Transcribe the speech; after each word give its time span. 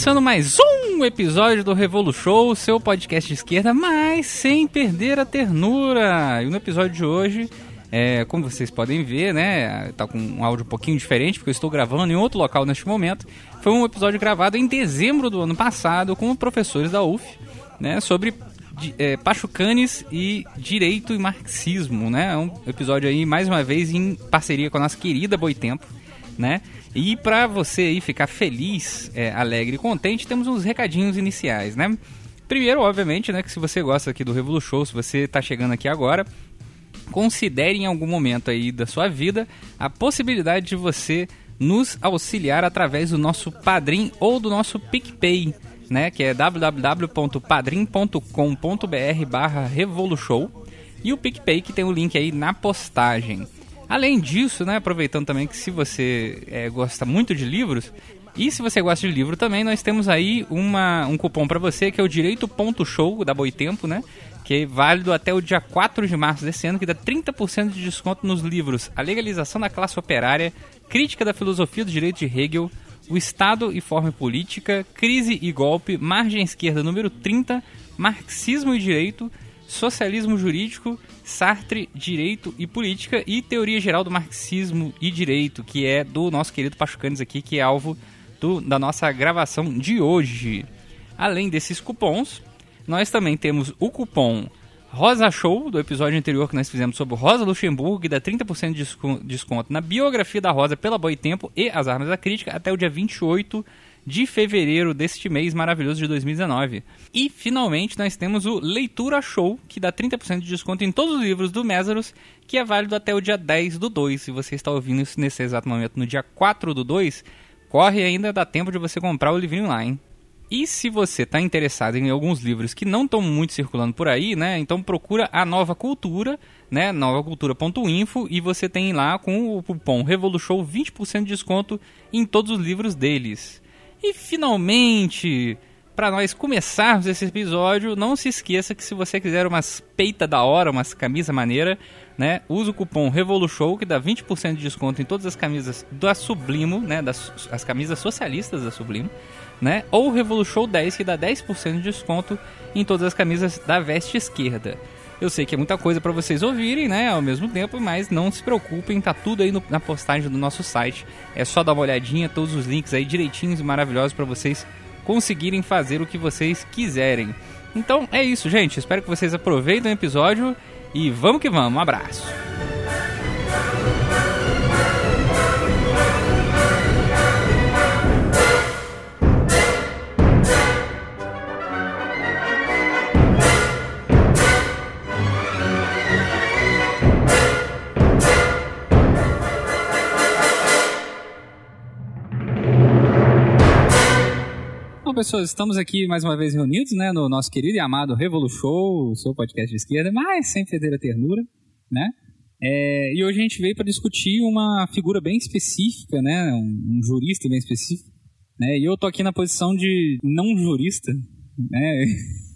começando 0.00 0.22
mais 0.22 0.56
um 0.58 1.04
episódio 1.04 1.62
do 1.62 1.74
Revolu 1.74 2.10
Show, 2.10 2.54
seu 2.54 2.80
podcast 2.80 3.28
de 3.28 3.34
esquerda, 3.34 3.74
mas 3.74 4.24
sem 4.24 4.66
perder 4.66 5.18
a 5.18 5.26
ternura. 5.26 6.42
E 6.42 6.46
no 6.46 6.56
episódio 6.56 6.90
de 6.90 7.04
hoje, 7.04 7.50
é, 7.92 8.24
como 8.24 8.48
vocês 8.48 8.70
podem 8.70 9.04
ver, 9.04 9.34
né, 9.34 9.92
tá 9.94 10.06
com 10.06 10.16
um 10.16 10.42
áudio 10.42 10.64
um 10.64 10.68
pouquinho 10.68 10.96
diferente, 10.96 11.38
porque 11.38 11.50
eu 11.50 11.52
estou 11.52 11.68
gravando 11.68 12.10
em 12.10 12.16
outro 12.16 12.38
local 12.38 12.64
neste 12.64 12.88
momento. 12.88 13.26
Foi 13.60 13.72
um 13.72 13.84
episódio 13.84 14.18
gravado 14.18 14.56
em 14.56 14.66
dezembro 14.66 15.28
do 15.28 15.42
ano 15.42 15.54
passado 15.54 16.16
com 16.16 16.34
professores 16.34 16.90
da 16.90 17.02
UF, 17.02 17.22
né, 17.78 18.00
sobre 18.00 18.32
é, 18.96 19.18
Pachucanes 19.18 20.02
e 20.10 20.46
Direito 20.56 21.12
e 21.12 21.18
Marxismo, 21.18 22.08
né? 22.08 22.32
É 22.32 22.36
um 22.38 22.50
episódio 22.66 23.06
aí, 23.06 23.26
mais 23.26 23.46
uma 23.46 23.62
vez, 23.62 23.90
em 23.90 24.14
parceria 24.14 24.70
com 24.70 24.78
a 24.78 24.80
nossa 24.80 24.96
querida 24.96 25.36
Boitempo, 25.36 25.86
né? 26.40 26.60
E 26.94 27.16
para 27.16 27.46
você 27.46 27.82
aí 27.82 28.00
ficar 28.00 28.26
feliz, 28.26 29.10
é, 29.14 29.30
alegre 29.30 29.76
e 29.76 29.78
contente, 29.78 30.26
temos 30.26 30.48
uns 30.48 30.64
recadinhos 30.64 31.16
iniciais, 31.16 31.76
né? 31.76 31.96
Primeiro, 32.48 32.80
obviamente, 32.80 33.30
né, 33.30 33.44
que 33.44 33.52
se 33.52 33.60
você 33.60 33.80
gosta 33.80 34.10
aqui 34.10 34.24
do 34.24 34.32
Revolu 34.32 34.60
Show, 34.60 34.84
se 34.84 34.92
você 34.92 35.18
está 35.18 35.40
chegando 35.40 35.72
aqui 35.72 35.86
agora, 35.86 36.26
considere 37.12 37.78
em 37.78 37.86
algum 37.86 38.08
momento 38.08 38.50
aí 38.50 38.72
da 38.72 38.86
sua 38.86 39.06
vida 39.06 39.46
a 39.78 39.88
possibilidade 39.88 40.66
de 40.66 40.74
você 40.74 41.28
nos 41.60 41.96
auxiliar 42.02 42.64
através 42.64 43.10
do 43.10 43.18
nosso 43.18 43.52
Padrim 43.52 44.10
ou 44.18 44.40
do 44.40 44.50
nosso 44.50 44.80
PicPay, 44.80 45.54
né, 45.88 46.10
que 46.10 46.24
é 46.24 46.34
www.padrim.com.br 46.34 49.26
barra 49.28 49.66
Revolution 49.66 50.48
e 51.04 51.12
o 51.12 51.16
PicPay 51.16 51.62
que 51.62 51.72
tem 51.72 51.84
o 51.84 51.92
link 51.92 52.18
aí 52.18 52.32
na 52.32 52.52
postagem. 52.52 53.46
Além 53.90 54.20
disso, 54.20 54.64
né, 54.64 54.76
aproveitando 54.76 55.26
também 55.26 55.48
que 55.48 55.56
se 55.56 55.68
você 55.68 56.44
é, 56.46 56.70
gosta 56.70 57.04
muito 57.04 57.34
de 57.34 57.44
livros, 57.44 57.92
e 58.36 58.48
se 58.52 58.62
você 58.62 58.80
gosta 58.80 59.04
de 59.08 59.12
livro 59.12 59.36
também, 59.36 59.64
nós 59.64 59.82
temos 59.82 60.08
aí 60.08 60.46
uma, 60.48 61.08
um 61.08 61.16
cupom 61.16 61.48
para 61.48 61.58
você 61.58 61.90
que 61.90 62.00
é 62.00 62.04
o 62.04 62.08
Direito.show 62.08 63.24
da 63.24 63.34
Boitempo, 63.34 63.88
né? 63.88 64.00
Que 64.44 64.62
é 64.62 64.66
válido 64.66 65.12
até 65.12 65.34
o 65.34 65.40
dia 65.40 65.60
4 65.60 66.06
de 66.06 66.16
março 66.16 66.44
desse 66.44 66.68
ano, 66.68 66.78
que 66.78 66.86
dá 66.86 66.94
30% 66.94 67.70
de 67.70 67.82
desconto 67.82 68.24
nos 68.24 68.42
livros 68.42 68.92
A 68.94 69.02
Legalização 69.02 69.60
da 69.60 69.68
Classe 69.68 69.98
Operária, 69.98 70.52
Crítica 70.88 71.24
da 71.24 71.34
Filosofia 71.34 71.84
do 71.84 71.90
Direito 71.90 72.20
de 72.20 72.26
Hegel, 72.26 72.70
O 73.08 73.16
Estado 73.16 73.76
e 73.76 73.80
Forma 73.80 74.12
Política, 74.12 74.86
Crise 74.94 75.36
e 75.42 75.50
Golpe, 75.50 75.98
Margem 75.98 76.44
Esquerda 76.44 76.84
número 76.84 77.10
30, 77.10 77.60
Marxismo 77.98 78.72
e 78.72 78.78
Direito, 78.78 79.30
Socialismo 79.66 80.38
Jurídico, 80.38 80.96
Sartre, 81.30 81.88
Direito 81.94 82.52
e 82.58 82.66
Política 82.66 83.22
e 83.26 83.40
Teoria 83.40 83.80
Geral 83.80 84.02
do 84.02 84.10
Marxismo 84.10 84.92
e 85.00 85.10
Direito, 85.10 85.62
que 85.62 85.86
é 85.86 86.02
do 86.02 86.30
nosso 86.30 86.52
querido 86.52 86.76
Pachucanes 86.76 87.20
aqui, 87.20 87.40
que 87.40 87.58
é 87.58 87.62
alvo 87.62 87.96
do, 88.40 88.60
da 88.60 88.78
nossa 88.78 89.10
gravação 89.12 89.78
de 89.78 90.00
hoje. 90.00 90.66
Além 91.16 91.48
desses 91.48 91.80
cupons, 91.80 92.42
nós 92.86 93.10
também 93.10 93.36
temos 93.36 93.72
o 93.78 93.90
cupom 93.90 94.48
Rosa 94.88 95.30
Show, 95.30 95.70
do 95.70 95.78
episódio 95.78 96.18
anterior 96.18 96.48
que 96.48 96.56
nós 96.56 96.68
fizemos 96.68 96.96
sobre 96.96 97.14
Rosa 97.14 97.44
Luxemburgo, 97.44 98.00
que 98.00 98.08
dá 98.08 98.20
30% 98.20 98.72
de 98.72 99.24
desconto 99.24 99.72
na 99.72 99.80
biografia 99.80 100.40
da 100.40 100.50
Rosa 100.50 100.76
pela 100.76 100.98
Boitempo 100.98 101.50
e 101.56 101.70
as 101.70 101.86
Armas 101.86 102.08
da 102.08 102.16
Crítica 102.16 102.50
até 102.50 102.72
o 102.72 102.76
dia 102.76 102.90
28 102.90 103.64
de 103.64 103.64
fevereiro 104.26 104.94
deste 104.94 105.28
mês 105.28 105.54
maravilhoso 105.54 106.00
de 106.00 106.06
2019. 106.06 106.82
E 107.12 107.28
finalmente 107.28 107.98
nós 107.98 108.16
temos 108.16 108.46
o 108.46 108.58
Leitura 108.60 109.20
Show, 109.20 109.58
que 109.68 109.80
dá 109.80 109.92
30% 109.92 110.40
de 110.40 110.48
desconto 110.48 110.84
em 110.84 110.92
todos 110.92 111.16
os 111.16 111.22
livros 111.22 111.50
do 111.50 111.64
Mésaros, 111.64 112.14
que 112.46 112.58
é 112.58 112.64
válido 112.64 112.94
até 112.94 113.14
o 113.14 113.20
dia 113.20 113.36
10 113.36 113.78
do 113.78 113.88
2. 113.88 114.20
Se 114.20 114.30
você 114.30 114.54
está 114.54 114.70
ouvindo 114.70 115.02
isso 115.02 115.20
nesse 115.20 115.42
exato 115.42 115.68
momento, 115.68 115.92
no 115.96 116.06
dia 116.06 116.22
4 116.22 116.74
do 116.74 116.84
2, 116.84 117.24
corre 117.68 118.02
ainda, 118.02 118.32
dá 118.32 118.44
tempo 118.44 118.72
de 118.72 118.78
você 118.78 119.00
comprar 119.00 119.32
o 119.32 119.38
livrinho 119.38 119.68
lá, 119.68 119.84
hein? 119.84 119.98
E 120.50 120.66
se 120.66 120.90
você 120.90 121.22
está 121.22 121.40
interessado 121.40 121.94
em 121.94 122.10
alguns 122.10 122.40
livros 122.40 122.74
que 122.74 122.84
não 122.84 123.04
estão 123.04 123.22
muito 123.22 123.52
circulando 123.52 123.94
por 123.94 124.08
aí, 124.08 124.34
né? 124.34 124.58
Então 124.58 124.82
procura 124.82 125.28
a 125.32 125.44
Nova 125.44 125.76
Cultura, 125.76 126.40
né? 126.68 126.90
novacultura.info 126.90 128.26
e 128.28 128.40
você 128.40 128.68
tem 128.68 128.92
lá 128.92 129.16
com 129.16 129.56
o 129.56 129.62
cupom 129.62 130.02
Revolution 130.02 130.66
20% 130.66 131.20
de 131.20 131.26
desconto 131.26 131.80
em 132.12 132.26
todos 132.26 132.50
os 132.50 132.58
livros 132.58 132.96
deles. 132.96 133.59
E 134.02 134.14
finalmente, 134.14 135.58
para 135.94 136.10
nós 136.10 136.32
começarmos 136.32 137.06
esse 137.06 137.26
episódio, 137.26 137.94
não 137.94 138.16
se 138.16 138.30
esqueça 138.30 138.74
que 138.74 138.82
se 138.82 138.94
você 138.94 139.20
quiser 139.20 139.46
umas 139.46 139.80
peita 139.94 140.26
da 140.26 140.42
hora, 140.42 140.70
umas 140.70 140.94
camisa 140.94 141.32
maneira, 141.32 141.78
né, 142.16 142.40
usa 142.48 142.70
o 142.70 142.74
cupom 142.74 143.10
Revolution 143.10 143.76
que 143.76 143.84
dá 143.84 144.00
20% 144.00 144.54
de 144.54 144.62
desconto 144.62 145.02
em 145.02 145.04
todas 145.04 145.26
as 145.26 145.36
camisas 145.36 145.84
da 145.90 146.14
Sublimo, 146.14 146.80
né, 146.80 147.02
das 147.02 147.50
as 147.52 147.64
camisas 147.64 147.98
socialistas 147.98 148.64
da 148.64 148.70
Sublimo, 148.70 149.10
né, 149.60 149.84
ou 149.90 150.10
Revolution 150.10 150.66
10 150.66 150.96
que 150.96 151.04
dá 151.04 151.18
10% 151.18 151.76
de 151.76 151.82
desconto 151.82 152.38
em 152.74 152.84
todas 152.84 153.08
as 153.08 153.14
camisas 153.14 153.58
da 153.66 153.80
Veste 153.80 154.16
Esquerda. 154.16 154.78
Eu 155.20 155.28
sei 155.28 155.44
que 155.44 155.54
é 155.54 155.58
muita 155.58 155.76
coisa 155.76 156.00
para 156.00 156.12
vocês 156.12 156.42
ouvirem, 156.42 156.88
né, 156.88 157.08
ao 157.08 157.20
mesmo 157.20 157.48
tempo, 157.48 157.78
mas 157.78 158.08
não 158.08 158.32
se 158.32 158.42
preocupem, 158.42 159.00
tá 159.00 159.12
tudo 159.12 159.42
aí 159.42 159.52
no, 159.52 159.62
na 159.68 159.78
postagem 159.78 160.30
do 160.30 160.38
nosso 160.38 160.62
site. 160.62 161.06
É 161.36 161.44
só 161.44 161.62
dar 161.62 161.74
uma 161.74 161.82
olhadinha, 161.82 162.28
todos 162.28 162.54
os 162.54 162.66
links 162.66 162.94
aí 162.94 163.04
direitinhos 163.04 163.60
e 163.60 163.62
maravilhosos 163.62 164.12
para 164.12 164.24
vocês 164.24 164.66
conseguirem 165.04 165.60
fazer 165.60 166.00
o 166.00 166.06
que 166.06 166.16
vocês 166.16 166.66
quiserem. 166.72 167.34
Então 167.74 168.08
é 168.10 168.22
isso, 168.22 168.48
gente. 168.48 168.78
Espero 168.78 169.02
que 169.02 169.08
vocês 169.08 169.34
aproveitem 169.34 169.92
o 169.92 169.94
episódio 169.94 170.56
e 170.94 171.10
vamos 171.10 171.40
que 171.40 171.50
vamos. 171.50 171.74
Um 171.74 171.80
abraço. 171.80 172.24
Pessoas, 195.20 195.50
estamos 195.50 195.76
aqui 195.76 196.06
mais 196.06 196.24
uma 196.24 196.34
vez 196.34 196.54
reunidos, 196.54 196.92
né, 196.92 197.12
no 197.12 197.28
nosso 197.28 197.50
querido 197.50 197.76
e 197.76 197.78
amado 197.78 198.14
Revolu 198.14 198.48
Show, 198.48 199.10
o 199.10 199.14
seu 199.14 199.34
podcast 199.34 199.68
de 199.68 199.76
esquerda, 199.76 200.10
mas 200.10 200.48
sem 200.48 200.64
perder 200.64 200.94
a 200.94 200.98
ternura, 200.98 201.42
né? 201.92 202.08
É, 202.62 203.12
e 203.14 203.22
hoje 203.22 203.38
a 203.38 203.42
gente 203.42 203.60
veio 203.60 203.76
para 203.76 203.84
discutir 203.84 204.40
uma 204.40 204.88
figura 204.94 205.20
bem 205.20 205.36
específica, 205.36 206.22
né, 206.22 206.50
um, 206.54 206.96
um, 206.96 207.00
jurista 207.04 207.50
bem 207.50 207.58
específico, 207.58 208.08
né? 208.58 208.78
E 208.78 208.84
eu 208.88 208.96
tô 208.96 209.06
aqui 209.06 209.22
na 209.22 209.30
posição 209.30 209.76
de 209.76 210.18
não 210.24 210.56
jurista, 210.56 211.12
né? 211.70 212.04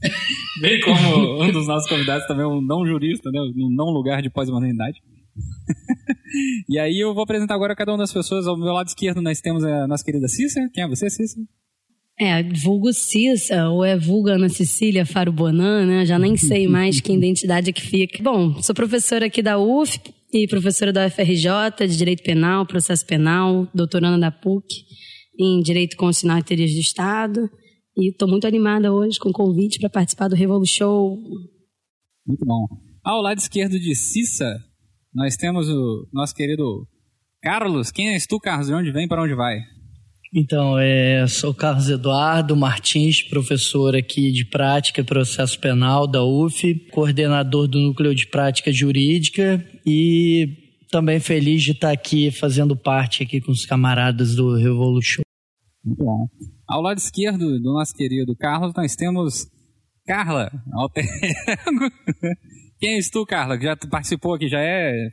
bem 0.63 0.81
como 0.81 1.45
um 1.45 1.53
dos 1.53 1.67
nossos 1.67 1.87
convidados 1.87 2.27
também 2.27 2.45
é 2.45 2.49
um 2.49 2.63
não 2.63 2.87
jurista, 2.87 3.31
né, 3.31 3.41
um 3.59 3.69
não 3.75 3.91
lugar 3.91 4.23
de 4.23 4.31
pós-modernidade. 4.31 5.03
e 6.67 6.79
aí 6.79 6.99
eu 6.99 7.13
vou 7.13 7.25
apresentar 7.25 7.57
agora 7.57 7.77
cada 7.77 7.93
uma 7.93 7.99
das 7.99 8.13
pessoas. 8.13 8.47
Ao 8.47 8.57
meu 8.57 8.73
lado 8.73 8.87
esquerdo 8.87 9.21
nós 9.21 9.43
temos 9.43 9.63
a 9.65 9.87
nossa 9.87 10.03
querida 10.03 10.29
Cícera. 10.29 10.71
Quem 10.73 10.83
é 10.83 10.89
você, 10.89 11.11
Cícera? 11.11 11.45
É, 12.19 12.43
vulgo 12.45 12.93
Cissa, 12.93 13.69
ou 13.71 13.85
é 13.85 13.99
vulga 13.99 14.35
Ana 14.35 14.49
Cecília 14.49 15.05
Faro 15.05 15.33
Bonan, 15.33 15.87
né? 15.87 16.07
Já 16.07 16.19
nem 16.19 16.37
sei 16.37 16.67
mais 16.69 17.01
que 17.01 17.13
identidade 17.13 17.71
é 17.71 17.73
que 17.73 17.83
fica. 17.83 18.23
Bom, 18.23 18.63
sou 18.63 18.75
professora 18.75 19.27
aqui 19.27 19.43
da 19.43 19.59
UF 19.59 19.99
e 20.33 20.47
professora 20.47 20.93
da 20.93 21.07
UFRJ 21.07 21.87
de 21.89 21.97
Direito 21.97 22.23
Penal, 22.23 22.67
Processo 22.67 23.05
Penal, 23.05 23.69
doutoranda 23.75 24.19
da 24.19 24.31
PUC 24.31 24.67
em 25.39 25.61
Direito 25.61 25.97
Constitucional 25.97 26.39
e 26.39 26.45
Teorias 26.45 26.73
do 26.73 26.81
Estado. 26.81 27.51
E 27.97 28.11
estou 28.11 28.29
muito 28.29 28.47
animada 28.47 28.93
hoje 28.93 29.19
com 29.19 29.31
o 29.31 29.33
convite 29.33 29.79
para 29.79 29.91
participar 29.91 30.29
do 30.29 30.37
Revolu 30.37 30.67
Show. 30.67 31.17
Muito 32.27 32.45
bom. 32.45 32.67
Ao 33.05 33.21
lado 33.21 33.39
esquerdo 33.39 33.79
de 33.79 33.95
Cissa, 33.95 34.57
nós 35.13 35.37
temos 35.37 35.69
o 35.69 36.09
nosso 36.13 36.35
querido 36.35 36.87
Carlos. 37.43 37.91
Quem 37.91 38.15
és 38.15 38.27
tu, 38.27 38.39
Carlos? 38.39 38.69
De 38.69 38.75
onde 38.75 38.93
vem 38.93 39.07
para 39.07 39.23
onde 39.23 39.35
vai? 39.35 39.59
Então, 40.37 40.77
é, 40.77 41.25
sou 41.29 41.55
Carlos 41.55 41.89
Eduardo 41.89 42.57
Martins, 42.57 43.23
professor 43.23 43.95
aqui 43.95 44.33
de 44.33 44.45
Prática 44.45 45.01
e 45.01 45.05
Processo 45.05 45.57
Penal 45.61 46.09
da 46.09 46.25
UF, 46.25 46.75
coordenador 46.91 47.69
do 47.69 47.79
Núcleo 47.79 48.13
de 48.13 48.27
Prática 48.27 48.73
Jurídica 48.73 49.65
e 49.87 50.49
também 50.91 51.21
feliz 51.21 51.63
de 51.63 51.71
estar 51.71 51.93
aqui 51.93 52.33
fazendo 52.33 52.77
parte 52.77 53.23
aqui 53.23 53.41
com 53.41 53.53
os 53.53 53.65
camaradas 53.65 54.35
do 54.35 54.57
Revolution. 54.57 55.23
Bom. 55.85 56.27
Ao 56.69 56.83
lado 56.83 56.99
esquerdo 56.99 57.61
do 57.61 57.73
nosso 57.73 57.95
querido 57.95 58.35
Carlos, 58.35 58.73
nós 58.77 58.97
temos 58.97 59.47
Carla, 60.05 60.51
alter 60.73 61.05
Quem 62.81 62.97
és 62.97 63.09
tu, 63.09 63.25
Carla, 63.25 63.57
que 63.57 63.67
já 63.67 63.77
participou 63.77 64.35
aqui, 64.35 64.49
já 64.49 64.59
é 64.59 65.11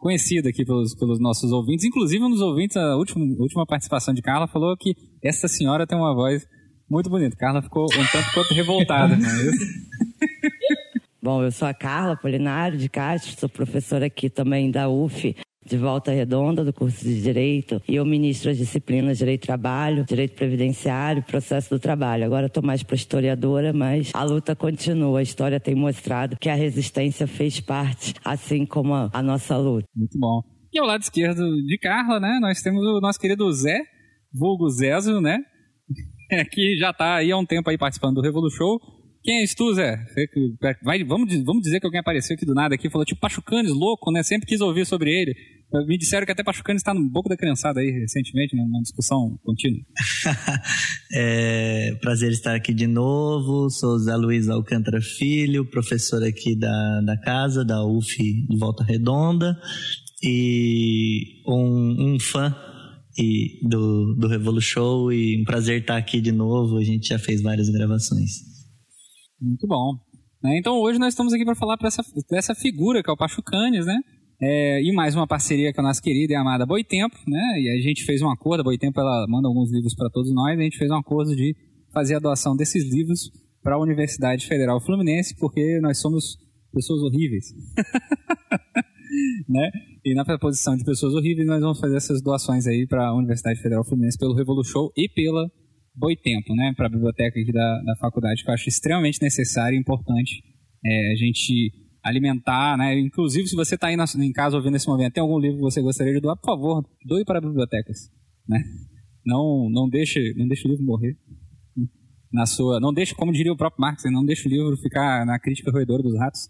conhecida 0.00 0.48
aqui 0.48 0.64
pelos, 0.64 0.94
pelos 0.94 1.20
nossos 1.20 1.52
ouvintes. 1.52 1.84
Inclusive, 1.84 2.24
um 2.24 2.30
dos 2.30 2.40
ouvintes, 2.40 2.76
a 2.76 2.96
última, 2.96 3.22
última 3.38 3.66
participação 3.66 4.12
de 4.12 4.22
Carla, 4.22 4.48
falou 4.48 4.76
que 4.76 4.94
essa 5.22 5.46
senhora 5.46 5.86
tem 5.86 5.96
uma 5.96 6.14
voz 6.14 6.44
muito 6.88 7.08
bonita. 7.08 7.36
Carla 7.36 7.62
ficou 7.62 7.84
um 7.84 8.06
tanto 8.10 8.32
quanto 8.34 8.54
revoltada, 8.54 9.14
não 9.14 9.28
é 9.28 9.42
isso? 9.44 9.90
Bom, 11.22 11.42
eu 11.44 11.52
sou 11.52 11.68
a 11.68 11.74
Carla 11.74 12.16
Polinário 12.16 12.78
de 12.78 12.88
Castro, 12.88 13.38
sou 13.38 13.48
professora 13.48 14.06
aqui 14.06 14.30
também 14.30 14.70
da 14.70 14.88
UF. 14.88 15.36
De 15.70 15.76
Volta 15.76 16.10
Redonda, 16.10 16.64
do 16.64 16.72
curso 16.72 17.04
de 17.04 17.22
Direito, 17.22 17.80
e 17.86 17.94
eu 17.94 18.04
ministro 18.04 18.50
as 18.50 18.58
disciplinas 18.58 19.18
Direito 19.18 19.46
Trabalho, 19.46 20.04
Direito 20.04 20.34
Previdenciário, 20.34 21.22
Processo 21.22 21.70
do 21.70 21.78
Trabalho. 21.78 22.24
Agora 22.24 22.46
estou 22.46 22.62
mais 22.62 22.82
para 22.82 22.96
historiadora, 22.96 23.72
mas 23.72 24.10
a 24.12 24.24
luta 24.24 24.56
continua. 24.56 25.20
A 25.20 25.22
história 25.22 25.60
tem 25.60 25.76
mostrado 25.76 26.36
que 26.40 26.48
a 26.48 26.56
resistência 26.56 27.24
fez 27.26 27.60
parte, 27.60 28.14
assim 28.24 28.66
como 28.66 28.94
a, 28.94 29.10
a 29.12 29.22
nossa 29.22 29.56
luta. 29.56 29.86
Muito 29.94 30.18
bom. 30.18 30.42
E 30.72 30.78
ao 30.80 30.86
lado 30.86 31.02
esquerdo 31.02 31.42
de 31.64 31.78
Carla, 31.78 32.18
né, 32.18 32.38
nós 32.40 32.60
temos 32.60 32.84
o 32.84 33.00
nosso 33.00 33.18
querido 33.18 33.50
Zé, 33.52 33.80
vulgo 34.32 34.68
Zezo, 34.70 35.20
né, 35.20 35.38
que 36.50 36.76
já 36.78 36.90
está 36.90 37.14
aí 37.14 37.30
há 37.30 37.36
um 37.36 37.46
tempo 37.46 37.70
aí 37.70 37.78
participando 37.78 38.16
do 38.16 38.22
Revolu 38.22 38.50
Show. 38.50 38.80
Quem 39.22 39.42
és 39.42 39.54
tu, 39.54 39.74
Zé? 39.74 39.98
Vai, 40.82 41.04
vamos, 41.04 41.32
vamos 41.44 41.62
dizer 41.62 41.78
que 41.78 41.86
alguém 41.86 42.00
apareceu 42.00 42.34
aqui 42.34 42.46
do 42.46 42.54
nada 42.54 42.74
aqui 42.74 42.88
falou, 42.88 43.04
tipo, 43.04 43.20
Pachucanes, 43.20 43.70
louco, 43.70 44.10
né? 44.10 44.22
Sempre 44.22 44.46
quis 44.46 44.60
ouvir 44.60 44.86
sobre 44.86 45.10
ele. 45.10 45.34
Me 45.86 45.96
disseram 45.96 46.26
que 46.26 46.32
até 46.32 46.42
Pachucanes 46.42 46.80
está 46.80 46.92
no 46.92 47.08
boco 47.08 47.28
da 47.28 47.36
criançada 47.36 47.80
aí 47.80 47.90
recentemente, 47.90 48.56
numa 48.56 48.80
discussão 48.80 49.38
contínua. 49.44 49.80
é, 51.14 51.94
prazer 52.00 52.32
estar 52.32 52.54
aqui 52.54 52.72
de 52.74 52.86
novo. 52.86 53.70
Sou 53.70 53.98
Zé 53.98 54.16
Luiz 54.16 54.48
Alcântara 54.48 55.00
Filho, 55.00 55.64
professor 55.66 56.24
aqui 56.24 56.56
da, 56.56 57.00
da 57.02 57.16
casa, 57.18 57.64
da 57.64 57.84
UF 57.84 58.16
de 58.16 58.58
Volta 58.58 58.82
Redonda. 58.82 59.56
E 60.22 61.42
um, 61.46 62.14
um 62.14 62.18
fã 62.18 62.56
e 63.16 63.60
do, 63.68 64.14
do 64.14 64.26
Revolu 64.28 64.60
Show 64.60 65.12
e 65.12 65.40
um 65.40 65.44
prazer 65.44 65.82
estar 65.82 65.96
aqui 65.96 66.20
de 66.20 66.32
novo. 66.32 66.78
A 66.78 66.84
gente 66.84 67.08
já 67.08 67.18
fez 67.18 67.42
várias 67.42 67.68
gravações. 67.68 68.49
Muito 69.40 69.66
bom. 69.66 69.94
Né, 70.42 70.58
então 70.58 70.78
hoje 70.78 70.98
nós 70.98 71.12
estamos 71.12 71.32
aqui 71.32 71.44
para 71.44 71.54
falar 71.54 71.76
dessa, 71.76 72.02
dessa 72.30 72.54
figura 72.54 73.02
que 73.02 73.10
é 73.10 73.12
o 73.12 73.16
Pachucanes, 73.16 73.86
né? 73.86 73.98
É, 74.42 74.82
e 74.82 74.90
mais 74.92 75.14
uma 75.14 75.26
parceria 75.26 75.72
com 75.72 75.82
a 75.82 75.84
nossa 75.84 76.00
querida 76.00 76.32
e 76.32 76.36
amada 76.36 76.64
Boitempo, 76.64 77.16
né? 77.28 77.60
E 77.60 77.78
a 77.78 77.82
gente 77.82 78.04
fez 78.04 78.22
um 78.22 78.30
acordo, 78.30 78.60
a 78.60 78.64
Boitempo 78.64 78.98
ela 78.98 79.26
manda 79.28 79.48
alguns 79.48 79.70
livros 79.70 79.94
para 79.94 80.08
todos 80.08 80.32
nós, 80.32 80.58
a 80.58 80.62
gente 80.62 80.78
fez 80.78 80.90
um 80.90 80.96
acordo 80.96 81.36
de 81.36 81.54
fazer 81.92 82.14
a 82.14 82.18
doação 82.18 82.56
desses 82.56 82.90
livros 82.90 83.30
para 83.62 83.74
a 83.74 83.78
Universidade 83.78 84.46
Federal 84.46 84.80
Fluminense, 84.80 85.36
porque 85.38 85.78
nós 85.80 85.98
somos 85.98 86.38
pessoas 86.72 87.02
horríveis. 87.02 87.52
né? 89.48 89.70
E 90.04 90.14
na 90.14 90.24
posição 90.38 90.74
de 90.74 90.84
pessoas 90.84 91.14
horríveis, 91.14 91.46
nós 91.46 91.60
vamos 91.60 91.78
fazer 91.78 91.96
essas 91.96 92.22
doações 92.22 92.66
aí 92.66 92.86
para 92.86 93.08
a 93.08 93.14
Universidade 93.14 93.60
Federal 93.60 93.84
Fluminense 93.84 94.18
pelo 94.18 94.34
Revolu 94.34 94.64
Show 94.64 94.90
e 94.96 95.08
pela 95.08 95.50
Boitempo, 95.94 96.54
né, 96.54 96.72
para 96.76 96.86
a 96.86 96.90
biblioteca 96.90 97.38
aqui 97.38 97.52
da, 97.52 97.82
da 97.82 97.96
faculdade, 97.96 98.42
que 98.42 98.50
eu 98.50 98.54
acho 98.54 98.68
extremamente 98.68 99.20
necessário 99.20 99.76
e 99.76 99.80
importante 99.80 100.42
é, 100.84 101.12
a 101.12 101.16
gente 101.16 101.72
alimentar, 102.02 102.78
né? 102.78 102.98
Inclusive, 102.98 103.46
se 103.46 103.54
você 103.54 103.74
está 103.74 103.88
aí 103.88 103.96
na, 103.96 104.04
em 104.18 104.32
casa 104.32 104.56
ouvindo 104.56 104.76
esse 104.76 104.88
momento, 104.88 105.12
tem 105.12 105.22
algum 105.22 105.38
livro 105.38 105.56
que 105.56 105.62
você 105.62 105.82
gostaria 105.82 106.14
de 106.14 106.20
doar, 106.20 106.36
por 106.36 106.46
favor, 106.46 106.84
doe 107.04 107.24
para 107.24 107.40
bibliotecas, 107.40 108.10
né? 108.48 108.62
Não, 109.24 109.68
não 109.70 109.88
deixe, 109.88 110.34
não 110.36 110.48
deixe 110.48 110.66
o 110.66 110.70
livro 110.70 110.84
morrer 110.84 111.16
na 112.32 112.46
sua, 112.46 112.80
não 112.80 112.92
deixe, 112.92 113.14
como 113.14 113.32
diria 113.32 113.52
o 113.52 113.56
próprio 113.56 113.80
Marx, 113.80 114.02
não 114.06 114.24
deixe 114.24 114.48
o 114.48 114.50
livro 114.50 114.76
ficar 114.76 115.26
na 115.26 115.38
crítica 115.38 115.70
roedora 115.70 116.02
dos 116.02 116.18
ratos. 116.18 116.48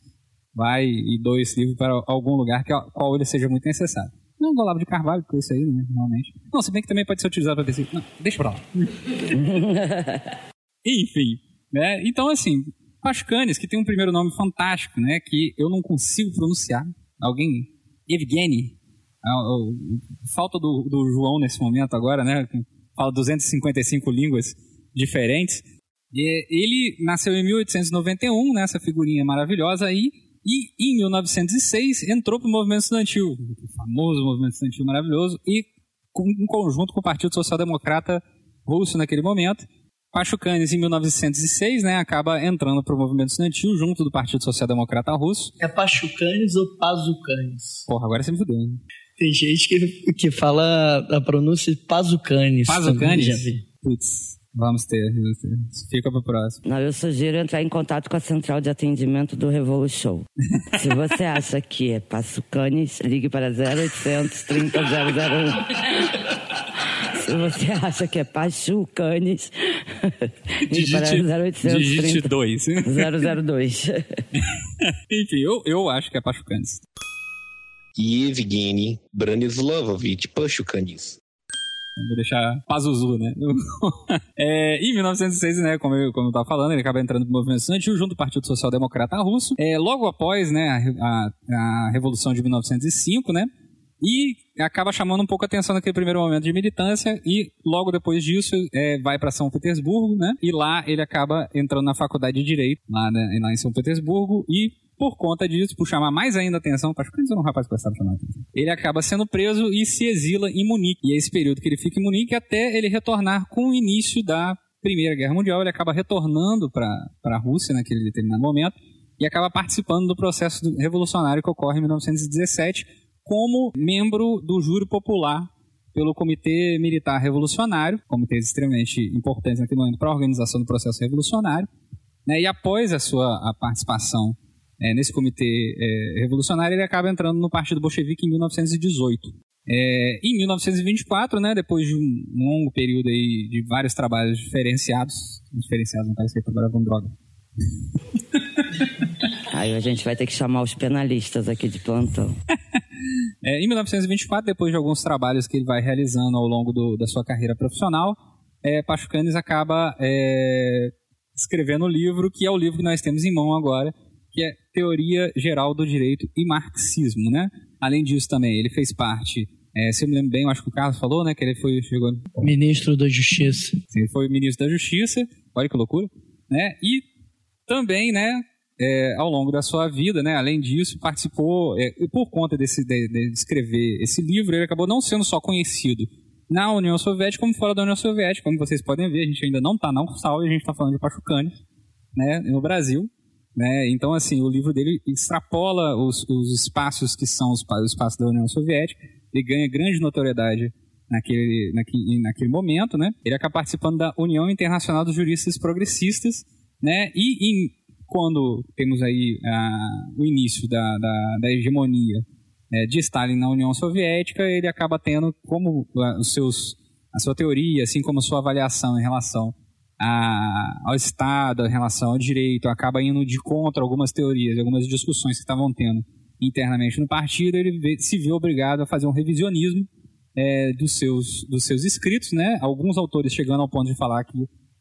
Vai 0.54 0.84
e 0.84 1.19
doe 1.22 1.42
esse 1.42 1.58
livro 1.58 1.76
para 1.76 1.92
algum 2.06 2.34
lugar 2.34 2.62
que 2.64 2.72
qual 2.92 3.14
ele 3.14 3.25
seja 3.25 3.48
muito 3.48 3.64
necessário. 3.64 4.10
Não 4.40 4.54
Olavo 4.56 4.78
de 4.78 4.87
Carvalho, 4.87 5.22
com 5.28 5.37
isso 5.37 5.52
aí, 5.52 5.60
né? 5.60 5.84
Normalmente. 5.90 6.32
Não, 6.52 6.62
se 6.62 6.72
bem 6.72 6.81
que 6.81 6.88
também 6.88 7.04
pode 7.04 7.20
ser 7.20 7.26
utilizado 7.26 7.56
para 7.56 7.64
PC. 7.64 7.87
Não, 7.92 8.02
deixa 8.20 8.38
pra 8.38 8.50
lá. 8.50 8.56
Enfim, 10.87 11.37
né? 11.70 12.02
Então, 12.06 12.31
assim, 12.31 12.64
Pascanes, 13.02 13.58
que 13.58 13.69
tem 13.69 13.78
um 13.78 13.84
primeiro 13.84 14.10
nome 14.10 14.34
fantástico, 14.34 14.98
né? 15.00 15.20
Que 15.20 15.54
eu 15.58 15.69
não 15.69 15.82
consigo 15.82 16.32
pronunciar. 16.34 16.84
Alguém? 17.20 17.69
Evgeny. 18.08 18.78
Falta 20.34 20.58
do, 20.58 20.88
do 20.88 21.12
João 21.12 21.38
nesse 21.38 21.60
momento 21.60 21.94
agora, 21.94 22.25
né? 22.25 22.48
Fala 22.96 23.12
255 23.12 24.10
línguas 24.10 24.54
diferentes. 24.94 25.62
E 26.12 26.46
ele 26.50 26.96
nasceu 27.04 27.34
em 27.34 27.44
1891, 27.44 28.54
né? 28.54 28.62
Essa 28.62 28.81
figurinha 28.81 29.25
maravilhosa 29.25 29.87
aí. 29.87 30.10
E 30.44 30.70
em 30.81 30.96
1906 30.96 32.08
entrou 32.08 32.40
para 32.40 32.48
o 32.48 32.50
movimento 32.50 32.82
estudantil, 32.82 33.26
o 33.28 33.72
famoso 33.76 34.25
movimento 34.25 34.52
estudantil 34.52 34.84
maravilhoso, 34.84 35.38
e 35.46 35.64
com, 36.12 36.28
em 36.28 36.46
conjunto 36.46 36.92
com 36.92 37.00
o 37.00 37.02
Partido 37.02 37.34
Social 37.34 37.58
Democrata 37.58 38.22
Russo 38.66 38.96
naquele 38.96 39.22
momento. 39.22 39.66
Pachucanes, 40.12 40.72
em 40.72 40.78
1906, 40.78 41.84
né, 41.84 41.96
acaba 41.96 42.44
entrando 42.44 42.82
para 42.82 42.94
o 42.94 42.98
movimento 42.98 43.28
estudantil 43.28 43.76
junto 43.76 44.02
do 44.02 44.10
Partido 44.10 44.42
Social 44.42 44.66
Democrata 44.66 45.12
Russo. 45.12 45.52
É 45.60 45.69
Pachucanes 45.69 46.56
ou 46.56 46.76
Pazucanes? 46.78 47.84
Porra, 47.87 48.06
agora 48.06 48.22
você 48.22 48.32
me 48.32 48.38
fudeu. 48.38 48.56
Hein? 48.56 48.81
Tem 49.16 49.32
gente 49.32 49.69
que, 49.69 50.12
que 50.14 50.31
fala 50.31 51.06
a 51.10 51.20
pronúncia 51.20 51.76
Pazucanes. 51.87 52.66
Pazucanes? 52.66 53.28
Putz. 53.82 54.39
Vamos 54.52 54.85
ter, 54.85 55.00
fica 55.88 56.11
para 56.11 56.19
o 56.19 56.23
próximo. 56.25 56.69
Não, 56.69 56.81
eu 56.81 56.93
sugiro 56.93 57.37
entrar 57.37 57.62
em 57.62 57.69
contato 57.69 58.11
com 58.11 58.17
a 58.17 58.20
central 58.20 58.61
de 58.61 58.69
atendimento 58.69 59.37
do 59.37 59.49
Revolu 59.49 59.88
Show. 59.88 60.25
Se 60.79 60.88
você 60.88 61.25
acha 61.25 61.61
que 61.61 61.93
é 61.93 62.00
Passo 62.00 62.43
Canes, 62.50 63.00
ligue 63.00 63.29
para 63.29 63.47
0800 63.49 64.43
30 64.43 64.81
001. 64.81 64.87
Se 67.20 67.37
você 67.37 67.70
acha 67.70 68.08
que 68.08 68.19
é 68.19 68.25
Pachu 68.25 68.88
Canes, 68.93 69.52
ligue 70.69 70.91
para 70.91 71.06
0800 71.06 71.79
digite 71.79 72.20
2. 72.23 72.67
002. 73.44 73.87
Enfim, 75.12 75.38
eu, 75.44 75.62
eu 75.64 75.88
acho 75.88 76.11
que 76.11 76.19
é 76.19 76.20
Pachu 76.20 76.44
Canes. 76.44 76.81
Evgeny 77.97 78.99
Branislavovich 79.12 80.26
Pachucanis. 80.29 81.19
Vou 81.96 82.16
deixar 82.16 82.60
Pazuzu, 82.66 83.19
né? 83.19 83.32
é, 84.38 84.78
em 84.82 84.94
1906, 84.94 85.58
né, 85.58 85.78
como 85.78 85.94
eu, 85.94 86.12
como 86.12 86.28
eu 86.28 86.32
tava 86.32 86.46
falando, 86.46 86.72
ele 86.72 86.81
acaba 86.81 87.00
entrando 87.00 87.25
no 87.25 87.31
movimento 87.31 87.58
estudantil 87.58 87.96
junto 87.96 88.12
ao 88.12 88.16
Partido 88.16 88.46
Social 88.46 88.70
Democrata 88.70 89.16
Russo. 89.19 89.54
É, 89.58 89.78
logo 89.78 90.06
após, 90.06 90.50
né, 90.50 90.69
a, 91.00 91.04
a, 91.04 91.88
a 91.88 91.90
Revolução 91.92 92.32
de 92.32 92.42
1905, 92.42 93.32
né, 93.32 93.44
e 94.02 94.34
acaba 94.62 94.92
chamando 94.92 95.23
um 95.23 95.26
pouco 95.26 95.44
a 95.44 95.47
atenção 95.47 95.75
naquele 95.75 95.92
primeiro 95.92 96.20
momento 96.20 96.44
de 96.44 96.52
militância 96.52 97.20
e 97.25 97.50
logo 97.64 97.90
depois 97.90 98.25
disso 98.25 98.56
é, 98.73 98.99
vai 99.02 99.18
para 99.18 99.30
São 99.30 99.50
Petersburgo, 99.50 100.16
né? 100.16 100.32
E 100.42 100.52
lá 100.52 100.82
ele 100.87 101.02
acaba 101.02 101.49
entrando 101.54 101.85
na 101.85 101.94
faculdade 101.94 102.38
de 102.38 102.44
direito 102.44 102.80
lá, 102.88 103.11
né, 103.11 103.38
lá 103.42 103.52
em 103.52 103.56
São 103.56 103.73
Petersburgo 103.73 104.44
e 104.49 104.70
por 105.00 105.16
conta 105.16 105.49
disso, 105.49 105.75
por 105.75 105.88
chamar 105.88 106.11
mais 106.11 106.37
ainda 106.37 106.59
atenção, 106.59 106.92
ele 106.95 107.26
é 107.33 107.35
um 107.35 107.40
rapaz 107.40 107.66
que 107.66 107.71
gostava 107.71 107.95
de 107.95 107.99
chamar 107.99 108.12
atenção. 108.12 108.42
Ele 108.54 108.69
acaba 108.69 109.00
sendo 109.00 109.26
preso 109.26 109.73
e 109.73 109.87
se 109.87 110.04
exila 110.04 110.50
em 110.50 110.62
Munique. 110.62 111.00
E 111.09 111.14
é 111.14 111.16
esse 111.16 111.30
período 111.30 111.59
que 111.59 111.66
ele 111.66 111.78
fica 111.78 111.99
em 111.99 112.02
Munique 112.02 112.35
até 112.35 112.76
ele 112.76 112.87
retornar 112.87 113.49
com 113.49 113.71
o 113.71 113.75
início 113.75 114.23
da 114.23 114.54
Primeira 114.83 115.16
Guerra 115.16 115.33
Mundial. 115.33 115.62
Ele 115.62 115.71
acaba 115.71 115.90
retornando 115.90 116.71
para 116.71 117.09
a 117.25 117.38
Rússia 117.38 117.75
naquele 117.75 118.04
determinado 118.04 118.42
momento 118.42 118.75
e 119.19 119.25
acaba 119.25 119.50
participando 119.50 120.07
do 120.07 120.14
processo 120.14 120.61
revolucionário 120.76 121.42
que 121.42 121.49
ocorre 121.49 121.78
em 121.78 121.80
1917 121.80 122.85
como 123.25 123.73
membro 123.75 124.42
do 124.45 124.61
júri 124.61 124.87
popular 124.87 125.49
pelo 125.95 126.12
Comitê 126.12 126.78
Militar 126.78 127.19
Revolucionário, 127.19 127.99
comitês 128.07 128.45
extremamente 128.45 129.00
importantes 129.16 129.61
naquele 129.61 129.80
momento 129.80 129.99
para 129.99 130.11
a 130.11 130.12
organização 130.12 130.61
do 130.61 130.66
processo 130.66 131.00
revolucionário. 131.00 131.66
Né? 132.26 132.42
E 132.42 132.47
após 132.47 132.92
a 132.92 132.99
sua 132.99 133.49
a 133.49 133.54
participação 133.59 134.37
é, 134.80 134.94
nesse 134.94 135.12
comitê 135.12 135.76
é, 135.78 136.20
revolucionário, 136.20 136.75
ele 136.75 136.82
acaba 136.82 137.10
entrando 137.10 137.38
no 137.38 137.50
Partido 137.50 137.80
Bolchevique 137.80 138.26
em 138.26 138.30
1918. 138.30 139.20
É, 139.68 140.20
em 140.25 140.38
1924, 140.38 141.38
né, 141.38 141.54
depois 141.54 141.87
de 141.87 141.94
um 141.94 142.25
longo 142.34 142.72
período 142.72 143.08
aí 143.08 143.46
de 143.50 143.62
vários 143.68 143.94
trabalhos 143.94 144.38
diferenciados, 144.38 145.14
diferenciados 145.52 146.08
não 146.08 146.14
parece 146.14 146.34
que 146.34 146.42
trabalhava 146.42 146.72
com 146.72 146.82
droga. 146.82 147.08
Aí 149.52 149.75
a 149.75 149.80
gente 149.80 150.04
vai 150.04 150.16
ter 150.16 150.25
que 150.26 150.32
chamar 150.32 150.62
os 150.62 150.75
penalistas 150.75 151.49
aqui 151.49 151.68
de 151.68 151.80
plantão. 151.80 152.34
é, 153.44 153.62
em 153.62 153.68
1924, 153.68 154.46
depois 154.46 154.70
de 154.70 154.76
alguns 154.76 155.02
trabalhos 155.02 155.46
que 155.46 155.56
ele 155.56 155.64
vai 155.64 155.82
realizando 155.82 156.37
ao 156.37 156.46
longo 156.46 156.72
do, 156.72 156.96
da 156.96 157.06
sua 157.06 157.25
carreira 157.25 157.54
profissional, 157.56 158.16
é, 158.64 158.82
Pachucanes 158.82 159.34
acaba 159.34 159.94
é, 160.00 160.90
escrevendo 161.37 161.84
o 161.84 161.88
livro, 161.88 162.30
que 162.30 162.46
é 162.46 162.50
o 162.50 162.56
livro 162.56 162.78
que 162.78 162.84
nós 162.84 163.00
temos 163.00 163.25
em 163.25 163.34
mão 163.34 163.56
agora, 163.56 163.92
que 164.30 164.42
é 164.42 164.52
Teoria 164.72 165.32
Geral 165.37 165.75
do 165.75 165.87
Direito 165.87 166.28
e 166.37 166.46
Marxismo, 166.46 167.30
né? 167.30 167.49
Além 167.80 168.02
disso 168.02 168.28
também, 168.28 168.58
ele 168.58 168.70
fez 168.70 168.92
parte, 168.92 169.49
é, 169.76 169.92
se 169.92 170.04
eu 170.04 170.08
me 170.08 170.14
lembro 170.14 170.30
bem, 170.30 170.42
eu 170.42 170.50
acho 170.50 170.62
que 170.62 170.68
o 170.68 170.72
Carlos 170.72 170.99
falou, 170.99 171.25
né? 171.25 171.34
Que 171.34 171.44
ele 171.44 171.54
foi... 171.56 171.80
Chegou... 171.82 172.12
Ministro 172.38 172.96
da 172.96 173.08
Justiça. 173.08 173.76
Sim, 173.88 174.00
ele 174.00 174.08
foi 174.08 174.28
ministro 174.28 174.66
da 174.66 174.72
Justiça, 174.72 175.26
olha 175.54 175.68
que 175.68 175.76
loucura, 175.76 176.08
né? 176.50 176.75
E 176.82 177.02
também, 177.66 178.10
né, 178.10 178.40
é, 178.80 179.14
ao 179.16 179.30
longo 179.30 179.52
da 179.52 179.62
sua 179.62 179.88
vida, 179.88 180.22
né, 180.22 180.34
além 180.34 180.58
disso, 180.58 180.99
participou, 180.99 181.78
é, 181.78 181.92
por 182.10 182.28
conta 182.30 182.56
desse, 182.56 182.84
de, 182.84 183.08
de, 183.08 183.30
escrever 183.32 184.02
esse 184.02 184.20
livro, 184.20 184.56
ele 184.56 184.64
acabou 184.64 184.87
não 184.87 185.00
sendo 185.00 185.22
só 185.22 185.40
conhecido 185.40 186.04
na 186.50 186.72
União 186.72 186.99
Soviética 186.99 187.40
como 187.40 187.54
fora 187.54 187.75
da 187.75 187.82
União 187.82 187.94
Soviética. 187.94 188.42
Como 188.42 188.58
vocês 188.58 188.82
podem 188.82 189.08
ver, 189.08 189.22
a 189.22 189.26
gente 189.26 189.44
ainda 189.44 189.60
não 189.60 189.75
está 189.75 189.92
na 189.92 190.02
URSAL 190.02 190.42
e 190.42 190.49
a 190.49 190.50
gente 190.50 190.62
está 190.62 190.75
falando 190.75 190.94
de 190.94 190.99
Pachucanes, 190.99 191.52
né, 192.16 192.40
no 192.40 192.60
Brasil 192.60 193.08
Né? 193.61 193.90
Então, 193.90 194.14
assim, 194.14 194.40
o 194.40 194.49
livro 194.49 194.73
dele 194.73 195.02
extrapola 195.07 195.95
os, 195.95 196.25
os 196.31 196.50
espaços 196.50 197.14
que 197.14 197.26
são 197.26 197.52
os, 197.52 197.62
os 197.62 197.93
espaços 197.93 198.17
da 198.17 198.26
União 198.26 198.49
Soviética, 198.49 198.99
ele 199.35 199.45
ganha 199.45 199.69
grande 199.69 200.00
notoriedade 200.00 200.73
naquele, 201.11 201.71
naquele, 201.75 202.23
naquele 202.23 202.49
momento, 202.49 202.97
né? 202.97 203.11
Ele 203.23 203.35
acaba 203.35 203.52
participando 203.52 203.99
da 203.99 204.14
União 204.17 204.49
Internacional 204.49 205.05
dos 205.05 205.14
Juristas 205.14 205.59
Progressistas, 205.59 206.43
né? 206.83 207.12
E, 207.14 207.67
e 207.67 207.71
quando 208.07 208.64
temos 208.75 209.02
aí 209.02 209.38
o 210.17 210.25
início 210.25 210.67
da, 210.67 210.97
da, 210.97 211.38
da 211.43 211.50
hegemonia 211.50 212.17
é, 212.73 212.87
de 212.87 212.99
Stalin 213.00 213.37
na 213.37 213.50
União 213.50 213.75
Soviética, 213.75 214.43
ele 214.43 214.69
acaba 214.69 214.99
tendo 214.99 215.35
como 215.45 215.87
os 216.19 216.33
seus, 216.33 216.76
a 217.14 217.19
sua 217.19 217.35
teoria, 217.35 217.83
assim 217.83 218.00
como 218.00 218.21
a 218.21 218.23
sua 218.23 218.38
avaliação 218.38 218.99
em 218.99 219.02
relação 219.02 219.55
a, 220.00 220.80
ao 220.87 220.95
Estado, 220.95 221.66
em 221.66 221.71
relação 221.71 222.12
ao 222.12 222.19
direito, 222.19 222.69
acaba 222.69 223.02
indo 223.02 223.25
de 223.25 223.38
contra 223.38 223.83
algumas 223.83 224.12
teorias, 224.12 224.59
algumas 224.59 224.87
discussões 224.87 225.37
que 225.37 225.42
estavam 225.42 225.73
tendo 225.73 226.02
internamente 226.40 226.99
no 226.99 227.07
partido, 227.07 227.57
ele 227.57 227.99
se 227.99 228.16
vê 228.19 228.33
obrigado 228.33 228.80
a 228.80 228.87
fazer 228.87 229.07
um 229.07 229.12
revisionismo 229.12 229.87
é, 230.35 230.73
dos, 230.73 230.97
seus, 230.97 231.47
dos 231.49 231.64
seus 231.64 231.85
escritos, 231.85 232.33
né? 232.33 232.59
Alguns 232.62 232.97
autores 232.97 233.35
chegando 233.35 233.61
ao 233.61 233.69
ponto 233.69 233.90
de 233.90 233.97
falar 233.97 234.25
que 234.25 234.38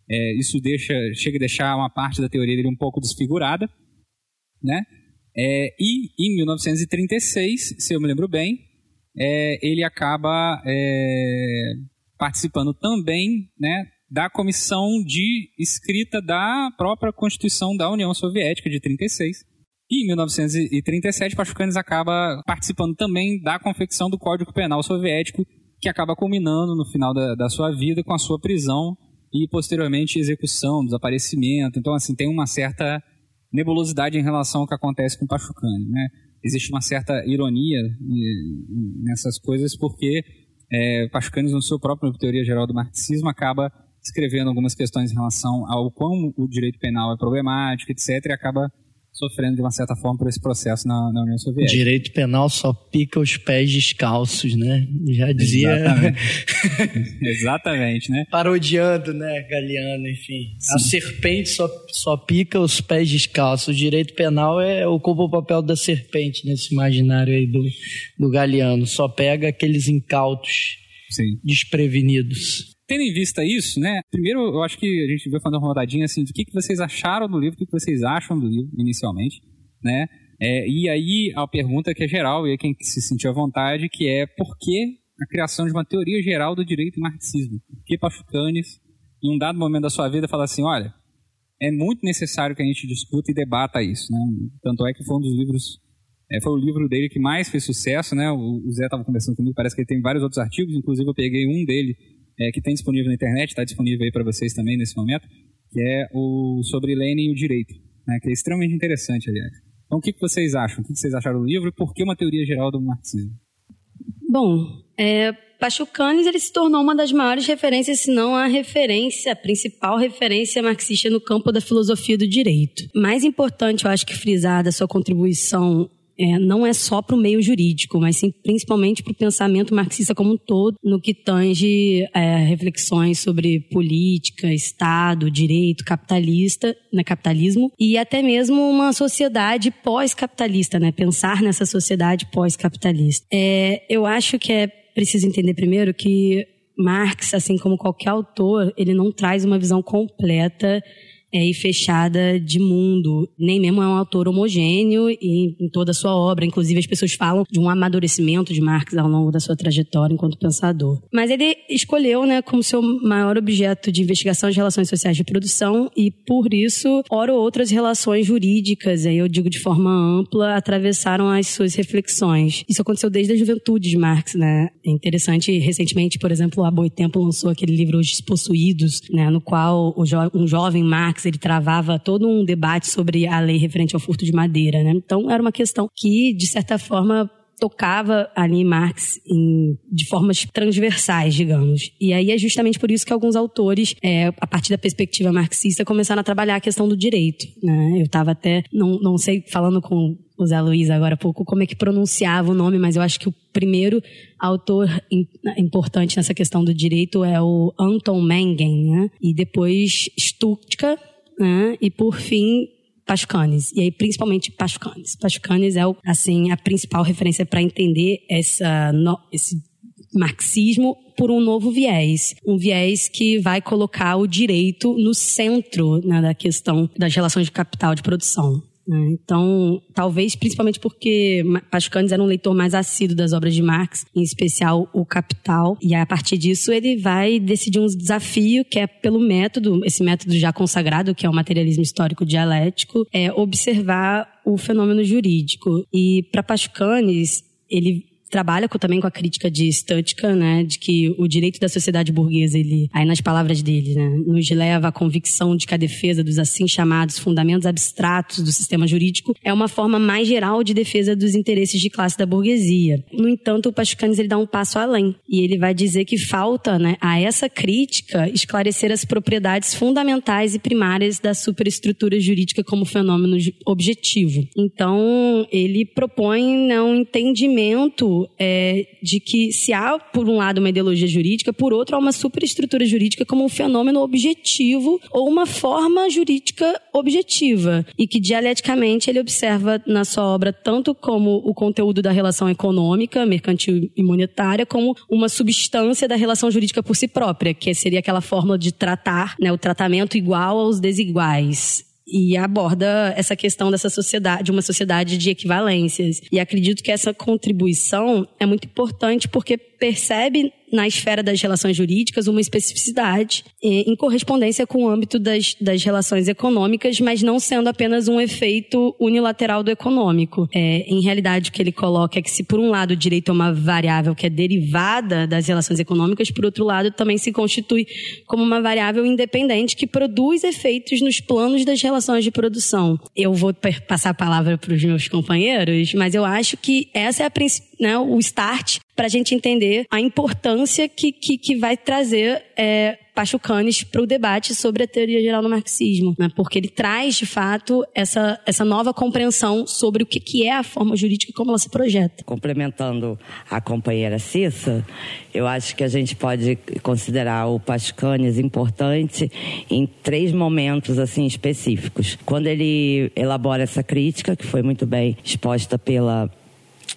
é, 0.09 0.39
isso 0.39 0.59
deixa, 0.59 0.93
chega 1.13 1.37
a 1.37 1.39
deixar 1.39 1.75
uma 1.75 1.89
parte 1.89 2.21
da 2.21 2.29
teoria 2.29 2.55
dele 2.55 2.69
um 2.69 2.77
pouco 2.77 3.01
desfigurada, 3.01 3.69
né? 4.63 4.83
É, 5.35 5.75
e 5.79 6.09
em 6.17 6.35
1936, 6.37 7.75
se 7.77 7.93
eu 7.93 7.99
me 7.99 8.07
lembro 8.07 8.27
bem, 8.27 8.57
é, 9.17 9.59
ele 9.61 9.83
acaba 9.83 10.61
é, 10.65 11.73
participando 12.17 12.73
também, 12.73 13.49
né, 13.59 13.85
da 14.09 14.29
comissão 14.29 15.03
de 15.05 15.49
escrita 15.57 16.21
da 16.21 16.71
própria 16.77 17.13
Constituição 17.13 17.75
da 17.75 17.91
União 17.91 18.13
Soviética 18.13 18.69
de 18.69 18.79
36. 18.79 19.37
E 19.91 20.03
em 20.03 20.07
1937, 20.07 21.35
Pachucanes 21.35 21.75
acaba 21.75 22.41
participando 22.45 22.95
também 22.95 23.41
da 23.41 23.59
confecção 23.59 24.09
do 24.09 24.17
Código 24.17 24.53
Penal 24.53 24.83
Soviético, 24.83 25.45
que 25.79 25.89
acaba 25.89 26.15
culminando 26.15 26.75
no 26.75 26.85
final 26.85 27.13
da, 27.13 27.35
da 27.35 27.49
sua 27.49 27.71
vida 27.71 28.03
com 28.03 28.13
a 28.13 28.19
sua 28.19 28.39
prisão 28.39 28.95
e 29.33 29.47
posteriormente 29.47 30.19
execução, 30.19 30.83
desaparecimento. 30.83 31.79
Então, 31.79 31.93
assim, 31.93 32.15
tem 32.15 32.27
uma 32.27 32.45
certa 32.45 33.01
nebulosidade 33.51 34.17
em 34.17 34.23
relação 34.23 34.61
ao 34.61 34.67
que 34.67 34.75
acontece 34.75 35.17
com 35.17 35.25
Pachucanes, 35.25 35.89
né? 35.89 36.07
Existe 36.43 36.71
uma 36.71 36.81
certa 36.81 37.25
ironia 37.25 37.81
nessas 39.03 39.37
coisas 39.39 39.75
porque 39.75 40.23
é, 40.71 41.07
Pachucanes, 41.11 41.51
no 41.51 41.61
seu 41.61 41.79
próprio 41.79 42.13
Teoria 42.13 42.43
Geral 42.43 42.65
do 42.65 42.73
Marxismo, 42.73 43.27
acaba 43.27 43.71
escrevendo 44.03 44.47
algumas 44.47 44.73
questões 44.73 45.11
em 45.11 45.15
relação 45.15 45.65
ao 45.71 45.91
como 45.91 46.33
o 46.37 46.47
direito 46.47 46.79
penal 46.79 47.13
é 47.13 47.17
problemático, 47.17 47.91
etc., 47.91 48.25
e 48.25 48.31
acaba 48.31 48.71
sofrendo 49.19 49.55
de 49.57 49.61
uma 49.61 49.71
certa 49.71 49.95
forma 49.97 50.17
por 50.17 50.29
esse 50.29 50.39
processo 50.39 50.87
na, 50.87 51.11
na 51.11 51.23
União 51.23 51.37
Soviética. 51.37 51.77
Direito 51.77 52.11
penal 52.13 52.49
só 52.49 52.71
pica 52.73 53.19
os 53.19 53.35
pés 53.35 53.71
descalços, 53.71 54.55
né? 54.55 54.87
Já 55.09 55.33
dizia. 55.33 55.75
Exatamente, 55.75 57.17
Exatamente 57.21 58.11
né? 58.11 58.25
Parodiando, 58.31 59.13
né, 59.13 59.41
Galeano, 59.49 60.07
enfim. 60.07 60.55
Sim. 60.57 60.75
A 60.75 60.79
serpente 60.79 61.49
só, 61.49 61.69
só 61.89 62.15
pica 62.15 62.59
os 62.59 62.79
pés 62.79 63.09
descalços. 63.09 63.67
O 63.67 63.77
direito 63.77 64.13
penal 64.13 64.61
é 64.61 64.87
ocupa 64.87 65.23
o 65.23 65.29
papel 65.29 65.61
da 65.61 65.75
serpente 65.75 66.45
nesse 66.45 66.73
imaginário 66.73 67.33
aí 67.33 67.45
do, 67.45 67.63
do 68.17 68.29
Galeano. 68.29 68.87
Só 68.87 69.09
pega 69.09 69.49
aqueles 69.49 69.89
incautos 69.89 70.77
Sim. 71.09 71.39
desprevenidos. 71.43 72.68
Tendo 72.89 73.03
em 73.03 73.13
vista 73.13 73.45
isso, 73.45 73.79
né? 73.79 74.01
Primeiro, 74.09 74.39
eu 74.39 74.63
acho 74.63 74.75
que 74.79 74.87
a 74.87 75.11
gente 75.11 75.29
vai 75.29 75.39
fazer 75.39 75.57
uma 75.57 75.67
rodadinha 75.67 76.05
assim 76.05 76.23
do 76.23 76.33
que, 76.33 76.43
que 76.43 76.51
vocês 76.51 76.79
acharam 76.79 77.29
do 77.29 77.39
livro, 77.39 77.53
o 77.53 77.57
que, 77.59 77.67
que 77.67 77.71
vocês 77.71 78.01
acham 78.01 78.39
do 78.39 78.47
livro 78.47 78.71
inicialmente, 78.79 79.43
né? 79.83 80.07
É, 80.41 80.67
e 80.67 80.89
aí 80.89 81.31
a 81.35 81.47
pergunta 81.47 81.93
que 81.93 82.03
é 82.03 82.07
geral, 82.07 82.47
e 82.47 82.53
é 82.53 82.57
quem 82.57 82.75
se 82.81 82.99
sentiu 82.99 83.29
à 83.29 83.33
vontade, 83.33 83.89
que 83.89 84.09
é 84.09 84.25
por 84.25 84.57
que 84.59 84.97
a 85.21 85.27
criação 85.27 85.67
de 85.67 85.71
uma 85.71 85.85
teoria 85.85 86.19
geral 86.23 86.55
do 86.55 86.65
direito 86.65 86.99
marxismo? 86.99 87.59
Por 87.69 87.83
que 87.85 87.95
Pachucanes, 87.95 88.79
em 89.23 89.35
um 89.35 89.37
dado 89.37 89.59
momento 89.59 89.83
da 89.83 89.91
sua 89.91 90.09
vida, 90.09 90.27
fala 90.27 90.45
assim, 90.45 90.63
olha, 90.63 90.91
é 91.61 91.69
muito 91.69 92.03
necessário 92.03 92.55
que 92.55 92.63
a 92.63 92.65
gente 92.65 92.87
discuta 92.87 93.29
e 93.29 93.35
debata 93.35 93.83
isso, 93.83 94.11
né? 94.11 94.19
Tanto 94.63 94.87
é 94.87 94.93
que 94.93 95.03
foi 95.03 95.15
um 95.15 95.21
dos 95.21 95.37
livros, 95.37 95.79
é, 96.31 96.41
foi 96.41 96.53
o 96.53 96.57
livro 96.57 96.89
dele 96.89 97.07
que 97.07 97.19
mais 97.19 97.49
fez 97.49 97.65
sucesso, 97.65 98.15
né? 98.15 98.31
O, 98.31 98.65
o 98.65 98.71
Zé 98.71 98.85
estava 98.85 99.05
conversando 99.05 99.35
comigo, 99.35 99.53
parece 99.53 99.75
que 99.75 99.81
ele 99.81 99.87
tem 99.87 100.01
vários 100.01 100.23
outros 100.23 100.39
artigos, 100.39 100.73
inclusive 100.73 101.07
eu 101.07 101.13
peguei 101.13 101.45
um 101.45 101.63
dele 101.65 101.95
é, 102.39 102.51
que 102.51 102.61
tem 102.61 102.73
disponível 102.73 103.07
na 103.07 103.15
internet, 103.15 103.49
está 103.49 103.63
disponível 103.63 104.05
aí 104.05 104.11
para 104.11 104.23
vocês 104.23 104.53
também 104.53 104.77
nesse 104.77 104.95
momento, 104.95 105.27
que 105.71 105.81
é 105.81 106.07
o 106.13 106.61
sobre 106.63 106.95
Lenin 106.95 107.29
e 107.29 107.31
o 107.31 107.35
direito, 107.35 107.73
né, 108.07 108.19
que 108.21 108.29
é 108.29 108.31
extremamente 108.31 108.73
interessante, 108.73 109.29
aliás. 109.29 109.51
Então, 109.85 109.97
o 109.97 110.01
que, 110.01 110.13
que 110.13 110.21
vocês 110.21 110.53
acham? 110.55 110.81
O 110.81 110.83
que, 110.87 110.93
que 110.93 110.99
vocês 110.99 111.13
acharam 111.13 111.39
do 111.39 111.45
livro 111.45 111.69
e 111.69 111.71
por 111.71 111.93
que 111.93 112.03
uma 112.03 112.15
teoria 112.15 112.45
geral 112.45 112.71
do 112.71 112.79
marxismo? 112.79 113.33
Bom, 114.29 114.83
é, 114.97 115.31
Pachucanes 115.59 116.27
ele 116.27 116.39
se 116.39 116.53
tornou 116.53 116.81
uma 116.81 116.95
das 116.95 117.11
maiores 117.11 117.45
referências, 117.45 118.01
se 118.01 118.11
não 118.11 118.35
a 118.35 118.45
referência, 118.45 119.33
a 119.33 119.35
principal 119.35 119.97
referência 119.97 120.61
marxista 120.61 121.09
no 121.09 121.19
campo 121.19 121.51
da 121.51 121.59
filosofia 121.59 122.17
do 122.17 122.27
direito. 122.27 122.87
Mais 122.95 123.23
importante, 123.23 123.85
eu 123.85 123.91
acho 123.91 124.05
que 124.05 124.15
frisar 124.15 124.63
da 124.63 124.71
sua 124.71 124.87
contribuição 124.87 125.89
é, 126.19 126.37
não 126.37 126.65
é 126.65 126.73
só 126.73 127.01
para 127.01 127.15
o 127.15 127.19
meio 127.19 127.41
jurídico, 127.41 127.99
mas 127.99 128.17
sim 128.17 128.31
principalmente 128.43 129.01
para 129.01 129.11
o 129.11 129.15
pensamento 129.15 129.73
marxista 129.73 130.13
como 130.13 130.33
um 130.33 130.37
todo, 130.37 130.75
no 130.83 130.99
que 130.99 131.13
tange 131.13 132.05
é, 132.13 132.37
reflexões 132.43 133.19
sobre 133.19 133.61
política, 133.71 134.53
Estado, 134.53 135.31
direito, 135.31 135.85
capitalista, 135.85 136.75
né, 136.91 137.03
capitalismo 137.03 137.71
e 137.79 137.97
até 137.97 138.21
mesmo 138.21 138.69
uma 138.69 138.91
sociedade 138.91 139.71
pós-capitalista, 139.71 140.79
né, 140.79 140.91
pensar 140.91 141.41
nessa 141.41 141.65
sociedade 141.65 142.25
pós-capitalista. 142.31 143.25
É, 143.31 143.83
eu 143.89 144.05
acho 144.05 144.37
que 144.37 144.51
é 144.51 144.67
preciso 144.67 145.25
entender 145.25 145.53
primeiro 145.53 145.93
que 145.93 146.45
Marx, 146.77 147.33
assim 147.33 147.57
como 147.57 147.77
qualquer 147.77 148.09
autor, 148.09 148.73
ele 148.77 148.93
não 148.93 149.11
traz 149.11 149.43
uma 149.43 149.59
visão 149.59 149.81
completa 149.81 150.81
é, 151.33 151.45
e 151.45 151.53
fechada 151.53 152.39
de 152.39 152.59
mundo. 152.59 153.29
Nem 153.37 153.59
mesmo 153.59 153.81
é 153.81 153.87
um 153.87 153.95
autor 153.95 154.27
homogêneo 154.27 155.09
em, 155.09 155.55
em 155.59 155.69
toda 155.69 155.91
a 155.91 155.93
sua 155.93 156.15
obra. 156.15 156.45
Inclusive, 156.45 156.79
as 156.79 156.87
pessoas 156.87 157.13
falam 157.13 157.43
de 157.49 157.59
um 157.59 157.69
amadurecimento 157.69 158.53
de 158.53 158.61
Marx 158.61 158.95
ao 158.97 159.07
longo 159.07 159.31
da 159.31 159.39
sua 159.39 159.55
trajetória 159.55 160.13
enquanto 160.13 160.37
pensador. 160.37 161.01
Mas 161.13 161.29
ele 161.29 161.55
escolheu, 161.69 162.25
né, 162.25 162.41
como 162.41 162.63
seu 162.63 162.81
maior 162.81 163.37
objeto 163.37 163.91
de 163.91 164.01
investigação 164.01 164.49
as 164.49 164.55
relações 164.55 164.89
sociais 164.89 165.15
de 165.15 165.23
produção 165.23 165.89
e, 165.95 166.11
por 166.11 166.53
isso, 166.53 167.03
ora 167.09 167.33
ou 167.33 167.39
outras 167.39 167.69
relações 167.69 168.25
jurídicas, 168.25 169.05
aí 169.05 169.17
eu 169.17 169.27
digo 169.27 169.49
de 169.49 169.59
forma 169.59 169.89
ampla, 169.91 170.55
atravessaram 170.55 171.29
as 171.29 171.47
suas 171.47 171.75
reflexões. 171.75 172.63
Isso 172.67 172.81
aconteceu 172.81 173.09
desde 173.09 173.33
a 173.33 173.37
juventude 173.37 173.89
de 173.89 173.97
Marx, 173.97 174.35
né? 174.35 174.69
É 174.85 174.89
interessante, 174.89 175.57
recentemente, 175.59 176.17
por 176.17 176.31
exemplo, 176.31 176.63
a 176.63 176.71
Boitempo 176.71 177.19
lançou 177.19 177.49
aquele 177.49 177.75
livro 177.75 177.99
Os 177.99 178.07
Despossuídos, 178.07 179.01
né, 179.11 179.29
no 179.29 179.41
qual 179.41 179.93
jo 180.05 180.17
um 180.33 180.47
jovem 180.47 180.83
Marx 180.83 181.18
Ele 181.25 181.37
travava 181.37 181.99
todo 181.99 182.27
um 182.27 182.43
debate 182.43 182.87
sobre 182.87 183.27
a 183.27 183.39
lei 183.39 183.57
referente 183.57 183.95
ao 183.95 183.99
furto 183.99 184.25
de 184.25 184.31
madeira, 184.31 184.83
né? 184.83 184.91
Então 184.95 185.29
era 185.29 185.41
uma 185.41 185.51
questão 185.51 185.87
que 185.95 186.33
de 186.33 186.47
certa 186.47 186.77
forma 186.77 187.29
tocava 187.59 188.31
ali 188.35 188.63
Marx 188.63 189.19
em, 189.27 189.77
de 189.91 190.07
formas 190.07 190.45
transversais, 190.51 191.35
digamos. 191.35 191.91
E 191.99 192.13
aí 192.13 192.31
é 192.31 192.37
justamente 192.37 192.79
por 192.79 192.89
isso 192.89 193.05
que 193.05 193.13
alguns 193.13 193.35
autores, 193.35 193.93
é, 194.01 194.27
a 194.27 194.47
partir 194.47 194.71
da 194.71 194.77
perspectiva 194.77 195.31
marxista, 195.31 195.83
começaram 195.83 196.21
a 196.21 196.23
trabalhar 196.23 196.55
a 196.55 196.61
questão 196.61 196.87
do 196.87 196.95
direito. 196.95 197.45
Né? 197.61 197.97
Eu 197.97 198.05
estava 198.05 198.31
até, 198.31 198.63
não, 198.71 198.97
não 198.99 199.17
sei, 199.17 199.43
falando 199.47 199.81
com 199.81 200.17
o 200.37 200.45
Zé 200.45 200.61
Luiz 200.61 200.89
agora 200.89 201.15
há 201.15 201.17
pouco, 201.17 201.43
como 201.43 201.63
é 201.63 201.65
que 201.65 201.75
pronunciava 201.75 202.51
o 202.51 202.55
nome, 202.55 202.79
mas 202.79 202.95
eu 202.95 203.01
acho 203.01 203.19
que 203.19 203.27
o 203.27 203.33
primeiro 203.51 204.01
autor 204.39 204.87
importante 205.57 206.15
nessa 206.15 206.33
questão 206.33 206.63
do 206.63 206.73
direito 206.73 207.25
é 207.25 207.41
o 207.41 207.73
Anton 207.77 208.21
Mengen, 208.21 208.89
né? 208.89 209.11
E 209.21 209.33
depois 209.33 210.09
Stutka, 210.17 210.97
né? 211.39 211.77
E 211.81 211.89
por 211.89 212.15
fim, 212.15 212.67
Pachucanes. 213.05 213.71
E 213.71 213.81
aí, 213.81 213.91
principalmente 213.91 214.51
Pachucanes. 214.51 215.15
Pachucanes 215.15 215.75
é, 215.75 215.87
o, 215.87 215.95
assim, 216.05 216.51
a 216.51 216.57
principal 216.57 217.01
referência 217.01 217.45
para 217.45 217.61
entender 217.61 218.19
essa, 218.29 218.91
no, 218.93 219.17
esse 219.31 219.57
marxismo 220.13 220.95
por 221.17 221.31
um 221.31 221.39
novo 221.39 221.71
viés. 221.71 222.35
Um 222.45 222.57
viés 222.57 223.09
que 223.09 223.39
vai 223.39 223.61
colocar 223.61 224.15
o 224.15 224.27
direito 224.27 224.93
no 224.93 225.13
centro 225.13 225.99
né, 226.05 226.21
da 226.21 226.33
questão 226.33 226.89
das 226.97 227.13
relações 227.13 227.47
de 227.47 227.51
capital 227.51 227.95
de 227.95 228.03
produção. 228.03 228.61
Né? 228.89 229.09
Então, 229.11 229.79
talvez 229.93 230.35
principalmente 230.35 230.79
porque 230.79 231.43
Pachucanes 231.69 232.11
era 232.11 232.23
um 232.23 232.25
leitor 232.25 232.55
mais 232.55 232.73
assíduo 232.73 233.15
das 233.15 233.33
obras 233.33 233.53
de 233.53 233.61
Marx, 233.61 234.03
em 234.15 234.23
especial 234.23 234.89
o 234.91 235.05
Capital, 235.05 235.77
e 235.79 235.93
a 235.93 236.03
partir 236.07 236.39
disso 236.39 236.71
ele 236.71 236.97
vai 236.97 237.39
decidir 237.39 237.79
um 237.79 237.85
desafio 237.85 238.65
que 238.65 238.79
é 238.79 238.87
pelo 238.87 239.19
método, 239.19 239.85
esse 239.85 240.03
método 240.03 240.35
já 240.35 240.51
consagrado, 240.51 241.13
que 241.13 241.23
é 241.23 241.29
o 241.29 241.33
materialismo 241.33 241.83
histórico 241.83 242.25
dialético, 242.25 243.05
é 243.13 243.31
observar 243.31 244.27
o 244.43 244.57
fenômeno 244.57 245.03
jurídico. 245.03 245.85
E 245.93 246.23
para 246.31 246.41
Pachucanes, 246.41 247.43
ele 247.69 248.08
trabalha 248.29 248.69
com, 248.69 248.77
também 248.77 248.99
com 248.99 249.07
a 249.07 249.11
crítica 249.11 249.49
de 249.49 249.71
Stuttgart, 249.71 250.35
né, 250.35 250.63
de 250.63 250.77
que 250.77 251.13
o 251.17 251.27
direito 251.27 251.59
da 251.59 251.67
sociedade 251.67 252.11
burguesa, 252.11 252.57
ele, 252.57 252.89
aí 252.93 253.05
nas 253.05 253.21
palavras 253.21 253.61
dele, 253.61 253.95
né, 253.95 254.09
nos 254.25 254.49
leva 254.49 254.87
à 254.89 254.91
convicção 254.91 255.55
de 255.55 255.65
que 255.65 255.73
a 255.73 255.77
defesa 255.77 256.23
dos 256.23 256.37
assim 256.37 256.67
chamados 256.67 257.17
fundamentos 257.17 257.65
abstratos 257.65 258.43
do 258.43 258.51
sistema 258.51 258.87
jurídico 258.87 259.35
é 259.43 259.51
uma 259.51 259.67
forma 259.67 259.99
mais 259.99 260.27
geral 260.27 260.63
de 260.63 260.73
defesa 260.73 261.15
dos 261.15 261.35
interesses 261.35 261.81
de 261.81 261.89
classe 261.89 262.17
da 262.17 262.25
burguesia. 262.25 263.03
No 263.11 263.27
entanto, 263.27 263.69
o 263.69 263.73
Pachucanes 263.73 264.19
ele 264.19 264.27
dá 264.27 264.37
um 264.37 264.47
passo 264.47 264.77
além 264.79 265.15
e 265.27 265.41
ele 265.41 265.57
vai 265.57 265.73
dizer 265.73 266.05
que 266.05 266.17
falta, 266.17 266.77
né, 266.77 266.95
a 267.01 267.19
essa 267.19 267.49
crítica 267.49 268.29
esclarecer 268.29 268.91
as 268.91 269.03
propriedades 269.03 269.73
fundamentais 269.73 270.53
e 270.53 270.59
primárias 270.59 271.19
da 271.19 271.33
superestrutura 271.33 272.19
jurídica 272.19 272.63
como 272.63 272.85
fenômeno 272.85 273.37
objetivo. 273.65 274.47
Então, 274.57 275.47
ele 275.51 275.85
propõe 275.85 276.67
né, 276.67 276.81
um 276.81 276.95
entendimento 276.95 278.18
é, 278.39 278.87
de 279.01 279.19
que 279.19 279.51
se 279.51 279.73
há, 279.73 279.99
por 279.99 280.27
um 280.27 280.37
lado, 280.37 280.59
uma 280.59 280.69
ideologia 280.69 281.07
jurídica, 281.07 281.53
por 281.53 281.73
outro, 281.73 281.95
há 281.95 281.99
uma 281.99 282.11
superestrutura 282.11 282.85
jurídica 282.85 283.25
como 283.25 283.43
um 283.43 283.49
fenômeno 283.49 284.01
objetivo 284.01 284.99
ou 285.11 285.27
uma 285.27 285.45
forma 285.45 286.09
jurídica 286.09 286.79
objetiva. 286.93 287.85
E 287.97 288.07
que, 288.07 288.19
dialeticamente, 288.19 289.09
ele 289.09 289.19
observa 289.19 289.81
na 289.85 290.05
sua 290.05 290.23
obra 290.23 290.51
tanto 290.51 290.95
como 290.95 291.41
o 291.45 291.53
conteúdo 291.53 292.01
da 292.01 292.11
relação 292.11 292.49
econômica, 292.49 293.25
mercantil 293.25 293.91
e 293.95 294.03
monetária, 294.03 294.65
como 294.65 294.95
uma 295.09 295.29
substância 295.29 296.07
da 296.07 296.15
relação 296.15 296.49
jurídica 296.49 296.81
por 296.81 296.95
si 296.95 297.07
própria, 297.07 297.53
que 297.53 297.73
seria 297.73 297.99
aquela 297.99 298.21
fórmula 298.21 298.57
de 298.57 298.71
tratar 298.71 299.35
né, 299.39 299.51
o 299.51 299.57
tratamento 299.57 300.17
igual 300.17 300.57
aos 300.59 300.79
desiguais 300.79 301.88
e 302.11 302.35
aborda 302.37 303.13
essa 303.15 303.35
questão 303.35 303.71
dessa 303.71 303.89
sociedade, 303.89 304.43
de 304.43 304.51
uma 304.51 304.61
sociedade 304.61 305.17
de 305.17 305.29
equivalências. 305.29 306.21
E 306.31 306.39
acredito 306.39 306.83
que 306.83 306.91
essa 306.91 307.13
contribuição 307.13 308.27
é 308.39 308.45
muito 308.45 308.65
importante 308.65 309.27
porque 309.27 309.57
percebe 309.57 310.51
na 310.71 310.87
esfera 310.87 311.23
das 311.23 311.41
relações 311.41 311.75
jurídicas 311.75 312.27
uma 312.27 312.41
especificidade 312.41 313.43
em 313.61 313.95
correspondência 313.95 314.65
com 314.65 314.85
o 314.85 314.89
âmbito 314.89 315.19
das, 315.19 315.55
das 315.59 315.83
relações 315.83 316.27
econômicas, 316.27 316.99
mas 316.99 317.21
não 317.21 317.39
sendo 317.39 317.67
apenas 317.67 318.07
um 318.07 318.19
efeito 318.19 318.95
unilateral 318.99 319.63
do 319.63 319.71
econômico. 319.71 320.47
É, 320.53 320.85
em 320.87 321.01
realidade, 321.01 321.49
o 321.49 321.53
que 321.53 321.61
ele 321.61 321.71
coloca 321.71 322.19
é 322.19 322.21
que 322.21 322.31
se 322.31 322.43
por 322.43 322.59
um 322.59 322.69
lado 322.69 322.91
o 322.91 322.95
direito 322.95 323.29
é 323.29 323.33
uma 323.33 323.53
variável 323.53 324.15
que 324.15 324.25
é 324.25 324.29
derivada 324.29 325.27
das 325.27 325.47
relações 325.47 325.79
econômicas, 325.79 326.31
por 326.31 326.45
outro 326.45 326.63
lado 326.63 326.91
também 326.91 327.17
se 327.17 327.31
constitui 327.31 327.87
como 328.25 328.43
uma 328.43 328.61
variável 328.61 329.05
independente 329.05 329.75
que 329.75 329.87
produz 329.87 330.43
efeitos 330.43 331.01
nos 331.01 331.19
planos 331.19 331.65
das 331.65 331.81
relações 331.81 332.23
de 332.23 332.31
produção. 332.31 332.99
Eu 333.15 333.33
vou 333.33 333.53
passar 333.87 334.11
a 334.11 334.13
palavra 334.13 334.57
para 334.57 334.73
os 334.73 334.83
meus 334.83 335.07
companheiros, 335.07 335.93
mas 335.93 336.15
eu 336.15 336.25
acho 336.25 336.57
que 336.57 336.89
essa 336.93 337.23
é 337.23 337.25
a, 337.25 337.31
né, 337.79 337.97
o 337.97 338.17
start 338.19 338.79
para 338.95 339.05
a 339.05 339.09
gente 339.09 339.33
entender 339.33 339.85
a 339.89 339.99
importância 339.99 340.89
que, 340.89 341.11
que, 341.11 341.37
que 341.37 341.55
vai 341.55 341.77
trazer 341.77 342.43
é, 342.57 342.97
Pachucanes 343.19 343.83
para 343.83 344.01
o 344.01 344.05
debate 344.05 344.55
sobre 344.55 344.83
a 344.83 344.87
teoria 344.87 345.21
geral 345.21 345.41
do 345.41 345.49
marxismo, 345.49 346.15
né? 346.17 346.29
porque 346.33 346.57
ele 346.57 346.69
traz, 346.69 347.15
de 347.15 347.25
fato, 347.25 347.85
essa, 347.93 348.39
essa 348.45 348.63
nova 348.63 348.93
compreensão 348.93 349.67
sobre 349.67 350.03
o 350.03 350.05
que, 350.05 350.21
que 350.21 350.47
é 350.47 350.53
a 350.53 350.63
forma 350.63 350.95
jurídica 350.95 351.31
e 351.31 351.33
como 351.33 351.51
ela 351.51 351.57
se 351.57 351.69
projeta. 351.69 352.23
Complementando 352.23 353.19
a 353.49 353.59
companheira 353.59 354.19
Cissa, 354.19 354.85
eu 355.33 355.45
acho 355.47 355.75
que 355.75 355.83
a 355.83 355.89
gente 355.89 356.15
pode 356.15 356.57
considerar 356.81 357.47
o 357.47 357.59
Pachucanes 357.59 358.37
importante 358.37 359.29
em 359.69 359.85
três 359.85 360.31
momentos 360.31 360.97
assim 360.97 361.25
específicos. 361.25 362.17
Quando 362.25 362.47
ele 362.47 363.11
elabora 363.17 363.63
essa 363.63 363.83
crítica, 363.83 364.33
que 364.33 364.45
foi 364.45 364.61
muito 364.61 364.85
bem 364.85 365.17
exposta 365.23 365.77
pela 365.77 366.29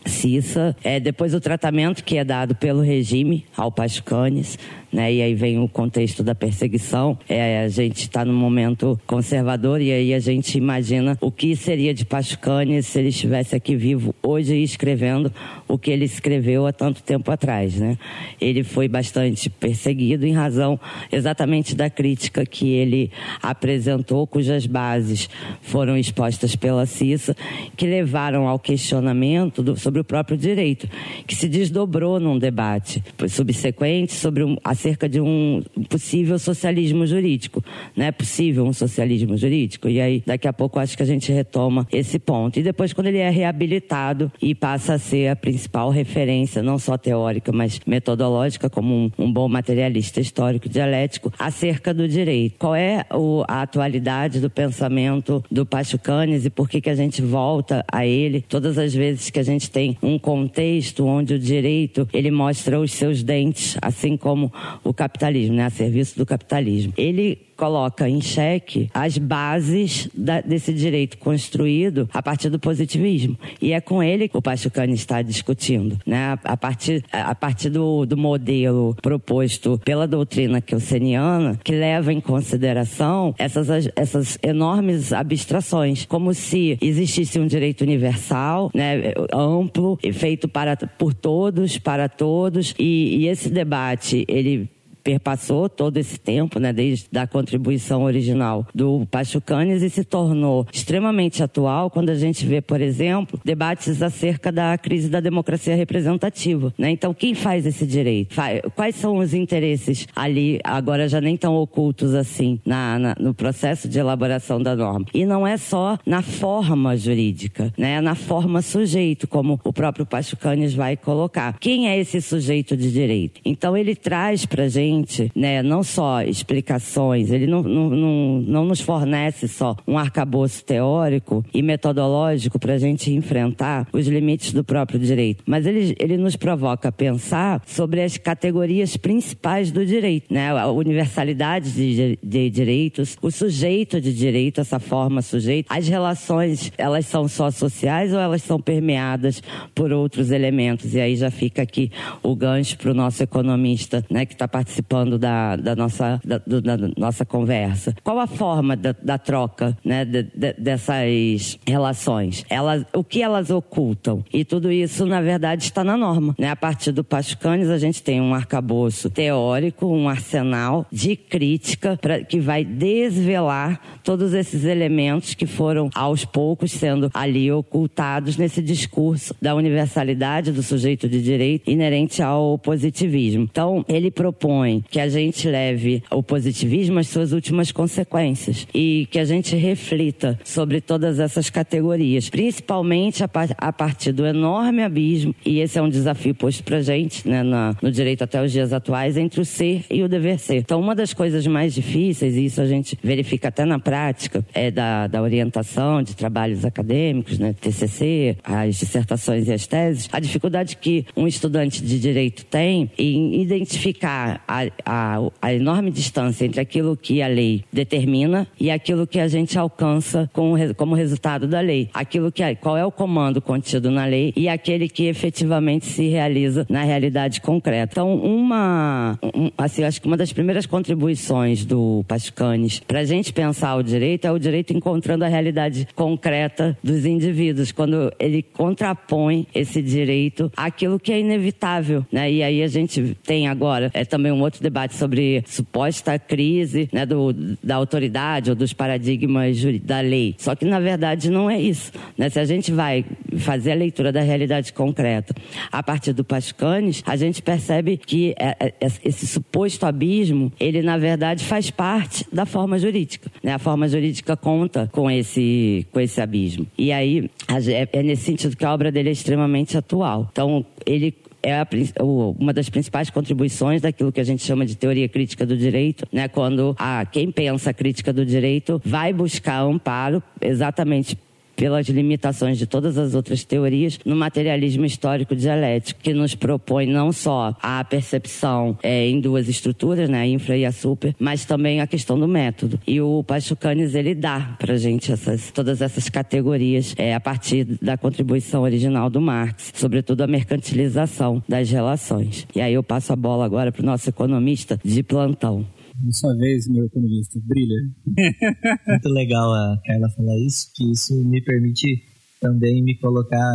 Cissa. 0.05 0.77
É, 0.83 0.99
depois 1.01 1.35
o 1.35 1.41
tratamento 1.41 2.03
que 2.05 2.19
é 2.19 2.25
dado 2.25 2.55
pelo 2.55 2.81
regime 2.81 3.47
ao 3.57 3.71
Pascanes, 3.71 4.59
né? 4.93 5.13
E 5.13 5.23
aí 5.23 5.35
vem 5.35 5.59
o 5.59 5.67
contexto 5.67 6.23
da 6.23 6.35
perseguição. 6.35 7.19
É, 7.29 7.63
a 7.65 7.69
gente 7.69 8.03
está 8.03 8.25
num 8.25 8.35
momento 8.35 9.01
conservador 9.07 9.81
e 9.81 9.91
aí 9.91 10.15
a 10.15 10.19
gente 10.19 10.59
imagina 10.59 11.17
o 11.21 11.31
que 11.31 11.57
seria 11.57 11.95
de 11.95 12.05
Pascanes 12.05 12.87
se 12.87 12.99
ele 12.99 13.09
estivesse 13.09 13.57
aqui 13.57 13.75
vivo 13.75 14.15
hoje 14.23 14.55
e 14.55 14.63
escrevendo 14.63 15.33
o 15.67 15.79
que 15.79 15.91
ele 15.91 16.05
escreveu 16.05 16.67
há 16.67 16.73
tanto 16.73 17.03
tempo 17.03 17.31
atrás, 17.31 17.77
né? 17.77 17.97
Ele 18.41 18.63
foi 18.63 18.89
bastante 18.89 19.49
perseguido 19.49 20.27
em 20.27 20.33
razão 20.33 20.79
exatamente 21.11 21.75
da 21.75 21.89
crítica 21.89 22.45
que 22.45 22.69
ele 22.71 23.11
apresentou, 23.43 24.27
cujas 24.27 24.67
bases 24.67 25.31
foram 25.63 25.97
expostas 25.97 26.55
pela 26.55 26.85
Cissa, 26.85 27.35
que 27.77 27.87
levaram 27.87 28.47
ao 28.47 28.59
questionamento 28.59 29.63
do, 29.63 29.77
sobre 29.79 30.01
o 30.01 30.05
próprio 30.05 30.37
direito, 30.37 30.89
que 31.27 31.35
se 31.35 31.49
desdobrou 31.49 32.21
num 32.21 32.39
debate 32.39 33.03
subsequente 33.29 34.13
sobre 34.13 34.45
um, 34.45 34.57
acerca 34.83 35.09
de 35.09 35.21
um 35.21 35.63
possível 35.89 36.39
socialismo 36.41 37.07
jurídico. 37.07 37.63
Não 37.97 38.05
é 38.05 38.11
possível 38.11 38.65
um 38.65 38.73
socialismo 38.73 39.37
jurídico? 39.37 39.89
E 39.89 40.01
aí, 40.01 40.23
daqui 40.27 40.49
a 40.49 40.53
pouco, 40.53 40.81
acho 40.81 40.97
que 40.97 41.03
a 41.05 41.07
gente 41.07 41.31
retoma 41.31 41.87
esse 41.93 42.19
ponto. 42.19 42.59
E 42.59 42.63
depois, 42.63 42.93
quando 42.93 43.07
ele 43.07 43.19
é 43.19 43.31
reabilitado 43.31 44.31
e 44.43 44.57
passa 44.57 44.95
a 44.95 44.99
ser 44.99 45.29
a 45.29 45.37
principal 45.37 45.91
referência, 45.91 46.63
não 46.63 46.79
só 46.79 46.99
teórica, 46.99 47.53
mas 47.53 47.81
metodológica, 47.87 48.69
como 48.69 48.93
um, 48.93 49.11
um 49.17 49.33
bom 49.33 49.49
materialista 49.49 50.21
histórico 50.21 50.69
dialético, 50.69 51.33
acerca 51.39 51.95
do 51.95 52.09
direito. 52.09 52.57
Qual 52.59 52.75
é 52.75 53.07
o, 53.13 53.45
a 53.47 53.63
atualidade 53.63 54.41
do 54.41 54.51
pensamento 54.51 55.45
do 55.51 55.65
Pachucanes 55.65 56.45
e 56.45 56.51
por 56.51 56.69
que, 56.69 56.81
que 56.81 56.91
a 56.91 56.95
gente 56.97 57.23
volta 57.23 57.85
a 57.91 58.05
ele 58.05 58.45
todas 58.49 58.79
as 58.79 58.93
vezes 58.93 59.31
que 59.31 59.39
a 59.39 59.45
gente 59.45 59.71
tem 59.71 59.97
um 60.03 60.19
contexto 60.19 61.07
onde 61.07 61.35
o 61.35 61.39
direito 61.39 62.09
ele 62.13 62.31
mostra 62.33 62.81
os 62.81 62.93
seus 62.93 63.23
dentes, 63.23 63.77
assim 63.81 64.17
como 64.17 64.53
o 64.85 64.93
capitalismo, 64.93 65.57
né, 65.57 65.67
a 65.67 65.71
serviço 65.71 66.19
do 66.19 66.27
capitalismo. 66.27 66.93
Ele 66.97 67.39
coloca 67.63 68.09
em 68.09 68.21
xeque 68.21 68.91
as 68.93 69.17
bases 69.17 70.09
da, 70.13 70.41
desse 70.41 70.75
direito 70.75 71.17
construído 71.17 72.11
a 72.13 72.21
partir 72.21 72.51
do 72.51 72.59
positivismo. 72.59 73.39
E 73.61 73.73
é 73.73 73.81
com 73.81 74.03
ele 74.03 74.27
que 74.29 74.37
o 74.37 74.43
Pachucani 74.43 74.95
está 74.95 75.23
discutindo, 75.23 75.97
né? 76.05 76.37
A 76.43 76.57
partir, 76.57 77.05
a 77.13 77.33
partir 77.37 77.71
do, 77.71 78.05
do 78.05 78.17
modelo 78.17 78.97
proposto 79.01 79.81
pela 79.85 80.09
doutrina 80.09 80.61
kelseniana, 80.61 81.57
que 81.63 81.71
leva 81.71 82.13
em 82.13 82.21
consideração 82.21 83.33
essas, 83.39 83.69
essas 83.95 84.37
enormes 84.43 85.13
abstrações, 85.13 86.05
como 86.05 86.35
se 86.35 86.77
existisse 86.81 87.39
um 87.39 87.47
direito 87.47 87.83
universal, 87.83 88.73
né, 88.75 89.15
amplo, 89.33 89.97
feito 90.13 90.49
para, 90.49 90.77
por 90.77 91.15
todos, 91.15 91.79
para 91.79 92.09
todos, 92.09 92.75
e, 92.77 93.19
e 93.19 93.29
esse 93.29 93.49
debate, 93.49 94.25
ele 94.27 94.69
perpassou 95.03 95.69
todo 95.69 95.97
esse 95.97 96.19
tempo, 96.19 96.59
né, 96.59 96.73
desde 96.73 97.07
a 97.17 97.27
contribuição 97.27 98.05
original 98.05 98.67
do 98.75 99.07
Pachucanes 99.11 99.83
e 99.83 99.91
se 99.91 100.05
tornou 100.05 100.67
extremamente 100.73 101.43
atual 101.43 101.91
quando 101.91 102.11
a 102.11 102.15
gente 102.15 102.47
vê, 102.47 102.61
por 102.61 102.81
exemplo, 102.81 103.41
debates 103.45 104.03
acerca 104.03 104.53
da 104.53 104.77
crise 104.79 105.09
da 105.09 105.21
democracia 105.21 105.75
representativa. 105.75 106.73
Né? 106.79 106.91
Então, 106.91 107.13
quem 107.13 107.35
faz 107.35 107.67
esse 107.67 107.87
direito? 107.87 108.35
Quais 108.75 108.97
são 108.97 109.19
os 109.19 109.35
interesses 109.35 110.07
ali, 110.15 110.61
agora 110.63 111.09
já 111.09 111.21
nem 111.21 111.37
tão 111.37 111.57
ocultos 111.57 112.15
assim, 112.15 112.61
na, 112.65 112.99
na, 112.99 113.17
no 113.19 113.35
processo 113.35 113.89
de 113.89 113.99
elaboração 113.99 114.63
da 114.63 114.77
norma? 114.77 115.07
E 115.13 115.25
não 115.25 115.47
é 115.47 115.57
só 115.57 115.99
na 116.07 116.23
forma 116.23 116.97
jurídica, 116.97 117.73
né? 117.77 118.01
na 118.01 118.15
forma 118.15 118.63
sujeito, 118.63 119.27
como 119.27 119.61
o 119.65 119.73
próprio 119.73 120.07
Pachucanes 120.07 120.75
vai 120.75 120.97
colocar. 120.97 121.57
Quem 121.59 121.89
é 121.89 121.99
esse 121.99 122.21
sujeito 122.21 122.77
de 122.77 122.93
direito? 122.93 123.41
Então, 123.45 123.77
ele 123.77 123.97
traz 123.97 124.47
para 124.47 124.69
gente 124.69 124.92
né, 125.35 125.63
não 125.63 125.83
só 125.83 126.23
explicações, 126.23 127.31
ele 127.31 127.47
não, 127.47 127.63
não, 127.63 127.91
não, 127.91 128.41
não 128.41 128.65
nos 128.65 128.81
fornece 128.81 129.49
só 129.49 129.77
um 129.87 129.99
arcabouço 129.99 130.65
teórico 130.65 131.45
e 131.53 131.63
metodológico 131.63 132.59
para 132.59 132.75
a 132.75 132.79
gente 132.79 133.13
enfrentar 133.13 133.89
os 133.93 134.07
limites 134.07 134.53
do 134.53 134.63
próprio 134.63 134.99
direito, 134.99 135.43
mas 135.47 135.67
ele, 135.67 135.95
ele 135.99 136.17
nos 136.17 136.37
provoca 136.37 136.89
a 136.89 136.93
pensar 136.93 137.63
sobre 137.67 138.03
as 138.03 138.17
categorias 138.17 138.97
principais 138.97 139.71
do 139.71 139.85
direito, 139.85 140.33
né, 140.33 140.51
a 140.51 140.71
universalidade 140.71 141.71
de, 141.73 142.19
de 142.23 142.51
direitos, 142.51 143.17
o 143.23 143.31
sujeito 143.31 144.01
de 144.01 144.13
direito, 144.13 144.61
essa 144.61 144.79
forma 144.79 145.23
sujeito, 145.23 145.67
as 145.69 145.89
relações, 145.89 146.73
elas 146.77 147.07
são 147.07 147.27
só 147.29 147.51
sociais 147.51 148.13
ou 148.13 148.19
elas 148.19 148.43
são 148.43 148.61
permeadas 148.61 149.43
por 149.75 149.93
outros 149.93 150.31
elementos? 150.31 150.95
E 150.95 151.01
aí 151.01 151.17
já 151.17 151.31
fica 151.31 151.63
aqui 151.63 151.91
o 152.23 152.35
gancho 152.35 152.77
para 152.77 152.91
o 152.91 152.95
nosso 152.95 153.23
economista, 153.23 154.05
né, 154.11 154.27
que 154.27 154.35
está 154.35 154.47
participando 154.47 154.82
participando 154.83 155.19
da, 155.19 155.57
da, 155.57 155.77
nossa, 155.77 156.21
da, 156.25 156.39
da 156.39 156.77
nossa 156.97 157.25
conversa. 157.25 157.95
Qual 158.03 158.19
a 158.19 158.27
forma 158.27 158.77
da, 158.77 158.95
da 159.03 159.19
troca 159.19 159.77
né, 159.85 160.05
de, 160.05 160.25
de, 160.25 160.53
dessas 160.55 161.59
relações? 161.67 162.45
Elas, 162.51 162.85
o 162.93 163.05
que 163.05 163.23
elas 163.23 163.51
ocultam? 163.51 164.25
E 164.33 164.45
tudo 164.45 164.71
isso, 164.71 165.07
na 165.07 165.21
verdade, 165.21 165.65
está 165.65 165.85
na 165.85 165.97
norma. 165.97 166.35
Né? 166.39 166.51
A 166.51 166.57
partir 166.57 166.93
do 166.93 167.05
Pascanes, 167.05 167.69
a 167.69 167.79
gente 167.79 168.03
tem 168.03 168.21
um 168.21 168.35
arcabouço 168.35 169.09
teórico, 169.09 169.87
um 169.87 170.09
arsenal 170.09 170.87
de 170.91 171.17
crítica 171.17 171.99
pra, 172.01 172.23
que 172.23 172.41
vai 172.41 172.65
desvelar 172.65 173.81
todos 174.03 174.35
esses 174.35 174.65
elementos 174.65 175.35
que 175.35 175.47
foram, 175.47 175.91
aos 175.95 176.25
poucos, 176.25 176.73
sendo 176.73 177.11
ali 177.15 177.51
ocultados 177.51 178.37
nesse 178.37 178.61
discurso 178.61 179.35
da 179.41 179.55
universalidade 179.55 180.53
do 180.53 180.63
sujeito 180.63 181.09
de 181.09 181.23
direito 181.23 181.71
inerente 181.71 182.23
ao 182.23 182.59
positivismo. 182.59 183.49
Então, 183.51 183.85
ele 183.89 184.11
propõe 184.11 184.72
que 184.81 185.01
a 185.01 185.09
gente 185.09 185.49
leve 185.49 186.03
o 186.11 186.23
positivismo 186.23 186.99
às 186.99 187.09
suas 187.09 187.33
últimas 187.33 187.73
consequências 187.73 188.67
e 188.75 189.07
que 189.11 189.19
a 189.19 189.25
gente 189.25 189.57
reflita 189.57 190.39
sobre 190.45 190.81
todas 190.81 191.19
essas 191.19 191.51
categorias, 191.51 192.31
principalmente 192.31 193.23
a, 193.25 193.31
a 193.59 193.73
partir 193.73 194.13
do 194.13 194.25
enorme 194.25 194.83
abismo, 194.83 195.35
e 195.45 195.61
esse 195.61 195.79
é 195.79 195.83
um 195.83 195.89
desafio 195.89 196.35
posto 196.35 196.63
pra 196.63 196.81
gente, 196.81 197.27
né, 197.29 197.43
na, 197.43 197.77
no 197.83 197.91
direito 197.91 198.23
até 198.23 198.43
os 198.43 198.53
dias 198.53 198.73
atuais, 198.73 199.17
entre 199.17 199.41
o 199.41 199.45
ser 199.45 199.85
e 199.91 200.03
o 200.03 200.09
dever 200.09 200.39
ser. 200.39 200.57
Então, 200.57 200.81
uma 200.81 200.95
das 200.95 201.13
coisas 201.13 201.47
mais 201.47 201.75
difíceis, 201.75 202.37
e 202.37 202.45
isso 202.45 202.61
a 202.61 202.67
gente 202.67 202.99
verifica 203.03 203.49
até 203.49 203.65
na 203.65 203.79
prática, 203.79 204.45
é 204.55 204.71
da, 204.71 205.07
da 205.07 205.23
orientação 205.23 206.03
de 206.03 206.15
trabalhos 206.15 206.65
acadêmicos, 206.65 207.39
né, 207.39 207.55
TCC, 207.61 208.37
as 208.43 208.79
dissertações 208.79 209.49
e 209.49 209.53
as 209.53 209.67
teses, 209.67 210.09
a 210.13 210.21
dificuldade 210.21 210.77
que 210.77 211.07
um 211.17 211.27
estudante 211.27 211.83
de 211.83 211.99
direito 211.99 212.45
tem 212.45 212.91
em 212.99 213.41
identificar 213.41 214.43
a, 214.47 214.62
a, 214.85 215.19
a 215.41 215.55
enorme 215.55 215.91
distância 215.91 216.45
entre 216.45 216.61
aquilo 216.61 216.97
que 216.97 217.23
a 217.23 217.27
lei 217.27 217.65
determina 217.73 218.47
e 218.59 218.71
aquilo 218.71 219.07
que 219.07 219.19
a 219.19 219.29
gente 219.29 219.59
alcança 219.59 220.29
com, 220.33 220.55
como 220.77 220.95
resultado 220.95 221.47
da 221.47 221.61
lei. 221.61 221.89
Aquilo 221.95 222.31
que 222.31 222.43
qual 222.57 222.77
é 222.77 222.85
o 222.85 222.91
comando 222.91 223.41
contido 223.41 223.91
na 223.91 224.05
lei 224.05 224.33
e 224.37 224.49
aquele 224.49 224.89
que 224.89 225.07
efetivamente 225.07 225.87
se 225.87 226.09
realiza 226.09 226.67
na 226.69 226.83
realidade 226.83 227.41
concreta. 227.41 227.93
Então, 227.93 228.15
uma, 228.17 229.19
um, 229.35 229.51
assim, 229.57 229.85
acho 229.85 230.01
que 230.01 230.07
uma 230.07 230.17
das 230.17 230.33
primeiras 230.33 230.67
contribuições 230.67 231.65
do 231.65 232.05
Pascanes 232.09 232.81
para 232.81 233.01
a 233.01 233.05
gente 233.05 233.33
pensar 233.33 233.77
o 233.77 233.83
direito 233.83 234.27
é 234.27 234.33
o 234.33 234.39
direito 234.39 234.73
encontrando 234.73 235.25
a 235.25 235.29
realidade 235.29 235.87
concreta 235.95 236.77
dos 236.83 237.05
indivíduos, 237.05 237.73
quando 237.73 238.13
ele 238.19 238.43
contrapõe 238.43 239.47
esse 239.55 239.81
direito 239.81 240.51
àquilo 240.57 240.99
que 240.99 241.13
é 241.13 241.21
inevitável, 241.21 242.05
né? 242.11 242.31
E 242.31 242.43
aí 242.43 242.63
a 242.63 242.69
gente 242.69 243.17
tem 243.25 243.47
agora 243.49 243.91
é 243.95 244.05
também 244.05 244.33
um 244.33 244.41
outro 244.41 244.52
debate 244.61 244.97
sobre 244.97 245.43
suposta 245.47 246.19
crise, 246.19 246.89
né, 246.93 247.07
do, 247.07 247.33
da 247.63 247.77
autoridade 247.77 248.51
ou 248.51 248.57
dos 248.57 248.73
paradigmas 248.73 249.63
da 249.83 250.01
lei. 250.01 250.35
Só 250.39 250.55
que 250.55 250.65
na 250.65 250.81
verdade 250.81 251.31
não 251.31 251.51
é 251.51 251.61
isso, 251.61 251.93
né? 252.17 252.29
Se 252.29 252.41
a 252.41 252.45
gente 252.45 252.73
vai 252.73 253.05
fazer 253.39 253.73
a 253.73 253.75
leitura 253.75 254.11
da 254.11 254.21
realidade 254.21 254.73
concreta 254.73 255.35
a 255.71 255.83
partir 255.83 256.13
do 256.13 256.25
Pascanes, 256.25 257.03
a 257.07 257.17
gente 257.17 257.43
percebe 257.43 257.97
que 257.97 258.35
é, 258.39 258.57
é, 258.59 258.75
esse 258.81 259.27
suposto 259.27 259.87
abismo, 259.87 260.53
ele 260.59 260.83
na 260.83 260.99
verdade 260.99 261.45
faz 261.45 261.71
parte 261.71 262.27
da 262.33 262.45
forma 262.45 262.79
jurídica, 262.79 263.31
né? 263.43 263.53
A 263.55 263.59
forma 263.59 263.89
jurídica 263.89 264.37
conta 264.37 264.89
com 264.93 265.11
esse 265.11 265.87
com 265.93 266.01
esse 266.01 266.21
abismo. 266.21 266.67
E 266.77 266.93
aí 266.93 267.31
é, 267.49 267.89
é 267.93 268.03
nesse 268.03 268.25
sentido 268.25 268.57
que 268.57 268.65
a 268.65 268.73
obra 268.73 268.91
dele 268.91 269.09
é 269.09 269.13
extremamente 269.13 269.77
atual. 269.77 270.29
Então, 270.33 270.65
ele 270.87 271.15
é 271.43 271.61
a, 271.61 271.67
uma 272.03 272.53
das 272.53 272.69
principais 272.69 273.11
contribuições 273.11 273.83
daquilo 273.83 274.13
que 274.13 274.21
a 274.21 274.25
gente 274.25 274.43
chama 274.45 274.65
de 274.65 274.77
teoria 274.77 275.09
crítica 275.09 275.45
do 275.45 275.57
direito, 275.57 276.07
né? 276.13 276.29
Quando 276.29 276.75
a, 276.79 277.05
quem 277.05 277.31
pensa 277.31 277.71
a 277.71 277.75
crítica 277.75 278.13
do 278.13 278.25
direito 278.25 278.81
vai 278.85 279.13
buscar 279.13 279.63
amparo 279.63 280.23
exatamente 280.41 281.17
pelas 281.63 281.89
limitações 281.89 282.59
de 282.59 282.67
todas 282.67 282.99
as 282.99 283.15
outras 283.15 283.45
teorias, 283.45 283.97
no 284.05 284.17
materialismo 284.17 284.85
histórico 284.85 285.37
dialético, 285.37 286.01
que 286.03 286.13
nos 286.13 286.35
propõe 286.35 286.87
não 286.87 287.13
só 287.13 287.55
a 287.63 287.85
percepção 287.85 288.77
é, 288.83 289.07
em 289.07 289.21
duas 289.21 289.49
estruturas, 289.49 290.09
né, 290.09 290.23
a 290.23 290.27
infra 290.27 290.57
e 290.57 290.67
a 290.67 290.73
super, 290.73 291.15
mas 291.21 291.45
também 291.45 291.81
a 291.81 291.87
questão 291.87 292.19
do 292.19 292.27
método. 292.27 292.81
E 292.85 293.01
o 293.01 293.23
Pachucanes, 293.23 293.95
ele 293.95 294.13
dá 294.13 294.57
pra 294.59 294.77
gente 294.77 295.13
essas, 295.13 295.53
todas 295.53 295.81
essas 295.81 296.09
categorias 296.09 296.97
é, 296.99 297.15
a 297.15 297.21
partir 297.21 297.79
da 297.81 297.97
contribuição 297.97 298.63
original 298.63 299.09
do 299.09 299.21
Marx, 299.21 299.71
sobretudo 299.73 300.23
a 300.23 300.27
mercantilização 300.27 301.41
das 301.49 301.71
relações. 301.71 302.45
E 302.57 302.61
aí 302.61 302.75
eu 302.75 302.83
passo 302.83 303.13
a 303.13 303.17
bola 303.17 303.45
agora 303.45 303.71
para 303.71 303.83
o 303.83 303.87
nosso 303.87 304.09
economista 304.09 304.81
de 304.85 305.01
plantão. 305.05 305.65
Na 306.03 306.13
sua 306.13 306.35
vez, 306.37 306.67
meu 306.69 306.85
economista, 306.85 307.39
brilha. 307.45 307.77
Muito 308.89 309.09
legal 309.09 309.53
a 309.55 309.81
Carla 309.85 310.11
falar 310.11 310.37
isso, 310.39 310.67
que 310.75 310.91
isso 310.91 311.15
me 311.25 311.41
permite 311.43 312.03
também 312.41 312.83
me 312.83 312.99
colocar 312.99 313.53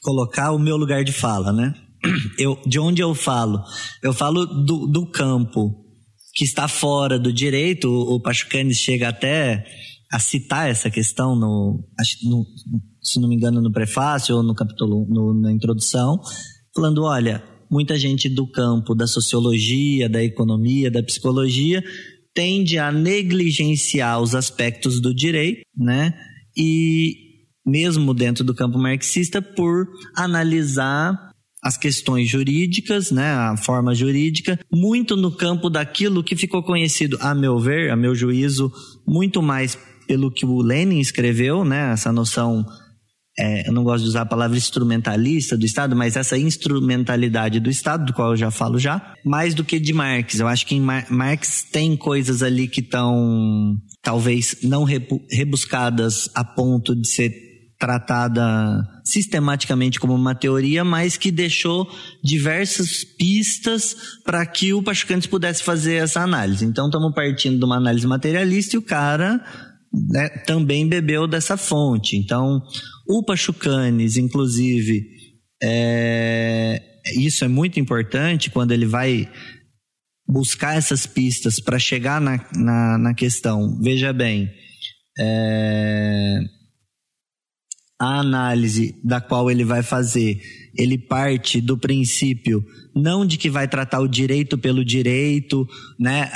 colocar 0.00 0.52
o 0.52 0.58
meu 0.58 0.76
lugar 0.76 1.04
de 1.04 1.12
fala, 1.12 1.52
né? 1.52 1.74
Eu, 2.38 2.58
de 2.66 2.78
onde 2.78 3.02
eu 3.02 3.14
falo? 3.14 3.62
Eu 4.02 4.14
falo 4.14 4.46
do, 4.46 4.86
do 4.86 5.06
campo 5.06 5.84
que 6.34 6.44
está 6.44 6.66
fora 6.66 7.18
do 7.18 7.30
direito. 7.30 7.90
O 7.90 8.18
Pachucanes 8.18 8.78
chega 8.78 9.08
até 9.08 9.66
a 10.10 10.18
citar 10.18 10.70
essa 10.70 10.90
questão 10.90 11.36
no, 11.36 11.84
no, 12.24 12.46
se 13.02 13.20
não 13.20 13.28
me 13.28 13.36
engano, 13.36 13.60
no 13.60 13.70
prefácio 13.70 14.36
ou 14.36 14.42
no 14.42 14.54
capítulo, 14.54 15.06
no, 15.08 15.34
na 15.34 15.52
introdução, 15.52 16.18
falando, 16.74 17.04
olha, 17.04 17.44
muita 17.70 17.98
gente 17.98 18.28
do 18.28 18.46
campo 18.46 18.94
da 18.94 19.06
sociologia, 19.06 20.08
da 20.08 20.22
economia, 20.22 20.90
da 20.90 21.02
psicologia 21.02 21.82
tende 22.34 22.78
a 22.78 22.92
negligenciar 22.92 24.20
os 24.20 24.34
aspectos 24.34 25.00
do 25.00 25.14
direito, 25.14 25.62
né? 25.76 26.14
E 26.56 27.30
mesmo 27.66 28.14
dentro 28.14 28.44
do 28.44 28.54
campo 28.54 28.78
marxista 28.78 29.42
por 29.42 29.86
analisar 30.16 31.30
as 31.62 31.76
questões 31.76 32.28
jurídicas, 32.28 33.10
né, 33.10 33.32
a 33.32 33.54
forma 33.56 33.94
jurídica, 33.94 34.58
muito 34.72 35.14
no 35.14 35.30
campo 35.30 35.68
daquilo 35.68 36.24
que 36.24 36.34
ficou 36.34 36.62
conhecido, 36.62 37.18
a 37.20 37.34
meu 37.34 37.58
ver, 37.58 37.90
a 37.90 37.96
meu 37.96 38.14
juízo, 38.14 38.72
muito 39.06 39.42
mais 39.42 39.76
pelo 40.06 40.30
que 40.30 40.46
o 40.46 40.62
Lenin 40.62 40.98
escreveu, 40.98 41.62
né, 41.62 41.92
essa 41.92 42.10
noção 42.10 42.64
é, 43.40 43.66
eu 43.66 43.72
não 43.72 43.82
gosto 43.82 44.02
de 44.02 44.10
usar 44.10 44.20
a 44.20 44.26
palavra 44.26 44.58
instrumentalista 44.58 45.56
do 45.56 45.64
Estado, 45.64 45.96
mas 45.96 46.14
essa 46.14 46.36
instrumentalidade 46.36 47.58
do 47.58 47.70
Estado, 47.70 48.04
do 48.04 48.12
qual 48.12 48.32
eu 48.32 48.36
já 48.36 48.50
falo 48.50 48.78
já, 48.78 49.14
mais 49.24 49.54
do 49.54 49.64
que 49.64 49.80
de 49.80 49.94
Marx. 49.94 50.38
Eu 50.38 50.46
acho 50.46 50.66
que 50.66 50.74
em 50.74 50.80
Mar 50.80 51.06
Marx 51.10 51.62
tem 51.62 51.96
coisas 51.96 52.42
ali 52.42 52.68
que 52.68 52.80
estão 52.80 53.76
talvez 54.02 54.56
não 54.62 54.84
rebuscadas 54.84 56.28
a 56.34 56.44
ponto 56.44 56.94
de 56.94 57.08
ser 57.08 57.32
tratada 57.78 58.86
sistematicamente 59.02 59.98
como 59.98 60.14
uma 60.14 60.34
teoria, 60.34 60.84
mas 60.84 61.16
que 61.16 61.30
deixou 61.30 61.90
diversas 62.22 63.02
pistas 63.02 63.96
para 64.22 64.44
que 64.44 64.74
o 64.74 64.82
Pachucantes 64.82 65.26
pudesse 65.26 65.62
fazer 65.62 65.94
essa 65.94 66.20
análise. 66.20 66.66
Então 66.66 66.86
estamos 66.86 67.14
partindo 67.14 67.58
de 67.58 67.64
uma 67.64 67.78
análise 67.78 68.06
materialista 68.06 68.76
e 68.76 68.78
o 68.78 68.82
cara 68.82 69.40
né, 69.92 70.28
também 70.46 70.86
bebeu 70.86 71.26
dessa 71.26 71.56
fonte. 71.56 72.16
Então, 72.16 72.62
o 73.10 73.24
Pachucanes, 73.24 74.16
inclusive, 74.16 75.04
é, 75.60 76.80
isso 77.16 77.44
é 77.44 77.48
muito 77.48 77.80
importante 77.80 78.50
quando 78.50 78.70
ele 78.70 78.86
vai 78.86 79.28
buscar 80.28 80.76
essas 80.76 81.06
pistas 81.06 81.58
para 81.58 81.76
chegar 81.76 82.20
na, 82.20 82.38
na, 82.54 82.98
na, 82.98 83.14
questão. 83.14 83.76
Veja 83.82 84.12
bem, 84.12 84.48
é, 85.18 86.38
a 88.00 88.20
análise 88.20 88.98
da 89.04 89.20
qual 89.20 89.50
ele 89.50 89.62
vai 89.62 89.82
fazer, 89.82 90.40
ele 90.74 90.96
parte 90.96 91.60
do 91.60 91.76
princípio 91.76 92.64
não 92.94 93.24
de 93.24 93.36
que 93.36 93.50
vai 93.50 93.68
tratar 93.68 94.00
o 94.00 94.08
direito 94.08 94.58
pelo 94.58 94.84
direito, 94.84 95.66
né, 95.98 96.30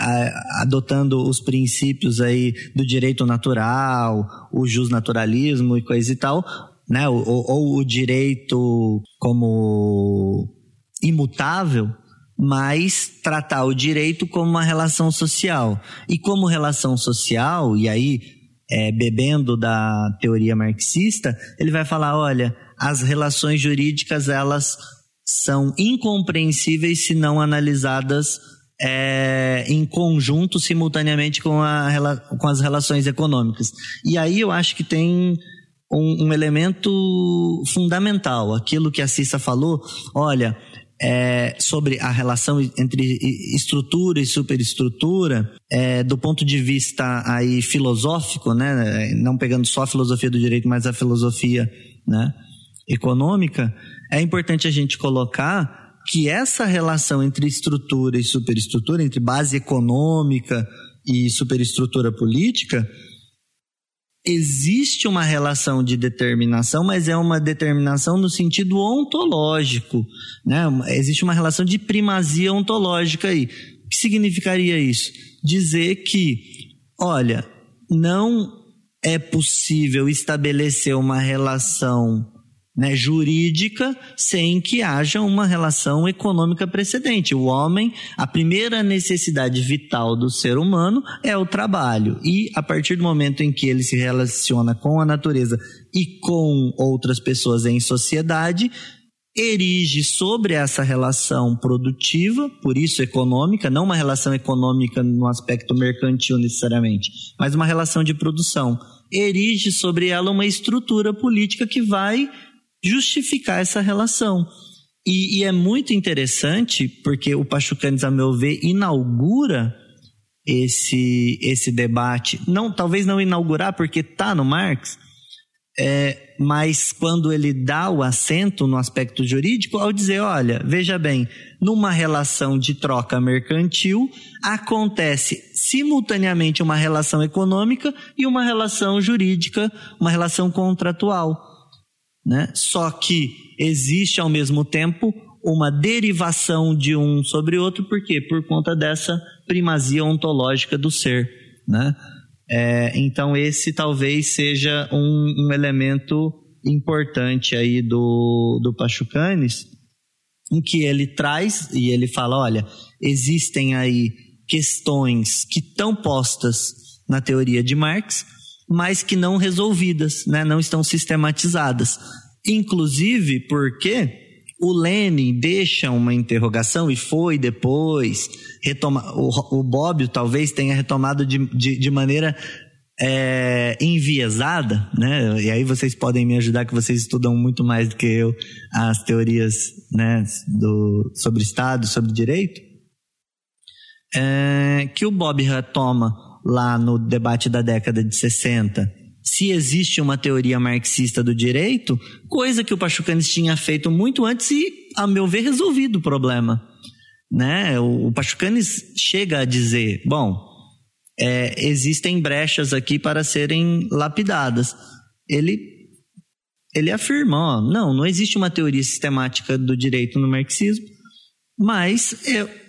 adotando 0.60 1.26
os 1.28 1.40
princípios 1.40 2.20
aí 2.20 2.54
do 2.74 2.86
direito 2.86 3.26
natural, 3.26 4.48
o 4.52 4.66
justnaturalismo 4.66 5.76
e 5.76 5.82
coisa 5.82 6.12
e 6.12 6.16
tal, 6.16 6.44
né, 6.88 7.08
ou, 7.08 7.24
ou 7.26 7.76
o 7.76 7.84
direito 7.84 9.02
como 9.18 10.48
imutável, 11.02 11.90
mas 12.38 13.10
tratar 13.22 13.64
o 13.64 13.74
direito 13.74 14.26
como 14.26 14.50
uma 14.50 14.62
relação 14.62 15.10
social. 15.10 15.80
E 16.08 16.18
como 16.18 16.46
relação 16.46 16.96
social, 16.96 17.76
e 17.76 17.88
aí 17.88 18.20
é, 18.70 18.90
bebendo 18.92 19.56
da 19.56 20.10
teoria 20.20 20.56
marxista, 20.56 21.36
ele 21.58 21.70
vai 21.70 21.84
falar, 21.84 22.16
olha, 22.16 22.56
as 22.78 23.02
relações 23.02 23.60
jurídicas 23.60 24.28
elas 24.28 24.76
são 25.24 25.72
incompreensíveis 25.78 27.06
se 27.06 27.14
não 27.14 27.40
analisadas 27.40 28.38
é, 28.80 29.64
em 29.68 29.86
conjunto 29.86 30.58
simultaneamente 30.58 31.40
com, 31.42 31.62
a, 31.62 31.88
com 32.38 32.48
as 32.48 32.60
relações 32.60 33.06
econômicas. 33.06 33.72
E 34.04 34.18
aí 34.18 34.40
eu 34.40 34.50
acho 34.50 34.74
que 34.76 34.84
tem 34.84 35.36
um, 35.90 36.26
um 36.26 36.32
elemento 36.32 37.62
fundamental, 37.68 38.54
aquilo 38.54 38.90
que 38.90 39.00
a 39.00 39.08
Cissa 39.08 39.38
falou, 39.38 39.80
olha, 40.14 40.56
é, 41.06 41.54
sobre 41.58 42.00
a 42.00 42.10
relação 42.10 42.58
entre 42.78 43.18
estrutura 43.54 44.18
e 44.18 44.24
superestrutura, 44.24 45.52
é, 45.70 46.02
do 46.02 46.16
ponto 46.16 46.46
de 46.46 46.58
vista 46.58 47.22
aí 47.26 47.60
filosófico, 47.60 48.54
né, 48.54 49.12
não 49.14 49.36
pegando 49.36 49.66
só 49.66 49.82
a 49.82 49.86
filosofia 49.86 50.30
do 50.30 50.38
direito, 50.38 50.66
mas 50.66 50.86
a 50.86 50.94
filosofia 50.94 51.70
né, 52.08 52.32
econômica, 52.88 53.74
é 54.10 54.18
importante 54.18 54.66
a 54.66 54.70
gente 54.70 54.96
colocar 54.96 55.92
que 56.06 56.26
essa 56.26 56.64
relação 56.64 57.22
entre 57.22 57.46
estrutura 57.46 58.18
e 58.18 58.24
superestrutura, 58.24 59.02
entre 59.02 59.20
base 59.20 59.58
econômica 59.58 60.66
e 61.06 61.28
superestrutura 61.28 62.10
política, 62.12 62.88
existe 64.24 65.06
uma 65.06 65.22
relação 65.22 65.84
de 65.84 65.96
determinação, 65.96 66.82
mas 66.82 67.08
é 67.08 67.16
uma 67.16 67.38
determinação 67.38 68.16
no 68.16 68.30
sentido 68.30 68.78
ontológico. 68.78 70.06
Né? 70.44 70.64
Existe 70.88 71.24
uma 71.24 71.34
relação 71.34 71.64
de 71.64 71.78
primazia 71.78 72.52
ontológica 72.52 73.28
aí. 73.28 73.44
O 73.84 73.88
que 73.88 73.96
significaria 73.96 74.78
isso? 74.78 75.12
Dizer 75.42 75.96
que, 75.96 76.40
olha, 76.98 77.46
não 77.90 78.50
é 79.02 79.18
possível 79.18 80.08
estabelecer 80.08 80.96
uma 80.96 81.20
relação 81.20 82.33
né, 82.76 82.96
jurídica 82.96 83.96
sem 84.16 84.60
que 84.60 84.82
haja 84.82 85.20
uma 85.20 85.46
relação 85.46 86.08
econômica 86.08 86.66
precedente. 86.66 87.34
O 87.34 87.44
homem, 87.44 87.92
a 88.16 88.26
primeira 88.26 88.82
necessidade 88.82 89.60
vital 89.62 90.16
do 90.16 90.28
ser 90.28 90.58
humano 90.58 91.02
é 91.22 91.36
o 91.36 91.46
trabalho. 91.46 92.18
E 92.22 92.50
a 92.54 92.62
partir 92.62 92.96
do 92.96 93.04
momento 93.04 93.42
em 93.42 93.52
que 93.52 93.68
ele 93.68 93.82
se 93.82 93.96
relaciona 93.96 94.74
com 94.74 95.00
a 95.00 95.04
natureza 95.04 95.58
e 95.94 96.18
com 96.20 96.72
outras 96.76 97.20
pessoas 97.20 97.64
em 97.64 97.78
sociedade, 97.78 98.70
erige 99.36 100.04
sobre 100.04 100.54
essa 100.54 100.82
relação 100.82 101.56
produtiva, 101.56 102.48
por 102.62 102.78
isso 102.78 103.02
econômica, 103.02 103.68
não 103.68 103.84
uma 103.84 103.96
relação 103.96 104.32
econômica 104.32 105.02
no 105.02 105.26
aspecto 105.26 105.74
mercantil 105.74 106.38
necessariamente, 106.38 107.10
mas 107.38 107.54
uma 107.54 107.66
relação 107.66 108.04
de 108.04 108.14
produção, 108.14 108.78
erige 109.12 109.72
sobre 109.72 110.08
ela 110.08 110.30
uma 110.30 110.46
estrutura 110.46 111.12
política 111.12 111.66
que 111.66 111.82
vai 111.82 112.28
justificar 112.84 113.60
essa 113.60 113.80
relação. 113.80 114.46
E, 115.06 115.38
e 115.38 115.44
é 115.44 115.52
muito 115.52 115.92
interessante 115.92 116.88
porque 116.88 117.34
o 117.34 117.44
Pachucanes, 117.44 118.04
a 118.04 118.10
meu 118.10 118.32
ver, 118.32 118.60
inaugura 118.62 119.74
esse, 120.46 121.38
esse 121.42 121.72
debate. 121.72 122.40
Não, 122.46 122.70
talvez 122.70 123.06
não 123.06 123.20
inaugurar 123.20 123.74
porque 123.74 124.00
está 124.00 124.34
no 124.34 124.44
Marx, 124.44 124.98
é, 125.78 126.34
mas 126.38 126.92
quando 126.92 127.32
ele 127.32 127.52
dá 127.52 127.90
o 127.90 128.02
assento 128.02 128.66
no 128.66 128.76
aspecto 128.76 129.24
jurídico, 129.24 129.78
ao 129.78 129.92
dizer, 129.92 130.20
olha, 130.20 130.62
veja 130.64 130.98
bem, 130.98 131.28
numa 131.60 131.90
relação 131.90 132.58
de 132.58 132.74
troca 132.74 133.20
mercantil, 133.20 134.08
acontece 134.42 135.42
simultaneamente 135.54 136.62
uma 136.62 136.76
relação 136.76 137.22
econômica 137.22 137.92
e 138.16 138.26
uma 138.26 138.44
relação 138.44 139.00
jurídica, 139.00 139.70
uma 139.98 140.10
relação 140.10 140.50
contratual 140.50 141.53
né? 142.24 142.50
Só 142.54 142.90
que 142.90 143.54
existe 143.58 144.20
ao 144.20 144.28
mesmo 144.28 144.64
tempo 144.64 145.12
uma 145.44 145.70
derivação 145.70 146.74
de 146.74 146.96
um 146.96 147.22
sobre 147.22 147.58
outro, 147.58 147.84
por 147.84 148.02
quê? 148.02 148.20
Por 148.20 148.46
conta 148.46 148.74
dessa 148.74 149.20
primazia 149.46 150.02
ontológica 150.02 150.78
do 150.78 150.90
ser, 150.90 151.28
né? 151.68 151.94
É, 152.48 152.98
então 152.98 153.36
esse 153.36 153.72
talvez 153.72 154.34
seja 154.34 154.88
um, 154.92 155.34
um, 155.46 155.52
elemento 155.52 156.32
importante 156.64 157.56
aí 157.56 157.80
do, 157.80 158.60
do 158.62 158.74
Pachucanes, 158.74 159.66
em 160.52 160.60
que 160.60 160.84
ele 160.84 161.06
traz 161.06 161.70
e 161.72 161.90
ele 161.90 162.06
fala, 162.06 162.38
olha, 162.38 162.66
existem 163.00 163.74
aí 163.74 164.12
questões 164.46 165.44
que 165.44 165.60
estão 165.60 165.94
postas 165.94 166.74
na 167.08 167.20
teoria 167.20 167.62
de 167.62 167.74
Marx, 167.74 168.26
mas 168.68 169.02
que 169.02 169.16
não 169.16 169.36
resolvidas, 169.36 170.24
né? 170.26 170.44
não 170.44 170.58
estão 170.58 170.82
sistematizadas. 170.82 171.98
Inclusive 172.46 173.40
porque 173.48 174.22
o 174.60 174.72
Lenin 174.72 175.38
deixa 175.38 175.90
uma 175.90 176.14
interrogação 176.14 176.90
e 176.90 176.96
foi 176.96 177.38
depois 177.38 178.28
retoma, 178.62 179.12
o, 179.14 179.58
o 179.58 179.62
Bobbio 179.62 180.08
talvez 180.08 180.50
tenha 180.50 180.74
retomado 180.74 181.26
de, 181.26 181.38
de, 181.54 181.78
de 181.78 181.90
maneira 181.90 182.34
é, 183.00 183.76
enviesada, 183.80 184.88
né? 184.96 185.42
E 185.42 185.50
aí 185.50 185.64
vocês 185.64 185.94
podem 185.94 186.24
me 186.24 186.36
ajudar 186.36 186.64
que 186.64 186.74
vocês 186.74 187.00
estudam 187.00 187.36
muito 187.36 187.64
mais 187.64 187.88
do 187.88 187.96
que 187.96 188.06
eu 188.06 188.34
as 188.72 189.02
teorias, 189.02 189.54
né, 189.92 190.24
do, 190.46 191.10
sobre 191.14 191.42
Estado, 191.42 191.86
sobre 191.86 192.12
direito, 192.12 192.60
é, 194.14 194.88
que 194.94 195.04
o 195.04 195.10
Bob 195.10 195.42
retoma 195.42 196.16
lá 196.44 196.78
no 196.78 196.98
debate 196.98 197.48
da 197.48 197.62
década 197.62 198.04
de 198.04 198.14
60, 198.14 198.92
se 199.22 199.50
existe 199.50 200.00
uma 200.00 200.18
teoria 200.18 200.60
marxista 200.60 201.24
do 201.24 201.34
direito, 201.34 201.98
coisa 202.28 202.62
que 202.62 202.74
o 202.74 202.78
Pachucanes 202.78 203.32
tinha 203.32 203.56
feito 203.56 203.90
muito 203.90 204.26
antes 204.26 204.50
e, 204.50 204.90
a 204.96 205.06
meu 205.06 205.26
ver, 205.26 205.40
resolvido 205.40 205.96
o 205.96 206.02
problema. 206.02 206.62
Né? 207.32 207.80
O, 207.80 208.08
o 208.08 208.12
Pachucanes 208.12 208.92
chega 208.96 209.40
a 209.40 209.44
dizer: 209.46 210.02
bom, 210.04 210.38
é, 211.18 211.54
existem 211.66 212.20
brechas 212.20 212.74
aqui 212.74 212.98
para 212.98 213.24
serem 213.24 213.88
lapidadas. 213.90 214.76
Ele 215.28 215.72
ele 216.74 216.90
afirma, 216.90 217.36
ó, 217.36 217.60
não, 217.60 217.94
não 217.94 218.04
existe 218.04 218.36
uma 218.36 218.50
teoria 218.50 218.82
sistemática 218.82 219.56
do 219.56 219.76
direito 219.76 220.18
no 220.18 220.26
marxismo, 220.26 220.84
mas 221.56 222.26
é, 222.26 222.63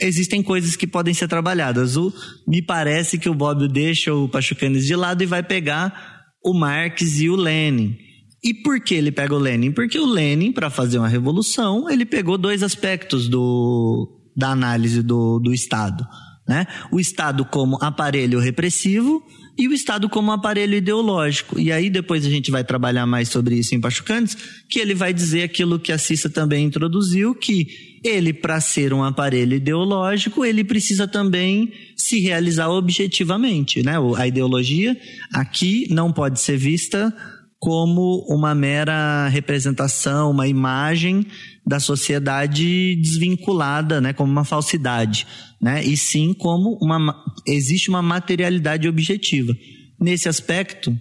existem 0.00 0.42
coisas 0.42 0.76
que 0.76 0.86
podem 0.86 1.14
ser 1.14 1.28
trabalhadas. 1.28 1.96
O, 1.96 2.12
me 2.46 2.62
parece 2.62 3.18
que 3.18 3.28
o 3.28 3.34
Bob 3.34 3.68
deixa 3.68 4.14
o 4.14 4.28
Pachucanes 4.28 4.86
de 4.86 4.96
lado 4.96 5.22
e 5.22 5.26
vai 5.26 5.42
pegar 5.42 6.22
o 6.44 6.52
Marx 6.52 7.20
e 7.20 7.28
o 7.28 7.36
Lenin. 7.36 7.96
E 8.42 8.52
por 8.52 8.80
que 8.80 8.94
ele 8.94 9.12
pega 9.12 9.34
o 9.34 9.38
Lenin? 9.38 9.70
Porque 9.70 9.98
o 9.98 10.06
Lenin, 10.06 10.52
para 10.52 10.68
fazer 10.68 10.98
uma 10.98 11.08
revolução, 11.08 11.88
ele 11.88 12.04
pegou 12.04 12.36
dois 12.36 12.62
aspectos 12.62 13.28
do, 13.28 14.20
da 14.36 14.50
análise 14.50 15.02
do, 15.02 15.38
do 15.38 15.54
Estado. 15.54 16.04
Né? 16.48 16.66
O 16.90 16.98
Estado 16.98 17.44
como 17.44 17.78
aparelho 17.80 18.40
repressivo 18.40 19.22
e 19.56 19.68
o 19.68 19.72
Estado 19.72 20.08
como 20.08 20.32
aparelho 20.32 20.74
ideológico. 20.74 21.58
E 21.58 21.70
aí 21.70 21.90
depois 21.90 22.24
a 22.24 22.30
gente 22.30 22.50
vai 22.50 22.64
trabalhar 22.64 23.06
mais 23.06 23.28
sobre 23.28 23.56
isso 23.56 23.74
em 23.74 23.80
Pachucanes, 23.80 24.36
que 24.68 24.78
ele 24.78 24.94
vai 24.94 25.12
dizer 25.12 25.42
aquilo 25.42 25.78
que 25.78 25.92
a 25.92 25.98
Cissa 25.98 26.30
também 26.30 26.64
introduziu, 26.64 27.34
que 27.34 27.98
ele, 28.02 28.32
para 28.32 28.60
ser 28.60 28.92
um 28.92 29.04
aparelho 29.04 29.54
ideológico, 29.54 30.44
ele 30.44 30.64
precisa 30.64 31.06
também 31.06 31.72
se 31.96 32.18
realizar 32.20 32.68
objetivamente. 32.68 33.82
Né? 33.82 33.94
A 34.16 34.26
ideologia 34.26 34.96
aqui 35.32 35.86
não 35.90 36.12
pode 36.12 36.40
ser 36.40 36.56
vista 36.56 37.14
como 37.62 38.26
uma 38.28 38.56
mera 38.56 39.28
representação, 39.28 40.32
uma 40.32 40.48
imagem 40.48 41.24
da 41.64 41.78
sociedade 41.78 42.96
desvinculada, 42.96 44.00
né, 44.00 44.12
como 44.12 44.32
uma 44.32 44.44
falsidade, 44.44 45.28
né, 45.62 45.84
e 45.84 45.96
sim 45.96 46.34
como 46.34 46.76
uma 46.82 47.24
existe 47.46 47.88
uma 47.88 48.02
materialidade 48.02 48.88
objetiva. 48.88 49.56
Nesse 50.00 50.28
aspecto, 50.28 50.98